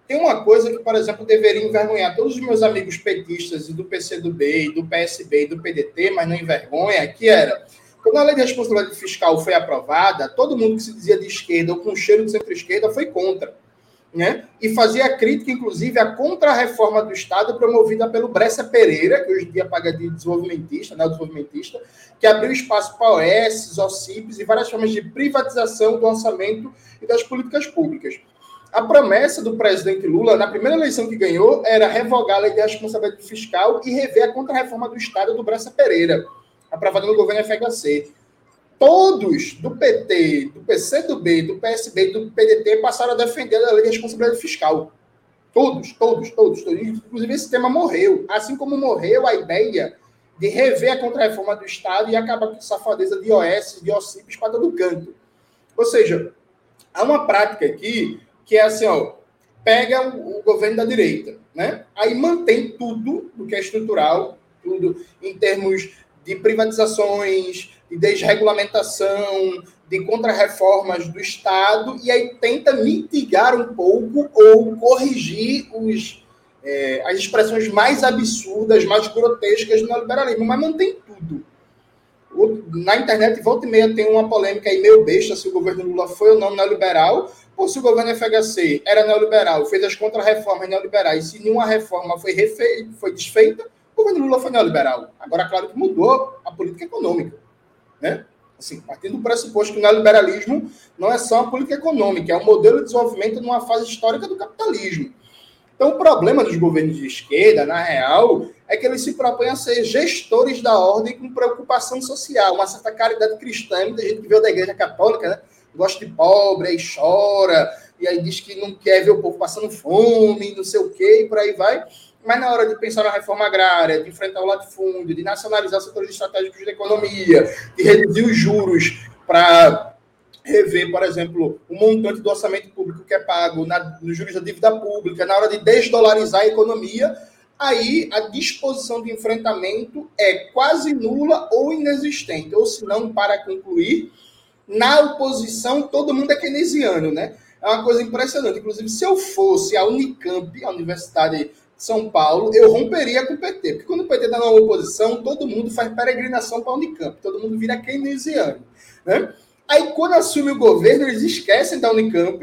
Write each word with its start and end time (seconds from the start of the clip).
Tem 0.09 0.17
uma 0.17 0.43
coisa 0.43 0.71
que, 0.71 0.79
por 0.79 0.95
exemplo, 0.95 1.27
deveria 1.27 1.63
envergonhar 1.63 2.17
todos 2.17 2.35
os 2.35 2.41
meus 2.41 2.63
amigos 2.63 2.97
petistas 2.97 3.69
e 3.69 3.75
do 3.75 3.85
PCdoB, 3.85 4.43
e 4.43 4.75
do 4.75 4.83
PSB 4.83 5.43
e 5.43 5.49
do 5.49 5.61
PDT, 5.61 6.13
mas 6.13 6.27
não 6.27 6.35
envergonha, 6.35 7.07
que 7.07 7.29
era, 7.29 7.67
quando 8.03 8.17
a 8.17 8.23
lei 8.23 8.35
de 8.35 8.41
responsabilidade 8.41 8.97
fiscal 8.97 9.39
foi 9.39 9.53
aprovada, 9.53 10.27
todo 10.27 10.57
mundo 10.57 10.77
que 10.77 10.83
se 10.83 10.95
dizia 10.95 11.19
de 11.19 11.27
esquerda 11.27 11.75
ou 11.75 11.81
com 11.81 11.95
cheiro 11.95 12.25
de 12.25 12.31
centro-esquerda 12.31 12.91
foi 12.91 13.05
contra 13.05 13.55
né? 14.13 14.49
e 14.61 14.75
fazia 14.75 15.17
crítica, 15.17 15.51
inclusive, 15.51 15.99
à 15.99 16.13
contra-reforma 16.17 17.03
do 17.03 17.13
Estado 17.13 17.59
promovida 17.59 18.09
pelo 18.09 18.29
Bressa 18.29 18.65
Pereira, 18.65 19.23
que 19.23 19.33
hoje 19.33 19.47
em 19.47 19.51
dia 19.51 19.67
paga 19.67 19.93
de 19.93 20.09
desenvolvimentista, 20.09 20.97
né, 20.97 21.05
desenvolvimentista, 21.05 21.81
que 22.19 22.27
abriu 22.27 22.51
espaço 22.51 22.97
para 22.97 23.13
OS, 23.13 23.79
OCIPs 23.79 24.39
e 24.39 24.45
várias 24.45 24.71
formas 24.71 24.91
de 24.91 25.03
privatização 25.03 26.01
do 26.01 26.07
orçamento 26.07 26.73
e 27.01 27.07
das 27.07 27.23
políticas 27.23 27.67
públicas. 27.67 28.19
A 28.79 28.83
promessa 28.83 29.43
do 29.43 29.57
presidente 29.57 30.07
Lula, 30.07 30.37
na 30.37 30.47
primeira 30.47 30.76
eleição 30.76 31.09
que 31.09 31.16
ganhou, 31.16 31.64
era 31.66 31.89
revogar 31.89 32.37
a 32.37 32.41
lei 32.43 32.53
de 32.53 32.61
responsabilidade 32.61 33.24
fiscal 33.24 33.81
e 33.85 33.91
rever 33.91 34.22
a 34.22 34.33
contra-reforma 34.33 34.89
do 34.89 34.97
Estado 34.97 35.35
do 35.35 35.43
Bressa 35.43 35.68
Pereira, 35.68 36.24
aprovada 36.70 37.05
no 37.05 37.16
governo 37.16 37.43
FHC. 37.45 38.12
todos 38.79 39.55
do 39.55 39.72
PT, 39.72 40.53
do 40.55 40.61
PCdoB, 40.61 41.43
do 41.43 41.57
PSB 41.57 42.12
do 42.12 42.31
PDT 42.31 42.76
passaram 42.76 43.14
a 43.14 43.16
defender 43.16 43.57
a 43.57 43.72
lei 43.72 43.83
de 43.83 43.89
responsabilidade 43.89 44.41
fiscal. 44.41 44.93
Todos, 45.53 45.93
todos, 45.95 46.31
todos, 46.31 46.62
todos. 46.62 46.81
Inclusive, 46.81 47.35
esse 47.35 47.51
tema 47.51 47.68
morreu. 47.68 48.26
Assim 48.29 48.57
como 48.57 48.76
morreu 48.76 49.26
a 49.26 49.35
ideia 49.35 49.97
de 50.39 50.47
rever 50.47 50.93
a 50.93 50.99
contrarreforma 50.99 51.57
do 51.57 51.66
Estado 51.66 52.12
e 52.12 52.14
acabar 52.14 52.47
com 52.47 52.61
safadeza 52.61 53.20
de 53.20 53.33
OS, 53.33 53.81
de 53.83 53.91
OCIPs 53.91 54.37
para 54.37 54.51
todo 54.51 54.70
canto. 54.70 55.12
Ou 55.76 55.85
seja, 55.85 56.33
há 56.95 57.03
uma 57.03 57.26
prática 57.26 57.66
aqui 57.66 58.20
que 58.49 58.57
é 58.57 58.63
assim, 58.63 58.87
ó, 58.87 59.13
pega 59.63 60.09
o, 60.09 60.39
o 60.39 60.43
governo 60.43 60.79
da 60.79 60.85
direita, 60.87 61.37
né? 61.55 61.85
Aí 61.95 62.15
mantém 62.15 62.71
tudo 62.71 63.31
do 63.35 63.47
que 63.47 63.55
é 63.55 63.61
estrutural, 63.61 64.39
tudo 64.65 65.05
em 65.23 65.37
termos 65.37 65.91
de 66.25 66.35
privatizações, 66.35 67.71
de 67.91 67.99
desregulamentação, 67.99 69.63
de 69.89 70.01
contrarreformas 70.05 71.09
do 71.09 71.21
Estado, 71.21 72.01
e 72.03 72.11
aí 72.11 72.35
tenta 72.41 72.73
mitigar 72.73 73.55
um 73.55 73.75
pouco 73.75 74.31
ou 74.33 74.77
corrigir 74.77 75.69
os, 75.75 76.25
é, 76.65 77.03
as 77.07 77.19
expressões 77.19 77.69
mais 77.69 78.03
absurdas, 78.03 78.85
mais 78.87 79.09
grotescas 79.09 79.83
do 79.83 79.89
neoliberalismo, 79.89 80.45
mas 80.47 80.61
mantém 80.61 80.97
tudo. 81.07 81.45
Na 82.72 82.97
internet, 82.97 83.43
volta 83.43 83.66
e 83.66 83.70
meia, 83.70 83.93
tem 83.93 84.09
uma 84.09 84.28
polêmica 84.28 84.70
aí 84.70 84.80
meio 84.80 85.05
besta 85.05 85.34
se 85.34 85.49
o 85.49 85.53
governo 85.53 85.84
Lula 85.84 86.07
foi 86.07 86.30
ou 86.30 86.39
não 86.39 86.55
neoliberal, 86.55 87.32
ou 87.57 87.68
se 87.68 87.78
o 87.80 87.82
governo 87.82 88.14
FHC 88.14 88.82
era 88.86 89.05
neoliberal, 89.05 89.66
fez 89.66 89.82
as 89.82 89.97
contrarreformas 89.97 90.68
neoliberais, 90.68 91.30
se 91.30 91.41
nenhuma 91.41 91.66
reforma 91.66 92.16
foi, 92.18 92.34
foi 92.99 93.12
desfeita, 93.12 93.66
o 93.97 94.05
governo 94.05 94.26
Lula 94.26 94.41
foi 94.41 94.53
neoliberal. 94.53 95.11
Agora, 95.18 95.49
claro 95.49 95.68
que 95.68 95.76
mudou 95.76 96.39
a 96.45 96.53
política 96.53 96.84
econômica. 96.84 97.36
Né? 98.01 98.24
Assim, 98.57 98.80
partindo 98.80 99.16
do 99.16 99.22
pressuposto 99.22 99.72
que 99.72 99.80
o 99.80 99.82
neoliberalismo 99.82 100.70
não 100.97 101.12
é 101.12 101.18
só 101.18 101.43
uma 101.43 101.51
política 101.51 101.74
econômica, 101.74 102.32
é 102.32 102.36
um 102.36 102.45
modelo 102.45 102.78
de 102.78 102.84
desenvolvimento 102.84 103.41
numa 103.41 103.61
fase 103.61 103.84
histórica 103.84 104.28
do 104.28 104.36
capitalismo. 104.36 105.12
Então, 105.79 105.91
o 105.91 105.97
problema 105.97 106.43
dos 106.43 106.57
governos 106.57 106.97
de 106.97 107.07
esquerda, 107.07 107.64
na 107.64 107.81
real, 107.81 108.47
é 108.66 108.76
que 108.76 108.85
eles 108.85 109.01
se 109.01 109.12
propõem 109.12 109.51
a 109.51 109.55
ser 109.55 109.85
gestores 109.85 110.61
da 110.61 110.76
ordem 110.76 111.16
com 111.16 111.33
preocupação 111.33 112.03
social, 112.03 112.57
uma 112.57 112.66
certa 112.66 112.91
caridade 112.91 113.39
cristã. 113.39 113.85
Muita 113.85 114.03
gente 114.03 114.22
que 114.22 114.26
veio 114.26 114.43
da 114.43 114.51
igreja 114.51 114.74
católica, 114.74 115.29
né? 115.29 115.41
Gosta 115.72 116.05
de 116.05 116.11
pobre, 116.11 116.66
aí 116.66 116.76
chora, 116.79 117.70
e 118.01 118.09
aí 118.09 118.20
diz 118.20 118.41
que 118.41 118.57
não 118.57 118.74
quer 118.74 119.05
ver 119.05 119.12
o 119.12 119.22
povo 119.22 119.39
passando 119.39 119.70
fome, 119.70 120.53
não 120.57 120.64
sei 120.64 120.81
o 120.81 120.91
quê, 120.91 121.22
e 121.22 121.29
por 121.29 121.39
aí 121.39 121.53
vai 121.53 121.85
mas 122.29 122.41
na 122.41 122.53
hora 122.53 122.68
de 122.68 122.79
pensar 122.79 123.05
na 123.05 123.11
reforma 123.11 123.47
agrária, 123.47 124.03
de 124.03 124.11
enfrentar 124.11 124.43
o 124.43 124.47
latifúndio, 124.47 125.14
de 125.14 125.22
nacionalizar 125.22 125.81
setores 125.81 126.11
estratégicos 126.11 126.62
da 126.62 126.72
economia, 126.72 127.51
de 127.74 127.83
reduzir 127.83 128.22
os 128.22 128.37
juros 128.37 129.09
para 129.26 129.95
rever, 130.49 130.91
por 130.91 131.03
exemplo, 131.03 131.61
o 131.69 131.75
montante 131.75 132.21
do 132.21 132.31
orçamento 132.31 132.71
público 132.71 133.05
que 133.05 133.15
é 133.15 133.19
pago 133.19 133.67
na, 133.67 133.99
nos 134.01 134.17
juros 134.17 134.35
da 134.35 134.41
dívida 134.41 134.75
pública, 134.79 135.25
na 135.27 135.37
hora 135.37 135.49
de 135.49 135.59
desdolarizar 135.59 136.41
a 136.41 136.47
economia, 136.47 137.17
aí 137.59 138.09
a 138.13 138.21
disposição 138.29 139.03
de 139.03 139.13
enfrentamento 139.13 140.09
é 140.19 140.51
quase 140.53 140.95
nula 140.95 141.49
ou 141.53 141.73
inexistente. 141.73 142.55
Ou 142.55 142.67
se 142.67 142.85
não, 142.85 143.13
para 143.13 143.45
concluir, 143.45 144.13
na 144.67 145.01
oposição 145.01 145.83
todo 145.83 146.15
mundo 146.15 146.31
é 146.31 146.37
keynesiano, 146.37 147.13
né? 147.13 147.37
É 147.61 147.67
uma 147.67 147.85
coisa 147.85 148.03
impressionante. 148.03 148.59
Inclusive, 148.59 148.89
se 148.89 149.05
eu 149.05 149.17
fosse 149.17 149.77
a 149.77 149.85
Unicamp, 149.85 150.65
a 150.65 150.71
Universidade 150.71 151.51
são 151.77 152.11
Paulo, 152.11 152.51
eu 152.55 152.73
romperia 152.73 153.27
com 153.27 153.35
o 153.35 153.39
PT. 153.39 153.73
Porque 153.75 153.87
quando 153.87 154.01
o 154.01 154.09
PT 154.09 154.27
está 154.27 154.39
na 154.39 154.51
oposição, 154.51 155.23
todo 155.23 155.47
mundo 155.47 155.71
faz 155.71 155.93
peregrinação 155.93 156.61
para 156.61 156.73
a 156.73 156.77
Unicamp, 156.77 157.17
todo 157.23 157.41
mundo 157.41 157.59
vira 157.59 157.77
keynesiano. 157.77 158.61
Né? 159.05 159.33
Aí, 159.69 159.93
quando 159.93 160.14
assume 160.14 160.51
o 160.53 160.59
governo, 160.59 161.07
eles 161.07 161.23
esquecem 161.23 161.79
da 161.79 161.93
Unicamp, 161.93 162.41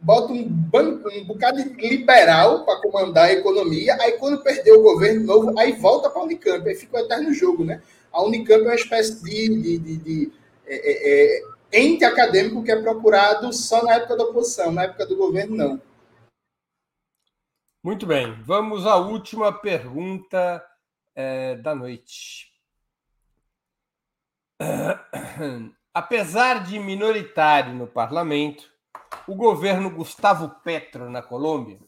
botam 0.00 0.36
um, 0.36 0.48
banco, 0.48 1.08
um 1.10 1.24
bocado 1.24 1.58
liberal 1.76 2.64
para 2.64 2.80
comandar 2.80 3.24
a 3.26 3.32
economia, 3.32 3.96
aí 4.00 4.12
quando 4.12 4.42
perdeu 4.42 4.78
o 4.78 4.82
governo 4.82 5.26
novo, 5.26 5.58
aí 5.58 5.72
volta 5.72 6.08
para 6.08 6.22
a 6.22 6.24
Unicamp, 6.24 6.68
aí 6.68 6.76
fica 6.76 6.96
o 6.96 7.00
eterno 7.00 7.34
jogo. 7.34 7.64
Né? 7.64 7.82
A 8.12 8.22
Unicamp 8.22 8.62
é 8.62 8.68
uma 8.68 8.74
espécie 8.76 9.20
de, 9.22 9.48
de, 9.60 9.78
de, 9.78 9.96
de 9.96 10.32
é, 10.66 10.76
é, 10.76 11.38
é, 11.38 11.42
ente 11.72 12.04
acadêmico 12.04 12.62
que 12.62 12.70
é 12.70 12.80
procurado 12.80 13.52
só 13.52 13.82
na 13.84 13.94
época 13.94 14.16
da 14.16 14.24
oposição, 14.24 14.70
na 14.70 14.84
época 14.84 15.04
do 15.04 15.16
governo, 15.16 15.56
não. 15.56 15.82
Muito 17.82 18.06
bem, 18.06 18.40
vamos 18.42 18.86
à 18.86 18.96
última 18.96 19.52
pergunta 19.52 20.64
é, 21.14 21.56
da 21.56 21.74
noite. 21.74 22.52
Apesar 25.94 26.62
de 26.64 26.78
minoritário 26.78 27.74
no 27.74 27.86
parlamento, 27.86 28.70
o 29.26 29.34
governo 29.34 29.90
Gustavo 29.90 30.48
Petro 30.62 31.08
na 31.10 31.22
Colômbia 31.22 31.80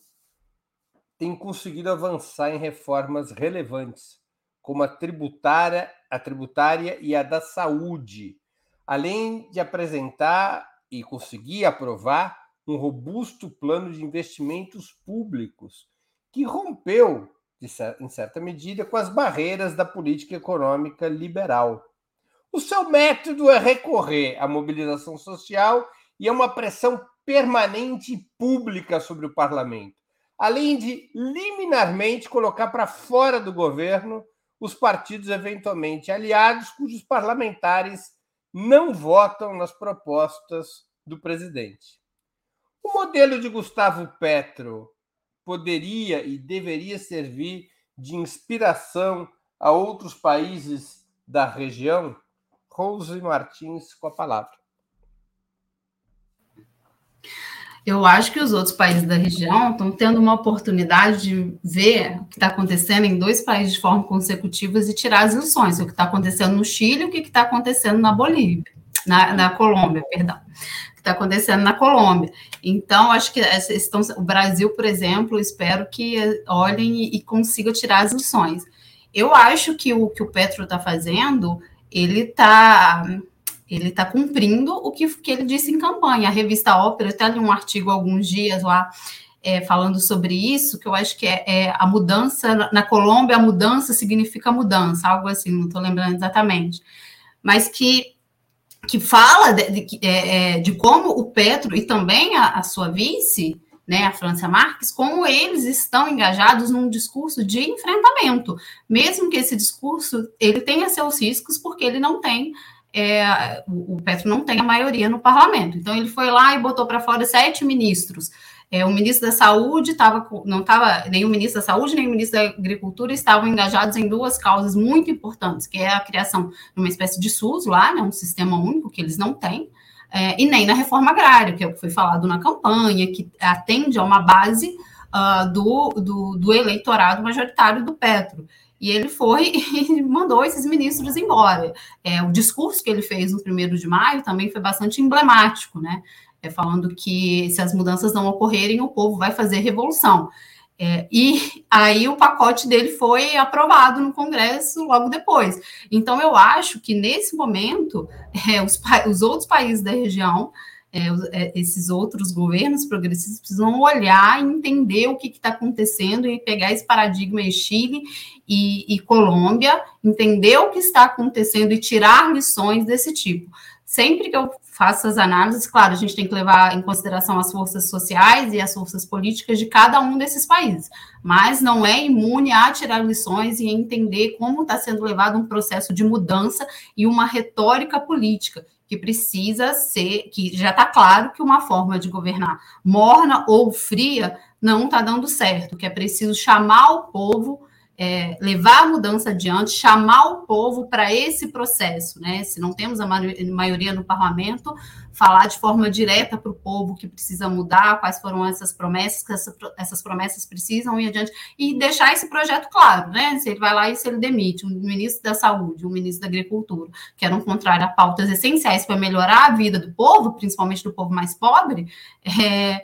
tem 1.19 1.37
conseguido 1.37 1.91
avançar 1.91 2.51
em 2.51 2.59
reformas 2.59 3.31
relevantes, 3.31 4.19
como 4.63 4.83
a 4.83 4.89
tributária, 4.89 5.93
a 6.11 6.19
tributária 6.19 6.99
e 7.01 7.15
a 7.15 7.23
da 7.23 7.43
saúde, 7.43 8.39
além 8.87 9.51
de 9.51 9.61
apresentar 9.61 10.67
e 10.91 11.05
conseguir 11.05 11.67
aprovar 11.67 12.41
um 12.67 12.77
robusto 12.77 13.51
plano 13.51 13.93
de 13.93 14.03
investimentos 14.03 14.93
públicos 15.05 15.89
que 16.33 16.43
rompeu, 16.43 17.29
em 17.61 18.09
certa 18.09 18.41
medida, 18.41 18.85
com 18.85 18.97
as 18.97 19.11
barreiras 19.11 19.75
da 19.75 19.85
política 19.85 20.37
econômica 20.37 21.07
liberal. 21.07 21.85
O 22.53 22.61
seu 22.61 22.91
método 22.91 23.49
é 23.51 23.59
recorrer 23.59 24.37
à 24.39 24.49
mobilização 24.49 25.17
social 25.17 25.89
e 26.19 26.29
a 26.29 26.33
uma 26.33 26.49
pressão 26.49 27.01
permanente 27.25 28.13
e 28.13 28.27
pública 28.37 28.99
sobre 28.99 29.27
o 29.27 29.33
parlamento, 29.33 29.97
além 30.37 30.77
de 30.77 31.11
liminarmente 31.15 32.29
colocar 32.29 32.69
para 32.69 32.87
fora 32.87 33.39
do 33.39 33.53
governo 33.53 34.25
os 34.59 34.75
partidos 34.75 35.29
eventualmente 35.29 36.11
aliados 36.11 36.71
cujos 36.71 37.03
parlamentares 37.03 38.11
não 38.53 38.93
votam 38.93 39.55
nas 39.55 39.73
propostas 39.73 40.85
do 41.07 41.19
presidente. 41.19 42.01
O 42.83 42.93
modelo 42.93 43.41
de 43.41 43.49
Gustavo 43.49 44.09
Petro 44.19 44.91
poderia 45.45 46.23
e 46.23 46.37
deveria 46.37 46.99
servir 46.99 47.71
de 47.97 48.17
inspiração 48.17 49.29
a 49.59 49.71
outros 49.71 50.15
países 50.15 51.07
da 51.27 51.47
região? 51.47 52.17
Rose 52.71 53.21
Martins 53.21 53.95
com 53.95 54.07
a 54.07 54.11
palavra. 54.11 54.51
Eu 57.85 58.05
acho 58.05 58.33
que 58.33 58.41
os 58.41 58.53
outros 58.53 58.77
países 58.77 59.05
da 59.05 59.17
região 59.17 59.73
estão 59.73 59.91
tendo 59.91 60.21
uma 60.21 60.35
oportunidade 60.35 61.23
de 61.23 61.59
ver 61.65 62.19
o 62.21 62.25
que 62.27 62.37
está 62.37 62.49
acontecendo 62.49 63.05
em 63.05 63.19
dois 63.19 63.41
países 63.41 63.75
de 63.75 63.81
forma 63.81 64.05
consecutiva 64.05 64.79
e 64.79 64.95
tirar 64.95 65.25
as 65.25 65.35
lições. 65.35 65.81
O 65.81 65.87
que 65.87 65.93
está 65.93 66.05
acontecendo 66.05 66.55
no 66.55 66.65
Chile 66.65 67.03
e 67.03 67.05
o 67.07 67.11
que 67.11 67.19
está 67.19 67.43
acontecendo 67.43 67.99
na 67.99 68.13
Bolívia, 68.13 68.65
na, 69.07 69.33
na 69.33 69.51
Colômbia, 69.51 70.05
perdão 70.11 70.39
que 71.01 71.09
está 71.09 71.13
acontecendo 71.13 71.63
na 71.63 71.73
Colômbia. 71.73 72.31
Então, 72.63 73.11
acho 73.11 73.33
que 73.33 73.41
estão, 73.41 74.01
o 74.17 74.23
Brasil, 74.23 74.71
por 74.71 74.85
exemplo, 74.85 75.41
espero 75.41 75.89
que 75.91 76.43
olhem 76.47 77.05
e, 77.05 77.17
e 77.17 77.23
consigam 77.23 77.73
tirar 77.73 78.05
as 78.05 78.13
lições. 78.13 78.63
Eu 79.13 79.35
acho 79.35 79.75
que 79.75 79.93
o 79.93 80.09
que 80.09 80.23
o 80.23 80.31
Petro 80.31 80.65
está 80.65 80.79
fazendo, 80.79 81.61
ele 81.91 82.21
está 82.21 83.05
ele 83.69 83.89
está 83.89 84.05
cumprindo 84.05 84.75
o 84.75 84.91
que, 84.91 85.07
que 85.09 85.31
ele 85.31 85.45
disse 85.45 85.71
em 85.71 85.79
campanha. 85.79 86.29
A 86.29 86.33
revista 86.33 86.77
Ópera, 86.77 87.11
até 87.11 87.29
li 87.29 87.39
um 87.39 87.53
artigo 87.53 87.91
há 87.91 87.95
alguns 87.95 88.29
dias 88.29 88.65
lá 88.65 88.91
é, 89.43 89.61
falando 89.61 90.01
sobre 90.01 90.35
isso, 90.35 90.79
que 90.79 90.89
eu 90.89 90.95
acho 90.95 91.17
que 91.17 91.27
é, 91.27 91.45
é, 91.47 91.75
a 91.79 91.87
mudança 91.87 92.69
na 92.73 92.83
Colômbia, 92.83 93.37
a 93.37 93.39
mudança 93.39 93.93
significa 93.93 94.51
mudança, 94.51 95.09
algo 95.09 95.29
assim, 95.29 95.51
não 95.51 95.67
estou 95.67 95.81
lembrando 95.81 96.17
exatamente. 96.17 96.81
Mas 97.43 97.69
que 97.69 98.15
que 98.89 98.99
fala 98.99 99.53
de, 99.53 99.71
de, 99.71 100.01
é, 100.03 100.57
é, 100.57 100.59
de, 100.59 100.73
como 100.73 101.11
o 101.11 101.31
Petro 101.31 101.77
e 101.77 101.83
também 101.83 102.35
a, 102.37 102.49
a, 102.49 102.63
sua 102.63 102.89
vice, 102.89 103.61
né, 103.91 104.05
a 104.05 104.13
França 104.13 104.47
Marques, 104.47 104.93
como 104.93 105.27
eles 105.27 105.65
estão 105.65 106.09
engajados 106.09 106.71
num 106.71 106.89
discurso 106.89 107.45
de 107.45 107.59
enfrentamento, 107.59 108.55
mesmo 108.89 109.29
que 109.29 109.37
esse 109.37 109.57
discurso 109.57 110.29
ele 110.39 110.61
tenha 110.61 110.89
seus 110.89 111.21
riscos, 111.21 111.59
porque 111.59 111.85
ele 111.85 111.99
não 111.99 112.21
tem 112.21 112.53
é, 112.95 113.65
o 113.67 114.01
Petro 114.01 114.29
não 114.29 114.45
tem 114.45 114.61
a 114.61 114.65
maioria 114.65 115.09
no 115.09 115.19
parlamento. 115.19 115.77
Então 115.77 115.97
ele 115.97 116.09
foi 116.09 116.31
lá 116.31 116.55
e 116.55 116.61
botou 116.61 116.87
para 116.87 117.01
fora 117.01 117.25
sete 117.25 117.65
ministros. 117.65 118.31
É, 118.71 118.87
o 118.87 118.93
ministro 118.93 119.27
da 119.27 119.33
Saúde 119.33 119.91
estava, 119.91 120.25
não 120.45 120.61
estava, 120.61 121.09
nem 121.09 121.25
o 121.25 121.29
ministro 121.29 121.61
da 121.61 121.67
Saúde, 121.67 121.97
nem 121.97 122.07
o 122.07 122.11
ministro 122.11 122.39
da 122.39 122.47
Agricultura 122.47 123.13
estavam 123.13 123.49
engajados 123.49 123.97
em 123.97 124.09
duas 124.09 124.39
causas 124.39 124.77
muito 124.77 125.11
importantes, 125.11 125.67
que 125.67 125.79
é 125.79 125.89
a 125.89 125.99
criação 125.99 126.51
de 126.51 126.77
uma 126.77 126.89
espécie 126.89 127.19
de 127.19 127.29
SUS 127.29 127.67
lá, 127.67 127.93
né, 127.93 128.03
um 128.03 128.13
sistema 128.13 128.57
único 128.57 128.89
que 128.89 129.01
eles 129.01 129.19
não 129.19 129.35
têm, 129.35 129.69
é, 130.11 130.41
e 130.41 130.47
nem 130.47 130.67
na 130.67 130.75
reforma 130.75 131.11
agrária, 131.11 131.55
que 131.55 131.63
é 131.63 131.67
o 131.67 131.73
que 131.73 131.81
foi 131.81 131.91
falado 131.91 132.27
na 132.27 132.39
campanha, 132.39 133.07
que 133.13 133.31
atende 133.41 133.99
a 133.99 134.03
uma 134.03 134.21
base 134.21 134.77
uh, 135.15 135.53
do, 135.53 135.91
do, 135.97 136.37
do, 136.37 136.53
eleitorado 136.53 137.23
majoritário 137.23 137.85
do 137.85 137.95
Petro. 137.95 138.47
e 138.81 138.91
ele 138.91 139.09
foi 139.09 139.53
e 139.55 140.03
mandou 140.03 140.45
esses 140.45 140.67
ministros 140.67 141.17
embora. 141.17 141.73
É, 142.03 142.23
o 142.23 142.33
discurso 142.33 142.83
que 142.83 142.91
ele 142.91 143.03
fez 143.03 143.33
no 143.33 143.43
primeiro 143.43 143.79
de 143.79 143.87
maio 143.87 144.23
também 144.23 144.51
foi 144.51 144.61
bastante 144.61 145.01
emblemático, 145.01 145.81
né? 145.81 146.03
É, 146.43 146.51
falando 146.51 146.95
que 146.95 147.51
se 147.51 147.61
as 147.61 147.75
mudanças 147.75 148.15
não 148.15 148.27
ocorrerem, 148.27 148.81
o 148.81 148.89
povo 148.89 149.19
vai 149.19 149.31
fazer 149.31 149.59
revolução. 149.59 150.31
É, 150.83 151.07
e 151.13 151.63
aí 151.71 152.09
o 152.09 152.17
pacote 152.17 152.67
dele 152.67 152.93
foi 152.93 153.37
aprovado 153.37 154.01
no 154.01 154.15
Congresso 154.15 154.83
logo 154.85 155.11
depois. 155.11 155.61
Então 155.91 156.19
eu 156.23 156.35
acho 156.35 156.81
que 156.81 156.95
nesse 156.95 157.37
momento 157.37 158.09
é, 158.51 158.63
os, 158.63 158.81
os 159.07 159.21
outros 159.21 159.47
países 159.47 159.85
da 159.85 159.91
região 159.91 160.51
é, 160.91 161.07
é, 161.33 161.53
esses 161.55 161.91
outros 161.91 162.33
governos 162.33 162.87
progressistas 162.87 163.39
precisam 163.39 163.79
olhar 163.79 164.41
e 164.41 164.51
entender 164.51 165.07
o 165.07 165.17
que 165.17 165.29
está 165.29 165.51
acontecendo 165.51 166.27
e 166.27 166.41
pegar 166.41 166.73
esse 166.73 166.85
paradigma 166.85 167.43
em 167.43 167.51
Chile 167.51 168.03
e, 168.49 168.93
e 168.93 168.99
Colômbia, 168.99 169.81
entender 170.03 170.57
o 170.57 170.71
que 170.71 170.79
está 170.79 171.05
acontecendo 171.05 171.73
e 171.73 171.79
tirar 171.79 172.33
lições 172.33 172.87
desse 172.87 173.13
tipo. 173.13 173.51
Sempre 173.85 174.31
que 174.31 174.37
eu 174.37 174.51
faço 174.81 175.09
as 175.09 175.19
análises, 175.19 175.67
claro, 175.67 175.93
a 175.93 175.97
gente 175.97 176.17
tem 176.17 176.27
que 176.27 176.33
levar 176.33 176.75
em 176.75 176.81
consideração 176.81 177.39
as 177.39 177.53
forças 177.53 177.91
sociais 177.91 178.55
e 178.55 178.63
as 178.63 178.73
forças 178.73 179.05
políticas 179.05 179.59
de 179.59 179.67
cada 179.67 180.01
um 180.01 180.17
desses 180.17 180.47
países, 180.47 180.89
mas 181.23 181.61
não 181.61 181.85
é 181.85 182.03
imune 182.03 182.51
a 182.51 182.73
tirar 182.73 183.05
lições 183.05 183.61
e 183.61 183.69
entender 183.69 184.39
como 184.39 184.63
está 184.63 184.79
sendo 184.79 185.05
levado 185.05 185.37
um 185.37 185.45
processo 185.45 185.93
de 185.93 186.03
mudança 186.03 186.67
e 186.97 187.07
uma 187.07 187.27
retórica 187.27 188.01
política 188.01 188.65
que 188.87 188.97
precisa 188.97 189.75
ser, 189.75 190.31
que 190.33 190.57
já 190.57 190.71
está 190.71 190.87
claro 190.87 191.31
que 191.33 191.43
uma 191.43 191.61
forma 191.61 191.99
de 191.99 192.09
governar 192.09 192.59
morna 192.83 193.45
ou 193.47 193.71
fria 193.71 194.39
não 194.63 194.87
está 194.87 195.03
dando 195.03 195.29
certo, 195.29 195.77
que 195.77 195.85
é 195.85 195.91
preciso 195.91 196.35
chamar 196.35 196.91
o 196.93 197.03
povo 197.09 197.69
é, 198.03 198.35
levar 198.41 198.85
a 198.85 198.87
mudança 198.87 199.29
adiante, 199.29 199.73
chamar 199.73 200.31
o 200.31 200.47
povo 200.47 200.89
para 200.89 201.13
esse 201.13 201.49
processo, 201.49 202.19
né? 202.19 202.43
Se 202.45 202.59
não 202.59 202.73
temos 202.73 202.99
a 202.99 203.07
maioria 203.07 203.93
no 203.93 204.03
parlamento, 204.03 204.75
falar 205.13 205.47
de 205.49 205.59
forma 205.59 205.91
direta 205.91 206.39
para 206.39 206.51
o 206.51 206.55
povo 206.55 206.95
que 206.95 207.07
precisa 207.07 207.47
mudar, 207.47 208.01
quais 208.01 208.19
foram 208.19 208.43
essas 208.47 208.73
promessas, 208.73 209.23
que 209.23 209.35
essa, 209.35 209.55
essas 209.79 210.03
promessas 210.03 210.47
precisam 210.47 210.99
ir 210.99 211.09
adiante, 211.09 211.31
e 211.59 211.79
deixar 211.79 212.11
esse 212.15 212.31
projeto 212.31 212.71
claro, 212.71 213.11
né? 213.11 213.39
Se 213.39 213.51
ele 213.51 213.61
vai 213.61 213.75
lá 213.75 213.91
e 213.91 213.97
se 213.97 214.09
ele 214.09 214.17
demite 214.17 214.65
um 214.65 214.71
ministro 214.71 215.23
da 215.23 215.35
Saúde, 215.35 215.87
um 215.87 215.91
ministro 215.91 216.23
da 216.23 216.29
Agricultura, 216.29 216.91
que 217.19 217.27
eram 217.27 217.43
contrário 217.43 217.85
a 217.85 217.89
pautas 217.89 218.31
essenciais 218.31 218.87
para 218.87 218.97
melhorar 218.97 219.49
a 219.49 219.55
vida 219.55 219.79
do 219.79 219.93
povo, 219.93 220.33
principalmente 220.33 220.83
do 220.83 220.93
povo 220.95 221.13
mais 221.13 221.35
pobre, 221.35 221.87
é 222.25 222.83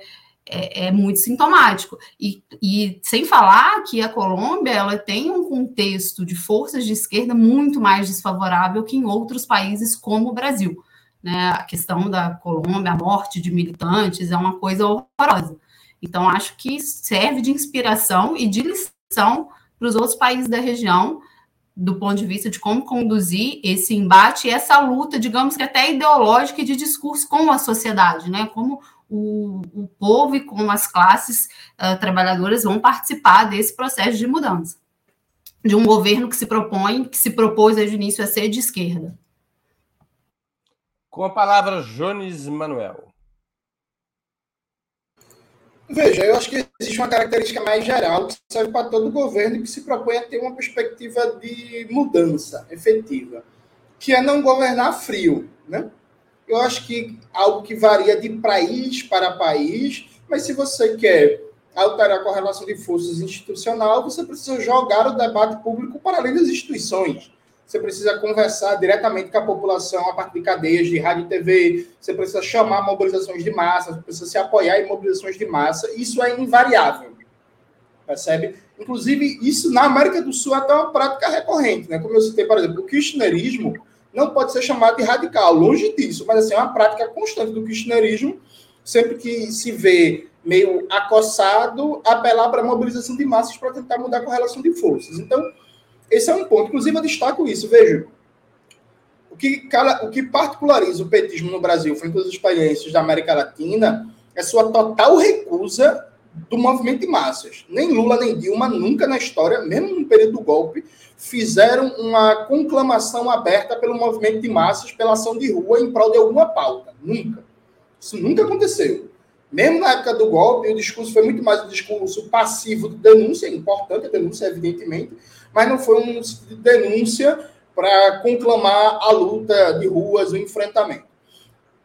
é, 0.49 0.87
é, 0.87 0.93
muito 0.93 1.19
sintomático. 1.19 1.99
E, 2.21 2.43
e 2.63 3.01
sem 3.03 3.25
falar 3.25 3.83
que 3.83 4.01
a 4.01 4.09
Colômbia 4.09 4.73
ela 4.73 4.97
tem 4.97 5.31
um 5.31 5.49
contexto 5.49 6.25
de 6.25 6.35
forças 6.35 6.85
de 6.85 6.93
esquerda 6.93 7.35
muito 7.35 7.81
mais 7.81 8.09
desfavorável 8.09 8.85
que 8.85 8.97
em 8.97 9.05
outros 9.05 9.45
países 9.45 9.97
como 9.97 10.31
o 10.31 10.35
Brasil. 10.35 10.83
Né? 11.23 11.51
A 11.51 11.65
questão 11.65 12.09
da 12.09 12.31
Colômbia, 12.31 12.93
a 12.93 12.97
morte 12.97 13.41
de 13.41 13.51
militantes, 13.51 14.31
é 14.31 14.37
uma 14.37 14.59
coisa 14.59 14.87
horrorosa. 14.87 15.57
Então, 16.01 16.29
acho 16.29 16.57
que 16.57 16.79
serve 16.81 17.41
de 17.41 17.51
inspiração 17.51 18.37
e 18.37 18.47
de 18.47 18.63
lição 18.63 19.49
para 19.79 19.89
os 19.89 19.97
outros 19.97 20.15
países 20.15 20.49
da 20.49 20.61
região, 20.61 21.21
do 21.77 21.97
ponto 21.97 22.15
de 22.15 22.27
vista 22.27 22.49
de 22.49 22.59
como 22.59 22.85
conduzir 22.85 23.61
esse 23.63 23.95
embate 23.95 24.47
e 24.47 24.51
essa 24.51 24.79
luta, 24.81 25.19
digamos 25.19 25.57
que 25.57 25.63
até 25.63 25.93
ideológica 25.93 26.63
e 26.63 26.65
de 26.65 26.77
discurso 26.77 27.29
com 27.29 27.51
a 27.51 27.59
sociedade, 27.59 28.31
né? 28.31 28.47
Como 28.47 28.81
o, 29.09 29.63
o 29.75 29.89
povo 29.99 30.37
e 30.37 30.41
como 30.41 30.71
as 30.71 30.87
classes 30.87 31.49
uh, 31.75 31.99
trabalhadoras 32.01 32.65
vão 32.65 32.79
participar 32.79 33.45
desse 33.45 33.75
processo 33.75 34.19
de 34.19 34.27
mudança 34.27 34.77
de 35.67 35.75
um 35.75 35.85
governo 35.85 36.29
que 36.29 36.37
se 36.37 36.47
propõe, 36.47 37.05
que 37.05 37.17
se 37.17 37.31
propôs 37.31 37.77
desde 37.77 37.97
o 37.97 37.99
início 37.99 38.23
a 38.23 38.27
ser 38.27 38.49
de 38.49 38.61
esquerda. 38.61 39.19
Com 41.11 41.25
a 41.25 41.31
palavra, 41.31 41.83
Jones 41.83 42.47
Manuel. 42.47 43.09
Veja, 45.89 46.25
eu 46.25 46.37
acho 46.37 46.51
que 46.51 46.67
existe 46.81 46.99
uma 46.99 47.09
característica 47.09 47.63
mais 47.63 47.85
geral 47.85 48.27
que 48.27 48.37
serve 48.51 48.73
para 48.73 48.89
todo 48.89 49.11
governo 49.11 49.57
e 49.57 49.63
que 49.63 49.69
se 49.69 49.83
propõe 49.83 50.17
a 50.19 50.27
ter 50.27 50.39
uma 50.39 50.55
perspectiva 50.55 51.39
de 51.41 51.87
mudança 51.91 52.67
efetiva, 52.71 53.45
que 53.99 54.13
é 54.13 54.21
não 54.21 54.43
governar 54.43 54.93
frio, 55.01 55.49
né? 55.67 55.91
Eu 56.49 56.59
acho 56.59 56.87
que 56.87 57.19
algo 57.33 57.63
que 57.63 57.75
varia 57.75 58.21
de 58.21 58.29
país 58.31 59.03
para 59.03 59.33
país, 59.33 60.09
mas 60.29 60.43
se 60.43 60.53
você 60.53 60.97
quer 60.97 61.43
alterar 61.75 62.19
a 62.19 62.23
correlação 62.23 62.67
de 62.67 62.77
forças 62.77 63.21
institucional, 63.21 64.03
você 64.03 64.25
precisa 64.25 64.61
jogar 64.61 65.09
o 65.09 65.17
debate 65.17 65.63
público 65.63 65.99
para 65.99 66.19
além 66.19 66.35
das 66.35 66.49
instituições. 66.49 67.33
Você 67.67 67.81
precisa 67.81 68.19
conversar 68.19 68.77
diretamente 68.77 69.31
com 69.31 69.39
a 69.39 69.43
população 69.43 70.09
a 70.09 70.15
partir 70.15 70.39
de 70.39 70.43
cadeias 70.43 70.87
de 70.87 71.01
rádio 71.01 71.25
e 71.25 71.29
TV. 71.29 71.89
Você 72.01 72.15
precisa 72.15 72.41
chamar 72.41 72.83
mobilizações 72.83 73.43
de 73.43 73.51
massa, 73.51 73.93
você 73.93 74.01
precisa 74.01 74.27
se 74.27 74.39
apoiar 74.39 74.81
em 74.81 74.87
mobilizações 74.87 75.37
de 75.37 75.45
massa. 75.45 75.91
Isso 75.97 76.23
é 76.23 76.41
invariável. 76.41 77.11
Percebe? 78.07 78.55
Inclusive, 78.79 79.41
isso 79.43 79.73
na 79.73 79.83
América 79.83 80.23
do 80.23 80.33
Sul 80.33 80.55
é 80.55 80.59
até 80.59 80.73
uma 80.73 80.93
prática 80.93 81.29
recorrente. 81.29 81.91
Né? 81.91 81.99
Como 81.99 82.15
eu 82.15 82.21
citei, 82.21 82.45
por 82.45 82.57
exemplo, 82.57 82.83
o 82.83 82.87
kirchnerismo 82.87 83.75
não 84.17 84.31
pode 84.31 84.51
ser 84.51 84.63
chamado 84.63 84.97
de 84.97 85.03
radical, 85.03 85.53
longe 85.53 85.95
disso, 85.95 86.25
mas 86.27 86.39
assim, 86.39 86.55
é 86.55 86.57
uma 86.57 86.73
prática 86.73 87.07
constante 87.09 87.53
do 87.53 87.63
kirchnerismo, 87.63 88.41
sempre 88.83 89.17
que 89.17 89.53
se 89.53 89.71
vê 89.71 90.29
meio 90.43 90.87
acossado, 90.91 92.01
apelar 92.03 92.49
para 92.49 92.63
a 92.63 92.65
mobilização 92.65 93.15
de 93.15 93.27
massas 93.27 93.59
para 93.59 93.75
tentar 93.75 93.99
mudar 93.99 94.19
a 94.19 94.25
correlação 94.25 94.63
de 94.63 94.73
forças. 94.73 95.19
Então, 95.19 95.39
esse 96.11 96.31
é 96.31 96.35
um 96.35 96.47
ponto. 96.47 96.69
Inclusive, 96.69 96.97
eu 96.97 97.03
destaco 97.03 97.47
isso. 97.47 97.69
Veja, 97.69 98.07
o 99.31 99.37
que, 99.37 99.69
o 100.03 100.09
que 100.09 100.23
particulariza 100.23 101.03
o 101.03 101.09
petismo 101.09 101.51
no 101.51 101.61
Brasil, 101.61 101.95
frente 101.95 102.17
às 102.19 102.27
experiências 102.27 102.93
da 102.93 103.01
América 103.01 103.35
Latina, 103.35 104.09
é 104.35 104.43
sua 104.43 104.73
total 104.73 105.17
recusa 105.17 106.07
do 106.49 106.59
movimento 106.59 107.01
de 107.01 107.07
massas. 107.07 107.65
Nem 107.69 107.93
Lula 107.93 108.19
nem 108.19 108.39
Dilma 108.39 108.69
nunca 108.69 109.07
na 109.07 109.17
história, 109.17 109.61
mesmo 109.63 110.01
no 110.01 110.07
período 110.07 110.33
do 110.33 110.41
golpe, 110.41 110.85
fizeram 111.17 111.89
uma 111.99 112.45
conclamação 112.45 113.31
aberta 113.31 113.77
pelo 113.77 113.95
movimento 113.95 114.41
de 114.41 114.49
massas, 114.49 114.93
pela 114.93 115.13
ação 115.13 115.37
de 115.37 115.51
rua 115.51 115.81
em 115.81 115.91
prol 115.91 116.13
de 116.13 116.19
alguma 116.19 116.47
pauta. 116.47 116.95
Nunca. 117.03 117.43
Isso 117.99 118.17
nunca 118.19 118.45
aconteceu. 118.45 119.09
Mesmo 119.51 119.81
na 119.81 119.93
época 119.93 120.15
do 120.15 120.29
golpe, 120.29 120.69
o 120.69 120.77
discurso 120.77 121.13
foi 121.13 121.23
muito 121.23 121.43
mais 121.43 121.65
um 121.65 121.69
discurso 121.69 122.29
passivo 122.29 122.89
de 122.89 122.97
denúncia, 122.97 123.49
importante 123.49 124.07
a 124.07 124.11
denúncia, 124.11 124.47
evidentemente, 124.47 125.13
mas 125.55 125.69
não 125.69 125.79
foi 125.79 126.01
um 126.03 126.21
de 126.21 126.57
denúncia 126.57 127.49
para 127.75 128.21
conclamar 128.21 128.99
a 129.01 129.11
luta 129.13 129.73
de 129.79 129.87
ruas, 129.87 130.33
o 130.33 130.37
enfrentamento. 130.37 131.06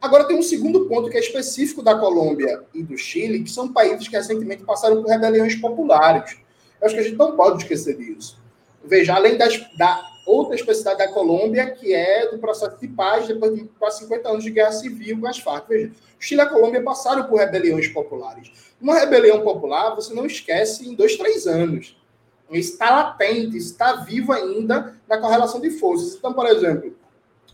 Agora 0.02 0.24
tem 0.24 0.36
um 0.36 0.42
segundo 0.42 0.88
ponto 0.88 1.10
que 1.10 1.18
é 1.18 1.20
específico 1.20 1.84
da 1.84 1.96
Colômbia 1.96 2.64
e 2.74 2.82
do 2.82 2.98
Chile, 2.98 3.44
que 3.44 3.52
são 3.52 3.72
países 3.72 4.08
que 4.08 4.16
recentemente 4.16 4.64
passaram 4.64 5.02
por 5.02 5.10
rebeliões 5.10 5.56
populares. 5.56 6.38
Eu 6.82 6.88
acho 6.88 6.96
que 6.96 7.02
a 7.02 7.04
gente 7.04 7.18
não 7.18 7.36
pode 7.36 7.62
esquecer 7.62 7.96
disso. 7.96 8.42
Veja, 8.84 9.14
além 9.14 9.38
das, 9.38 9.60
da 9.78 10.04
outra 10.26 10.56
especificidade 10.56 10.98
da 10.98 11.14
Colômbia, 11.14 11.70
que 11.70 11.94
é 11.94 12.32
do 12.32 12.40
processo 12.40 12.80
de 12.80 12.88
paz 12.88 13.28
depois 13.28 13.54
de 13.54 13.66
quase 13.78 14.00
50 14.00 14.30
anos 14.30 14.44
de 14.44 14.50
guerra 14.50 14.72
civil 14.72 15.20
com 15.20 15.28
as 15.28 15.38
Farc. 15.38 15.70
Veja, 15.70 15.92
Chile 16.20 16.42
e 16.42 16.44
a 16.44 16.50
Colômbia 16.50 16.82
passaram 16.82 17.26
por 17.26 17.38
rebeliões 17.38 17.88
populares. 17.88 18.52
Uma 18.82 18.98
rebelião 18.98 19.42
popular, 19.42 19.94
você 19.94 20.14
não 20.16 20.26
esquece 20.26 20.88
em 20.88 20.96
dois, 20.96 21.16
três 21.16 21.46
anos. 21.46 21.96
Está 22.50 22.90
latente, 22.90 23.56
está 23.56 23.98
vivo 23.98 24.34
ainda 24.34 24.96
na 25.08 25.20
correlação 25.20 25.62
de 25.62 25.70
forças. 25.70 26.16
Então, 26.16 26.34
por 26.34 26.48
exemplo, 26.48 26.96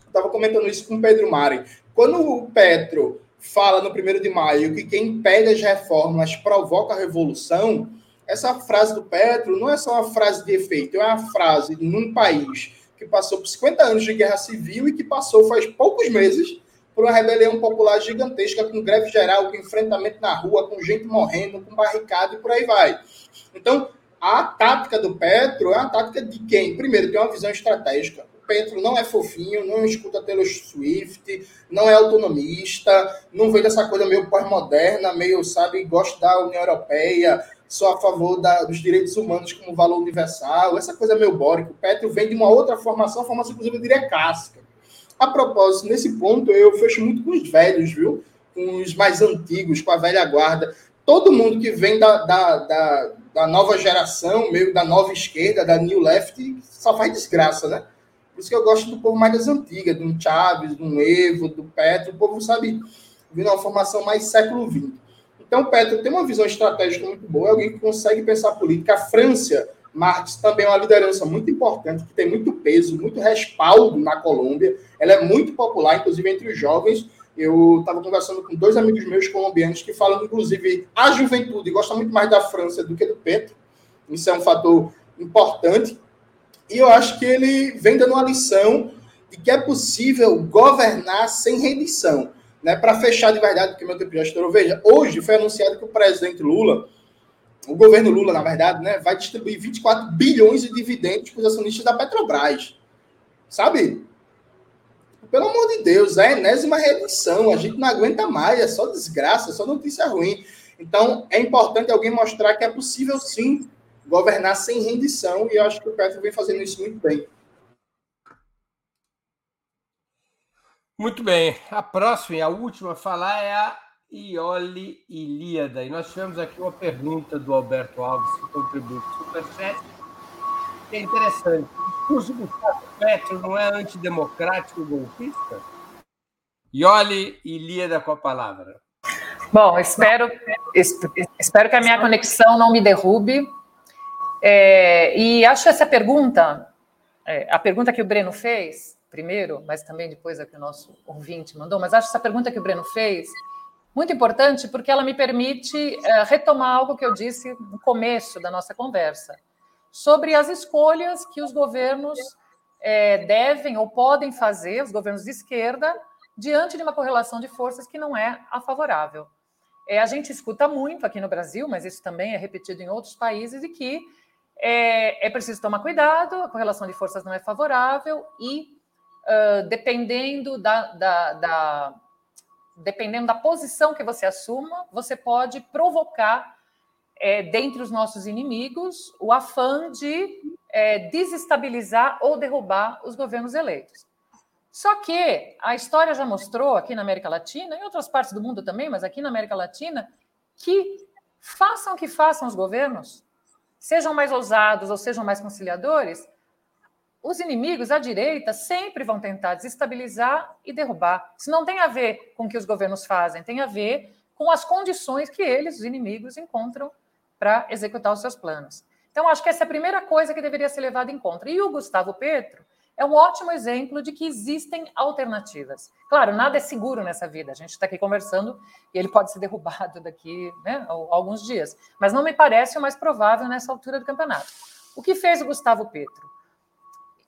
estava 0.06 0.28
comentando 0.30 0.66
isso 0.66 0.86
com 0.88 0.96
o 0.96 1.00
Pedro 1.00 1.30
Mari. 1.30 1.64
Quando 1.98 2.20
o 2.20 2.48
Petro 2.52 3.20
fala 3.40 3.82
no 3.82 3.90
1 3.90 4.20
de 4.20 4.30
maio 4.30 4.72
que 4.72 4.84
quem 4.84 5.08
impede 5.08 5.48
as 5.48 5.60
reformas 5.60 6.36
provoca 6.36 6.94
a 6.94 6.96
revolução, 6.96 7.88
essa 8.24 8.54
frase 8.60 8.94
do 8.94 9.02
Petro 9.02 9.58
não 9.58 9.68
é 9.68 9.76
só 9.76 9.94
uma 9.94 10.14
frase 10.14 10.44
de 10.44 10.54
efeito, 10.54 10.96
é 10.96 11.04
uma 11.04 11.28
frase 11.32 11.76
num 11.80 12.14
país 12.14 12.72
que 12.96 13.04
passou 13.04 13.38
por 13.38 13.48
50 13.48 13.82
anos 13.82 14.04
de 14.04 14.14
guerra 14.14 14.36
civil 14.36 14.86
e 14.86 14.92
que 14.92 15.02
passou 15.02 15.48
faz 15.48 15.66
poucos 15.66 16.08
meses 16.08 16.60
por 16.94 17.04
uma 17.04 17.10
rebelião 17.10 17.58
popular 17.58 17.98
gigantesca, 17.98 18.62
com 18.62 18.80
greve 18.80 19.10
geral, 19.10 19.50
com 19.50 19.56
enfrentamento 19.56 20.20
na 20.20 20.36
rua, 20.36 20.68
com 20.68 20.80
gente 20.80 21.04
morrendo, 21.04 21.62
com 21.62 21.74
barricada 21.74 22.36
e 22.36 22.38
por 22.38 22.52
aí 22.52 22.64
vai. 22.64 22.96
Então, 23.52 23.88
a 24.20 24.44
tática 24.44 25.00
do 25.00 25.16
Petro 25.16 25.72
é 25.72 25.76
uma 25.76 25.90
tática 25.90 26.22
de 26.22 26.38
quem? 26.46 26.76
Primeiro, 26.76 27.10
tem 27.10 27.20
uma 27.20 27.32
visão 27.32 27.50
estratégica. 27.50 28.24
Petro 28.48 28.80
não 28.80 28.98
é 28.98 29.04
fofinho, 29.04 29.66
não 29.66 29.84
escuta 29.84 30.22
Taylor 30.22 30.46
Swift, 30.46 31.46
não 31.70 31.88
é 31.88 31.94
autonomista, 31.94 33.22
não 33.32 33.52
vem 33.52 33.62
dessa 33.62 33.86
coisa 33.86 34.06
meio 34.06 34.28
pós-moderna, 34.28 35.12
meio, 35.12 35.44
sabe, 35.44 35.84
gosta 35.84 36.18
da 36.18 36.46
União 36.46 36.60
Europeia, 36.62 37.44
só 37.68 37.92
a 37.92 38.00
favor 38.00 38.40
da, 38.40 38.64
dos 38.64 38.78
direitos 38.78 39.16
humanos 39.18 39.52
como 39.52 39.76
valor 39.76 39.98
universal, 39.98 40.78
essa 40.78 40.96
coisa 40.96 41.14
meio 41.14 41.36
bórica. 41.36 41.70
O 41.70 41.74
Petro 41.74 42.10
vem 42.10 42.30
de 42.30 42.34
uma 42.34 42.48
outra 42.48 42.78
formação, 42.78 43.24
formação, 43.24 43.52
inclusive, 43.52 43.76
eu 43.76 43.82
diria 43.82 44.08
clássica. 44.08 44.58
A 45.18 45.26
propósito, 45.26 45.86
nesse 45.88 46.18
ponto, 46.18 46.50
eu 46.50 46.78
fecho 46.78 47.04
muito 47.04 47.22
com 47.22 47.32
os 47.32 47.48
velhos, 47.50 47.92
viu? 47.92 48.24
Com 48.54 48.80
os 48.80 48.94
mais 48.94 49.20
antigos, 49.20 49.82
com 49.82 49.90
a 49.90 49.96
velha 49.98 50.24
guarda. 50.24 50.74
Todo 51.04 51.32
mundo 51.32 51.60
que 51.60 51.70
vem 51.70 51.98
da, 51.98 52.24
da, 52.24 52.56
da 52.56 53.12
da 53.38 53.46
nova 53.46 53.78
geração, 53.78 54.50
meio 54.50 54.74
da 54.74 54.84
nova 54.84 55.12
esquerda, 55.12 55.64
da 55.64 55.76
New 55.76 56.00
Left, 56.00 56.34
só 56.62 56.96
faz 56.96 57.12
desgraça, 57.12 57.68
né? 57.68 57.84
Por 58.38 58.42
isso 58.42 58.50
que 58.50 58.54
eu 58.54 58.62
gosto 58.62 58.88
do 58.88 58.98
povo 58.98 59.18
mais 59.18 59.32
das 59.32 59.48
antigas, 59.48 59.98
do 59.98 60.22
Chaves, 60.22 60.76
do 60.76 61.00
Evo, 61.02 61.48
do 61.48 61.64
Petro. 61.64 62.12
O 62.12 62.14
povo 62.14 62.40
sabe 62.40 62.78
vir 63.32 63.44
uma 63.44 63.58
formação 63.58 64.04
mais 64.04 64.26
século 64.26 64.70
XX. 64.70 64.92
Então, 65.40 65.64
Petro 65.64 66.00
tem 66.04 66.12
uma 66.12 66.24
visão 66.24 66.46
estratégica 66.46 67.04
muito 67.04 67.26
boa, 67.28 67.48
é 67.48 67.50
alguém 67.50 67.72
que 67.72 67.80
consegue 67.80 68.22
pensar 68.22 68.52
política. 68.52 68.94
A 68.94 68.96
França, 68.96 69.68
Marx, 69.92 70.36
também 70.36 70.66
é 70.66 70.68
uma 70.68 70.78
liderança 70.78 71.26
muito 71.26 71.50
importante, 71.50 72.04
que 72.04 72.14
tem 72.14 72.28
muito 72.28 72.52
peso, 72.52 72.96
muito 72.96 73.18
respaldo 73.18 73.98
na 73.98 74.20
Colômbia. 74.20 74.76
Ela 75.00 75.14
é 75.14 75.24
muito 75.24 75.54
popular, 75.54 75.96
inclusive 75.96 76.30
entre 76.30 76.48
os 76.48 76.56
jovens. 76.56 77.08
Eu 77.36 77.80
estava 77.80 78.00
conversando 78.00 78.44
com 78.44 78.54
dois 78.54 78.76
amigos 78.76 79.04
meus 79.04 79.26
colombianos 79.26 79.82
que 79.82 79.92
falam, 79.92 80.24
inclusive, 80.24 80.86
a 80.94 81.10
juventude 81.10 81.72
gosta 81.72 81.92
muito 81.92 82.12
mais 82.12 82.30
da 82.30 82.40
França 82.40 82.84
do 82.84 82.94
que 82.94 83.04
do 83.04 83.16
Petro. 83.16 83.56
Isso 84.08 84.30
é 84.30 84.32
um 84.32 84.40
fator 84.40 84.92
importante. 85.18 85.98
E 86.70 86.78
eu 86.78 86.88
acho 86.88 87.18
que 87.18 87.24
ele 87.24 87.72
vem 87.72 87.96
dando 87.96 88.12
uma 88.12 88.22
lição 88.22 88.92
de 89.30 89.38
que 89.38 89.50
é 89.50 89.58
possível 89.58 90.42
governar 90.42 91.28
sem 91.28 91.58
rendição. 91.58 92.32
Né? 92.62 92.76
Para 92.76 93.00
fechar 93.00 93.32
de 93.32 93.40
verdade, 93.40 93.72
porque 93.72 93.84
meu 93.84 93.96
tempo 93.96 94.12
já 94.12 94.22
estourou, 94.22 94.50
veja, 94.50 94.80
hoje 94.84 95.20
foi 95.22 95.36
anunciado 95.36 95.78
que 95.78 95.84
o 95.84 95.88
presidente 95.88 96.42
Lula, 96.42 96.88
o 97.66 97.74
governo 97.74 98.10
Lula, 98.10 98.32
na 98.32 98.42
verdade, 98.42 98.82
né, 98.82 98.98
vai 98.98 99.16
distribuir 99.16 99.60
24 99.60 100.12
bilhões 100.12 100.62
de 100.62 100.72
dividendos 100.72 101.30
para 101.30 101.40
os 101.40 101.46
acionistas 101.46 101.84
da 101.84 101.94
Petrobras. 101.94 102.76
Sabe? 103.48 104.04
Pelo 105.30 105.48
amor 105.48 105.68
de 105.68 105.82
Deus, 105.82 106.16
é 106.16 106.28
a 106.28 106.32
enésima 106.32 106.78
redução, 106.78 107.50
a 107.50 107.56
gente 107.56 107.78
não 107.78 107.86
aguenta 107.86 108.26
mais, 108.26 108.60
é 108.60 108.68
só 108.68 108.86
desgraça, 108.86 109.50
é 109.50 109.52
só 109.52 109.66
notícia 109.66 110.06
ruim. 110.06 110.44
Então, 110.78 111.26
é 111.30 111.40
importante 111.40 111.90
alguém 111.90 112.10
mostrar 112.10 112.56
que 112.56 112.64
é 112.64 112.70
possível 112.70 113.18
sim 113.18 113.68
governar 114.08 114.56
sem 114.56 114.80
rendição, 114.80 115.48
e 115.50 115.56
eu 115.56 115.64
acho 115.64 115.80
que 115.80 115.88
o 115.88 115.92
Petro 115.94 116.20
vem 116.20 116.32
fazendo 116.32 116.62
isso 116.62 116.80
muito 116.80 116.98
bem. 116.98 117.28
Muito 120.98 121.22
bem. 121.22 121.56
A 121.70 121.82
próxima 121.82 122.38
e 122.38 122.42
a 122.42 122.48
última 122.48 122.92
a 122.92 122.96
falar 122.96 123.44
é 123.44 123.54
a 123.54 123.78
Ioli 124.10 125.04
Ilíada. 125.08 125.84
E 125.84 125.90
nós 125.90 126.08
tivemos 126.08 126.38
aqui 126.38 126.60
uma 126.60 126.72
pergunta 126.72 127.38
do 127.38 127.54
Alberto 127.54 128.02
Alves, 128.02 128.34
que 128.34 128.48
contribuiu 128.48 129.00
com 129.00 129.08
o 129.08 129.24
Superchat, 129.24 129.78
que 130.90 130.96
é 130.96 131.00
interessante. 131.00 131.68
O 131.78 132.18
discurso 132.18 132.32
do 132.32 132.48
Petro 132.98 133.38
não 133.38 133.56
é 133.56 133.72
antidemocrático 133.72 134.84
golpista? 134.84 135.60
Ioli 136.74 137.38
Ilíada 137.44 138.00
com 138.00 138.12
a 138.12 138.16
palavra. 138.16 138.80
Bom, 139.52 139.78
espero, 139.78 140.30
espero 140.74 141.70
que 141.70 141.76
a 141.76 141.80
minha 141.80 142.00
conexão 142.00 142.58
não 142.58 142.72
me 142.72 142.80
derrube. 142.80 143.46
É, 144.42 145.18
e 145.18 145.44
acho 145.44 145.68
essa 145.68 145.86
pergunta, 145.86 146.72
é, 147.26 147.46
a 147.50 147.58
pergunta 147.58 147.92
que 147.92 148.02
o 148.02 148.04
Breno 148.04 148.32
fez, 148.32 148.96
primeiro, 149.10 149.62
mas 149.66 149.82
também 149.82 150.08
depois 150.08 150.38
a 150.38 150.46
que 150.46 150.56
o 150.56 150.60
nosso 150.60 150.94
ouvinte 151.06 151.56
mandou, 151.56 151.80
mas 151.80 151.92
acho 151.92 152.08
essa 152.08 152.20
pergunta 152.20 152.50
que 152.52 152.58
o 152.58 152.62
Breno 152.62 152.84
fez 152.84 153.28
muito 153.94 154.12
importante 154.12 154.68
porque 154.68 154.90
ela 154.90 155.02
me 155.02 155.14
permite 155.14 155.98
é, 156.06 156.22
retomar 156.22 156.76
algo 156.76 156.96
que 156.96 157.04
eu 157.04 157.12
disse 157.12 157.52
no 157.72 157.80
começo 157.80 158.38
da 158.40 158.50
nossa 158.50 158.74
conversa, 158.74 159.36
sobre 159.90 160.34
as 160.34 160.48
escolhas 160.48 161.26
que 161.26 161.42
os 161.42 161.52
governos 161.52 162.18
é, 162.80 163.18
devem 163.24 163.76
ou 163.76 163.88
podem 163.88 164.30
fazer, 164.30 164.82
os 164.82 164.92
governos 164.92 165.24
de 165.24 165.30
esquerda, 165.30 165.92
diante 166.36 166.76
de 166.76 166.82
uma 166.82 166.92
correlação 166.92 167.40
de 167.40 167.48
forças 167.48 167.86
que 167.88 167.98
não 167.98 168.16
é 168.16 168.40
a 168.50 168.60
favorável. 168.60 169.26
É, 169.88 169.98
a 169.98 170.06
gente 170.06 170.30
escuta 170.30 170.68
muito 170.68 171.04
aqui 171.04 171.20
no 171.20 171.28
Brasil, 171.28 171.66
mas 171.66 171.84
isso 171.84 172.02
também 172.02 172.34
é 172.34 172.36
repetido 172.36 172.82
em 172.82 172.88
outros 172.88 173.16
países, 173.16 173.64
e 173.64 173.68
que 173.68 174.00
é, 174.60 175.26
é 175.26 175.30
preciso 175.30 175.60
tomar 175.60 175.78
cuidado, 175.80 176.34
a 176.42 176.48
correlação 176.48 176.86
de 176.86 176.92
forças 176.92 177.24
não 177.24 177.32
é 177.32 177.38
favorável 177.38 178.26
e, 178.40 178.76
uh, 179.24 179.68
dependendo 179.68 180.58
da, 180.58 180.92
da, 180.92 181.32
da, 181.34 181.94
dependendo 182.76 183.26
da 183.26 183.34
posição 183.34 183.94
que 183.94 184.02
você 184.02 184.26
assuma, 184.26 184.86
você 184.92 185.14
pode 185.14 185.60
provocar 185.60 186.56
é, 187.20 187.42
dentre 187.42 187.82
os 187.82 187.90
nossos 187.90 188.26
inimigos 188.26 189.12
o 189.20 189.32
afã 189.32 189.90
de 189.90 190.40
é, 190.70 190.98
desestabilizar 191.10 192.18
ou 192.20 192.36
derrubar 192.36 193.00
os 193.04 193.14
governos 193.14 193.54
eleitos. 193.54 194.06
Só 194.70 194.96
que 194.96 195.56
a 195.60 195.74
história 195.74 196.14
já 196.14 196.24
mostrou 196.24 196.76
aqui 196.76 196.94
na 196.94 197.02
América 197.02 197.28
Latina, 197.28 197.76
em 197.76 197.82
outras 197.82 198.08
partes 198.08 198.32
do 198.32 198.40
mundo 198.40 198.62
também, 198.62 198.88
mas 198.88 199.02
aqui 199.02 199.20
na 199.20 199.28
América 199.28 199.54
Latina, 199.54 200.08
que 200.56 201.08
façam 201.40 201.94
o 201.94 201.96
que 201.96 202.06
façam 202.06 202.46
os 202.46 202.54
governos, 202.54 203.24
sejam 203.78 204.12
mais 204.12 204.32
ousados 204.32 204.90
ou 204.90 204.96
sejam 204.96 205.24
mais 205.24 205.40
conciliadores, 205.40 206.28
os 207.22 207.40
inimigos, 207.40 207.90
à 207.90 207.98
direita, 207.98 208.52
sempre 208.52 209.04
vão 209.04 209.20
tentar 209.20 209.54
desestabilizar 209.54 210.56
e 210.64 210.72
derrubar. 210.72 211.34
Isso 211.36 211.50
não 211.50 211.64
tem 211.64 211.80
a 211.80 211.86
ver 211.86 212.32
com 212.36 212.46
o 212.46 212.48
que 212.48 212.56
os 212.56 212.64
governos 212.64 213.04
fazem, 213.04 213.42
tem 213.42 213.60
a 213.60 213.66
ver 213.66 214.16
com 214.34 214.50
as 214.50 214.64
condições 214.64 215.28
que 215.28 215.42
eles, 215.42 215.78
os 215.78 215.84
inimigos, 215.84 216.36
encontram 216.36 216.90
para 217.38 217.66
executar 217.70 218.12
os 218.12 218.20
seus 218.20 218.36
planos. 218.36 218.84
Então, 219.10 219.28
acho 219.28 219.42
que 219.42 219.48
essa 219.48 219.64
é 219.64 219.66
a 219.66 219.68
primeira 219.68 220.00
coisa 220.02 220.32
que 220.32 220.40
deveria 220.40 220.68
ser 220.68 220.80
levada 220.80 221.10
em 221.10 221.18
conta. 221.18 221.50
E 221.50 221.60
o 221.60 221.70
Gustavo 221.70 222.14
Petro 222.14 222.64
é 222.98 223.04
um 223.04 223.14
ótimo 223.14 223.52
exemplo 223.52 224.02
de 224.02 224.10
que 224.10 224.26
existem 224.26 224.90
alternativas. 224.94 225.90
Claro, 226.10 226.34
nada 226.34 226.56
é 226.56 226.60
seguro 226.60 227.04
nessa 227.04 227.28
vida. 227.28 227.52
A 227.52 227.54
gente 227.54 227.70
está 227.70 227.86
aqui 227.86 227.96
conversando 227.96 228.58
e 228.92 228.98
ele 228.98 229.08
pode 229.08 229.32
ser 229.32 229.38
derrubado 229.38 230.00
daqui 230.00 230.52
né, 230.64 230.84
a 230.88 230.92
alguns 230.92 231.46
dias. 231.46 231.76
Mas 232.00 232.12
não 232.12 232.24
me 232.24 232.32
parece 232.32 232.76
o 232.76 232.80
mais 232.80 232.96
provável 232.96 233.46
nessa 233.48 233.70
altura 233.70 234.00
do 234.00 234.04
campeonato. 234.04 234.48
O 234.96 235.02
que 235.02 235.14
fez 235.14 235.40
o 235.40 235.46
Gustavo 235.46 235.86
Petro? 235.86 236.28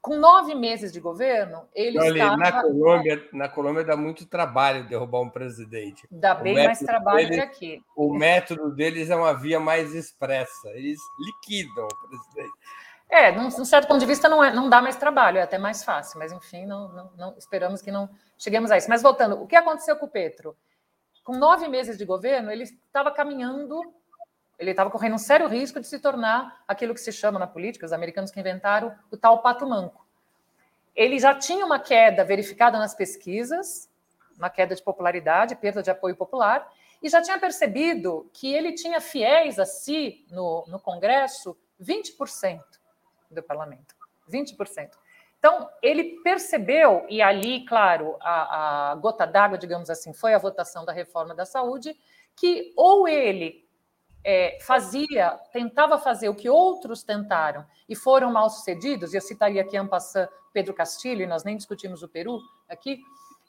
Com 0.02 0.16
nove 0.16 0.54
meses 0.54 0.90
de 0.92 0.98
governo, 0.98 1.62
ele 1.74 1.98
Olha, 1.98 2.10
estava... 2.10 2.36
Na 2.36 2.62
Colômbia, 2.62 3.28
na 3.32 3.48
Colômbia 3.48 3.84
dá 3.84 3.96
muito 3.96 4.26
trabalho 4.26 4.88
derrubar 4.88 5.20
um 5.20 5.28
presidente. 5.28 6.08
Dá 6.10 6.34
bem 6.34 6.54
mais 6.54 6.78
trabalho 6.80 7.28
deles, 7.28 7.36
que 7.36 7.40
aqui. 7.40 7.84
O 7.94 8.12
método 8.12 8.74
deles 8.74 9.10
é 9.10 9.14
uma 9.14 9.34
via 9.34 9.60
mais 9.60 9.94
expressa. 9.94 10.70
Eles 10.70 10.98
liquidam 11.18 11.84
o 11.86 12.08
presidente. 12.08 12.52
É, 13.10 13.32
num, 13.32 13.48
num, 13.48 13.64
certo 13.64 13.88
ponto 13.88 13.98
de 13.98 14.06
vista 14.06 14.28
não, 14.28 14.42
é, 14.42 14.52
não 14.52 14.68
dá 14.68 14.80
mais 14.80 14.94
trabalho, 14.94 15.38
é 15.38 15.42
até 15.42 15.58
mais 15.58 15.82
fácil, 15.82 16.16
mas 16.20 16.30
enfim, 16.30 16.64
não, 16.64 16.88
não, 16.92 17.12
não, 17.16 17.34
esperamos 17.36 17.82
que 17.82 17.90
não 17.90 18.08
cheguemos 18.38 18.70
a 18.70 18.78
isso. 18.78 18.88
Mas 18.88 19.02
voltando, 19.02 19.42
o 19.42 19.48
que 19.48 19.56
aconteceu 19.56 19.96
com 19.96 20.06
o 20.06 20.08
Petro? 20.08 20.56
Com 21.24 21.36
nove 21.36 21.66
meses 21.66 21.98
de 21.98 22.04
governo, 22.04 22.52
ele 22.52 22.62
estava 22.62 23.10
caminhando, 23.10 23.82
ele 24.56 24.70
estava 24.70 24.90
correndo 24.90 25.14
um 25.14 25.18
sério 25.18 25.48
risco 25.48 25.80
de 25.80 25.88
se 25.88 25.98
tornar 25.98 26.62
aquilo 26.68 26.94
que 26.94 27.00
se 27.00 27.10
chama 27.10 27.36
na 27.36 27.48
política, 27.48 27.84
os 27.84 27.92
americanos 27.92 28.30
que 28.30 28.38
inventaram 28.38 28.94
o 29.10 29.16
tal 29.16 29.42
pato 29.42 29.66
manco. 29.66 30.06
Ele 30.94 31.18
já 31.18 31.34
tinha 31.34 31.66
uma 31.66 31.80
queda 31.80 32.24
verificada 32.24 32.78
nas 32.78 32.94
pesquisas, 32.94 33.90
uma 34.38 34.48
queda 34.48 34.76
de 34.76 34.82
popularidade, 34.82 35.56
perda 35.56 35.82
de 35.82 35.90
apoio 35.90 36.14
popular, 36.14 36.70
e 37.02 37.08
já 37.08 37.20
tinha 37.20 37.38
percebido 37.40 38.30
que 38.32 38.54
ele 38.54 38.72
tinha 38.72 39.00
fiéis 39.00 39.58
a 39.58 39.66
si 39.66 40.24
no, 40.30 40.64
no 40.68 40.78
Congresso 40.78 41.56
20% 41.82 42.79
do 43.30 43.42
parlamento, 43.42 43.94
20%. 44.30 44.90
Então, 45.38 45.70
ele 45.82 46.20
percebeu, 46.22 47.06
e 47.08 47.22
ali, 47.22 47.64
claro, 47.64 48.16
a, 48.20 48.90
a 48.90 48.94
gota 48.96 49.26
d'água, 49.26 49.56
digamos 49.56 49.88
assim, 49.88 50.12
foi 50.12 50.34
a 50.34 50.38
votação 50.38 50.84
da 50.84 50.92
reforma 50.92 51.34
da 51.34 51.46
saúde, 51.46 51.96
que 52.36 52.72
ou 52.76 53.08
ele 53.08 53.66
é, 54.22 54.58
fazia, 54.60 55.30
tentava 55.50 55.98
fazer 55.98 56.28
o 56.28 56.34
que 56.34 56.50
outros 56.50 57.02
tentaram 57.02 57.64
e 57.88 57.96
foram 57.96 58.30
mal 58.30 58.50
sucedidos, 58.50 59.12
e 59.14 59.16
eu 59.16 59.20
citaria 59.22 59.62
aqui 59.62 59.78
Ampassan 59.78 60.28
Pedro 60.52 60.74
Castilho, 60.74 61.22
e 61.22 61.26
nós 61.26 61.42
nem 61.42 61.56
discutimos 61.56 62.02
o 62.02 62.08
Peru 62.08 62.38
aqui, 62.68 63.00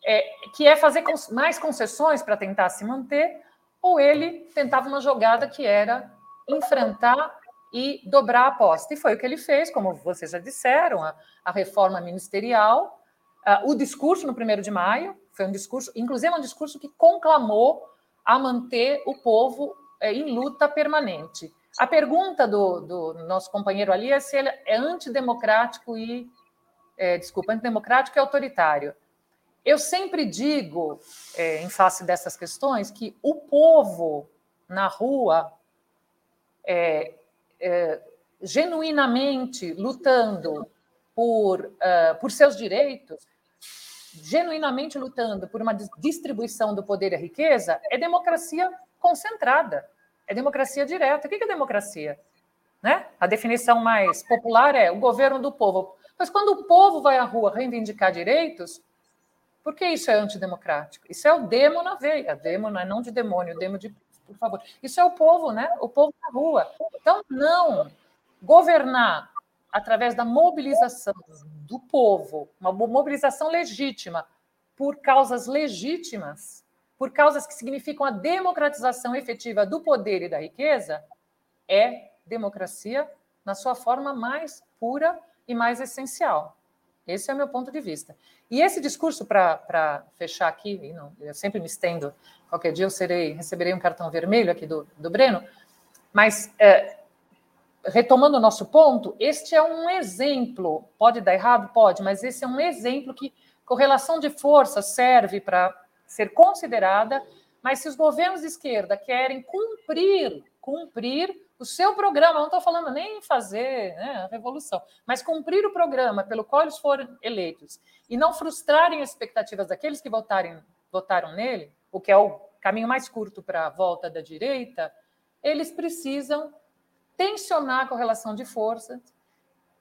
é, 0.05 0.23
que 0.55 0.65
é 0.65 0.77
fazer 0.77 1.03
mais 1.31 1.59
concessões 1.59 2.23
para 2.23 2.37
tentar 2.37 2.69
se 2.69 2.85
manter, 2.85 3.41
ou 3.81 3.99
ele 3.99 4.45
tentava 4.53 4.87
uma 4.87 5.01
jogada 5.01 5.47
que 5.47 5.65
era 5.65 6.09
enfrentar 6.47 7.37
e 7.73 8.01
dobrar 8.05 8.43
a 8.43 8.47
aposta. 8.47 8.93
E 8.93 8.97
foi 8.97 9.13
o 9.13 9.17
que 9.17 9.25
ele 9.25 9.37
fez, 9.37 9.71
como 9.71 9.93
vocês 9.95 10.31
já 10.31 10.39
disseram, 10.39 11.03
a, 11.03 11.15
a 11.43 11.51
reforma 11.51 12.01
ministerial, 12.01 12.99
o 13.65 13.73
discurso 13.73 14.27
no 14.27 14.35
primeiro 14.35 14.61
de 14.61 14.69
maio, 14.69 15.17
foi 15.31 15.45
um 15.45 15.51
discurso, 15.51 15.91
inclusive 15.95 16.33
um 16.33 16.41
discurso 16.41 16.79
que 16.79 16.89
conclamou 16.89 17.83
a 18.23 18.37
manter 18.37 19.01
o 19.05 19.15
povo 19.15 19.75
é, 19.99 20.13
em 20.13 20.31
luta 20.31 20.67
permanente. 20.67 21.53
A 21.79 21.87
pergunta 21.87 22.47
do, 22.47 22.81
do, 22.81 23.13
nosso 23.25 23.49
companheiro 23.49 23.93
ali 23.93 24.11
é 24.11 24.19
se 24.19 24.37
ele 24.37 24.49
é 24.65 24.75
antidemocrático 24.75 25.97
e, 25.97 26.29
é, 26.97 27.17
desculpa, 27.17 27.53
antidemocrático 27.53 28.17
e 28.17 28.19
autoritário. 28.19 28.93
Eu 29.63 29.77
sempre 29.77 30.25
digo, 30.25 30.99
é, 31.35 31.61
em 31.61 31.69
face 31.69 32.03
dessas 32.03 32.35
questões, 32.35 32.91
que 32.91 33.15
o 33.21 33.35
povo 33.35 34.29
na 34.67 34.87
rua 34.87 35.53
é, 36.65 37.15
é, 37.61 38.01
genuinamente 38.41 39.73
lutando 39.73 40.67
por, 41.15 41.65
uh, 41.65 42.19
por 42.19 42.31
seus 42.31 42.57
direitos, 42.57 43.25
genuinamente 44.13 44.97
lutando 44.97 45.47
por 45.47 45.61
uma 45.61 45.73
distribuição 45.97 46.73
do 46.73 46.83
poder 46.83 47.13
e 47.13 47.15
a 47.15 47.19
riqueza, 47.19 47.79
é 47.89 47.97
democracia 47.97 48.71
concentrada, 48.99 49.87
é 50.27 50.33
democracia 50.33 50.85
direta. 50.85 51.27
O 51.27 51.29
que 51.29 51.43
é 51.43 51.47
democracia? 51.47 52.19
Né? 52.81 53.05
A 53.19 53.27
definição 53.27 53.79
mais 53.79 54.23
popular 54.23 54.75
é 54.75 54.91
o 54.91 54.99
governo 54.99 55.39
do 55.39 55.51
povo. 55.51 55.95
Mas 56.17 56.29
quando 56.29 56.49
o 56.49 56.63
povo 56.63 57.01
vai 57.01 57.17
à 57.17 57.23
rua 57.23 57.53
reivindicar 57.53 58.11
direitos, 58.11 58.81
por 59.63 59.75
que 59.75 59.85
isso 59.85 60.09
é 60.09 60.15
antidemocrático? 60.15 61.05
Isso 61.09 61.27
é 61.27 61.33
o 61.33 61.47
demo 61.47 61.83
na 61.83 61.95
veia. 61.95 62.35
Demo 62.35 62.69
não 62.69 62.81
é 62.81 62.85
não 62.85 63.01
de 63.01 63.11
demônio, 63.11 63.57
demo 63.57 63.77
de 63.77 63.93
por 64.31 64.39
favor. 64.39 64.61
Isso 64.81 64.99
é 64.99 65.03
o 65.03 65.11
povo, 65.11 65.51
né? 65.51 65.69
O 65.79 65.89
povo 65.89 66.13
na 66.21 66.29
rua. 66.29 66.71
Então, 66.95 67.23
não 67.29 67.91
governar 68.41 69.31
através 69.71 70.15
da 70.15 70.25
mobilização 70.25 71.13
do 71.67 71.79
povo, 71.79 72.49
uma 72.59 72.71
mobilização 72.71 73.49
legítima, 73.49 74.27
por 74.75 74.97
causas 74.97 75.47
legítimas, 75.47 76.65
por 76.97 77.11
causas 77.11 77.47
que 77.47 77.53
significam 77.53 78.05
a 78.05 78.11
democratização 78.11 79.15
efetiva 79.15 79.65
do 79.65 79.81
poder 79.81 80.23
e 80.23 80.29
da 80.29 80.39
riqueza, 80.39 81.03
é 81.67 82.11
democracia 82.25 83.09
na 83.45 83.55
sua 83.55 83.75
forma 83.75 84.13
mais 84.13 84.63
pura 84.79 85.17
e 85.47 85.55
mais 85.55 85.79
essencial. 85.79 86.57
Esse 87.07 87.31
é 87.31 87.33
o 87.33 87.37
meu 87.37 87.47
ponto 87.47 87.71
de 87.71 87.81
vista. 87.81 88.15
E 88.49 88.61
esse 88.61 88.79
discurso, 88.79 89.25
para 89.25 90.05
fechar 90.15 90.47
aqui, 90.47 90.93
eu 91.19 91.33
sempre 91.33 91.59
me 91.59 91.65
estendo, 91.65 92.13
qualquer 92.49 92.71
dia 92.71 92.85
eu 92.85 92.89
serei, 92.89 93.33
receberei 93.33 93.73
um 93.73 93.79
cartão 93.79 94.09
vermelho 94.11 94.51
aqui 94.51 94.67
do, 94.67 94.87
do 94.97 95.09
Breno, 95.09 95.43
mas 96.13 96.53
é, 96.59 96.97
retomando 97.85 98.37
o 98.37 98.39
nosso 98.39 98.65
ponto, 98.65 99.15
este 99.19 99.55
é 99.55 99.61
um 99.61 99.89
exemplo, 99.89 100.85
pode 100.97 101.21
dar 101.21 101.33
errado? 101.33 101.71
Pode, 101.73 102.03
mas 102.03 102.23
esse 102.23 102.43
é 102.43 102.47
um 102.47 102.59
exemplo 102.59 103.13
que 103.13 103.33
correlação 103.65 104.19
de 104.19 104.29
força 104.29 104.81
serve 104.81 105.39
para 105.39 105.73
ser 106.05 106.33
considerada, 106.33 107.23
mas 107.61 107.79
se 107.79 107.87
os 107.87 107.95
governos 107.95 108.41
de 108.41 108.47
esquerda 108.47 108.97
querem 108.97 109.41
cumprir, 109.41 110.43
cumprir 110.61 111.35
o 111.57 111.65
seu 111.65 111.95
programa, 111.95 112.39
não 112.39 112.45
estou 112.45 112.61
falando 112.61 112.91
nem 112.91 113.17
em 113.17 113.21
fazer 113.21 113.95
né, 113.95 114.23
a 114.23 114.27
revolução, 114.27 114.81
mas 115.05 115.21
cumprir 115.21 115.65
o 115.65 115.73
programa 115.73 116.23
pelo 116.23 116.43
qual 116.43 116.61
eles 116.61 116.77
foram 116.77 117.17
eleitos 117.21 117.79
e 118.09 118.15
não 118.15 118.31
frustrarem 118.31 119.01
as 119.01 119.09
expectativas 119.09 119.67
daqueles 119.67 119.99
que 119.99 120.09
votarem, 120.09 120.63
votaram 120.91 121.33
nele, 121.33 121.73
o 121.91 121.99
que 121.99 122.11
é 122.11 122.17
o 122.17 122.39
caminho 122.61 122.87
mais 122.87 123.09
curto 123.09 123.41
para 123.41 123.65
a 123.65 123.69
volta 123.69 124.09
da 124.09 124.21
direita, 124.21 124.93
eles 125.43 125.71
precisam 125.71 126.53
tensionar 127.17 127.81
a 127.81 127.87
correlação 127.87 128.35
de 128.35 128.45
forças, 128.45 129.01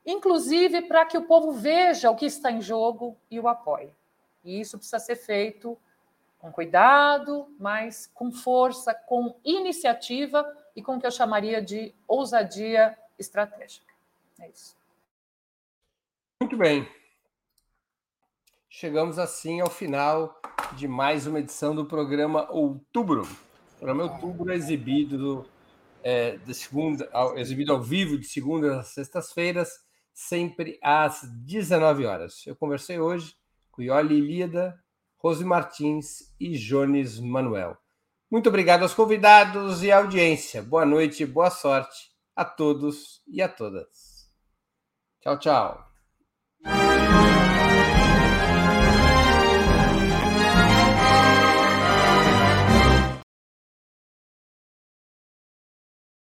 inclusive 0.04 0.82
para 0.82 1.04
que 1.04 1.18
o 1.18 1.26
povo 1.26 1.52
veja 1.52 2.10
o 2.10 2.16
que 2.16 2.26
está 2.26 2.50
em 2.50 2.60
jogo 2.60 3.16
e 3.30 3.38
o 3.38 3.48
apoie. 3.48 3.94
E 4.42 4.60
isso 4.60 4.78
precisa 4.78 4.98
ser 4.98 5.16
feito 5.16 5.78
com 6.38 6.50
cuidado, 6.50 7.54
mas 7.58 8.06
com 8.14 8.32
força, 8.32 8.94
com 8.94 9.36
iniciativa 9.44 10.44
e 10.80 10.82
com 10.82 10.96
o 10.96 11.00
que 11.00 11.06
eu 11.06 11.10
chamaria 11.10 11.60
de 11.60 11.94
ousadia 12.08 12.96
estratégica. 13.18 13.92
É 14.40 14.48
isso. 14.48 14.74
Muito 16.40 16.56
bem. 16.56 16.88
Chegamos 18.66 19.18
assim 19.18 19.60
ao 19.60 19.68
final 19.68 20.40
de 20.72 20.88
mais 20.88 21.26
uma 21.26 21.38
edição 21.38 21.74
do 21.74 21.84
programa 21.84 22.50
Outubro. 22.50 23.24
O 23.24 23.76
programa 23.76 24.04
Outubro 24.04 24.50
é 24.50 24.56
exibido, 24.56 25.46
é, 26.02 26.38
de 26.38 26.54
segunda, 26.54 27.10
exibido 27.36 27.74
ao 27.74 27.82
vivo 27.82 28.16
de 28.16 28.26
segunda 28.26 28.80
a 28.80 28.82
sextas-feiras, 28.82 29.84
sempre 30.14 30.78
às 30.82 31.20
19 31.44 32.06
horas. 32.06 32.46
Eu 32.46 32.56
conversei 32.56 32.98
hoje 32.98 33.34
com 33.70 33.82
Ioli 33.82 34.16
Ilíada, 34.16 34.82
Rose 35.18 35.44
Martins 35.44 36.34
e 36.40 36.56
Jones 36.56 37.20
Manuel. 37.20 37.76
Muito 38.30 38.48
obrigado 38.48 38.82
aos 38.82 38.94
convidados 38.94 39.82
e 39.82 39.90
à 39.90 39.98
audiência. 39.98 40.62
Boa 40.62 40.86
noite 40.86 41.26
boa 41.26 41.50
sorte 41.50 42.10
a 42.36 42.44
todos 42.44 43.20
e 43.26 43.42
a 43.42 43.48
todas. 43.48 44.30
Tchau, 45.20 45.38
tchau. 45.38 45.90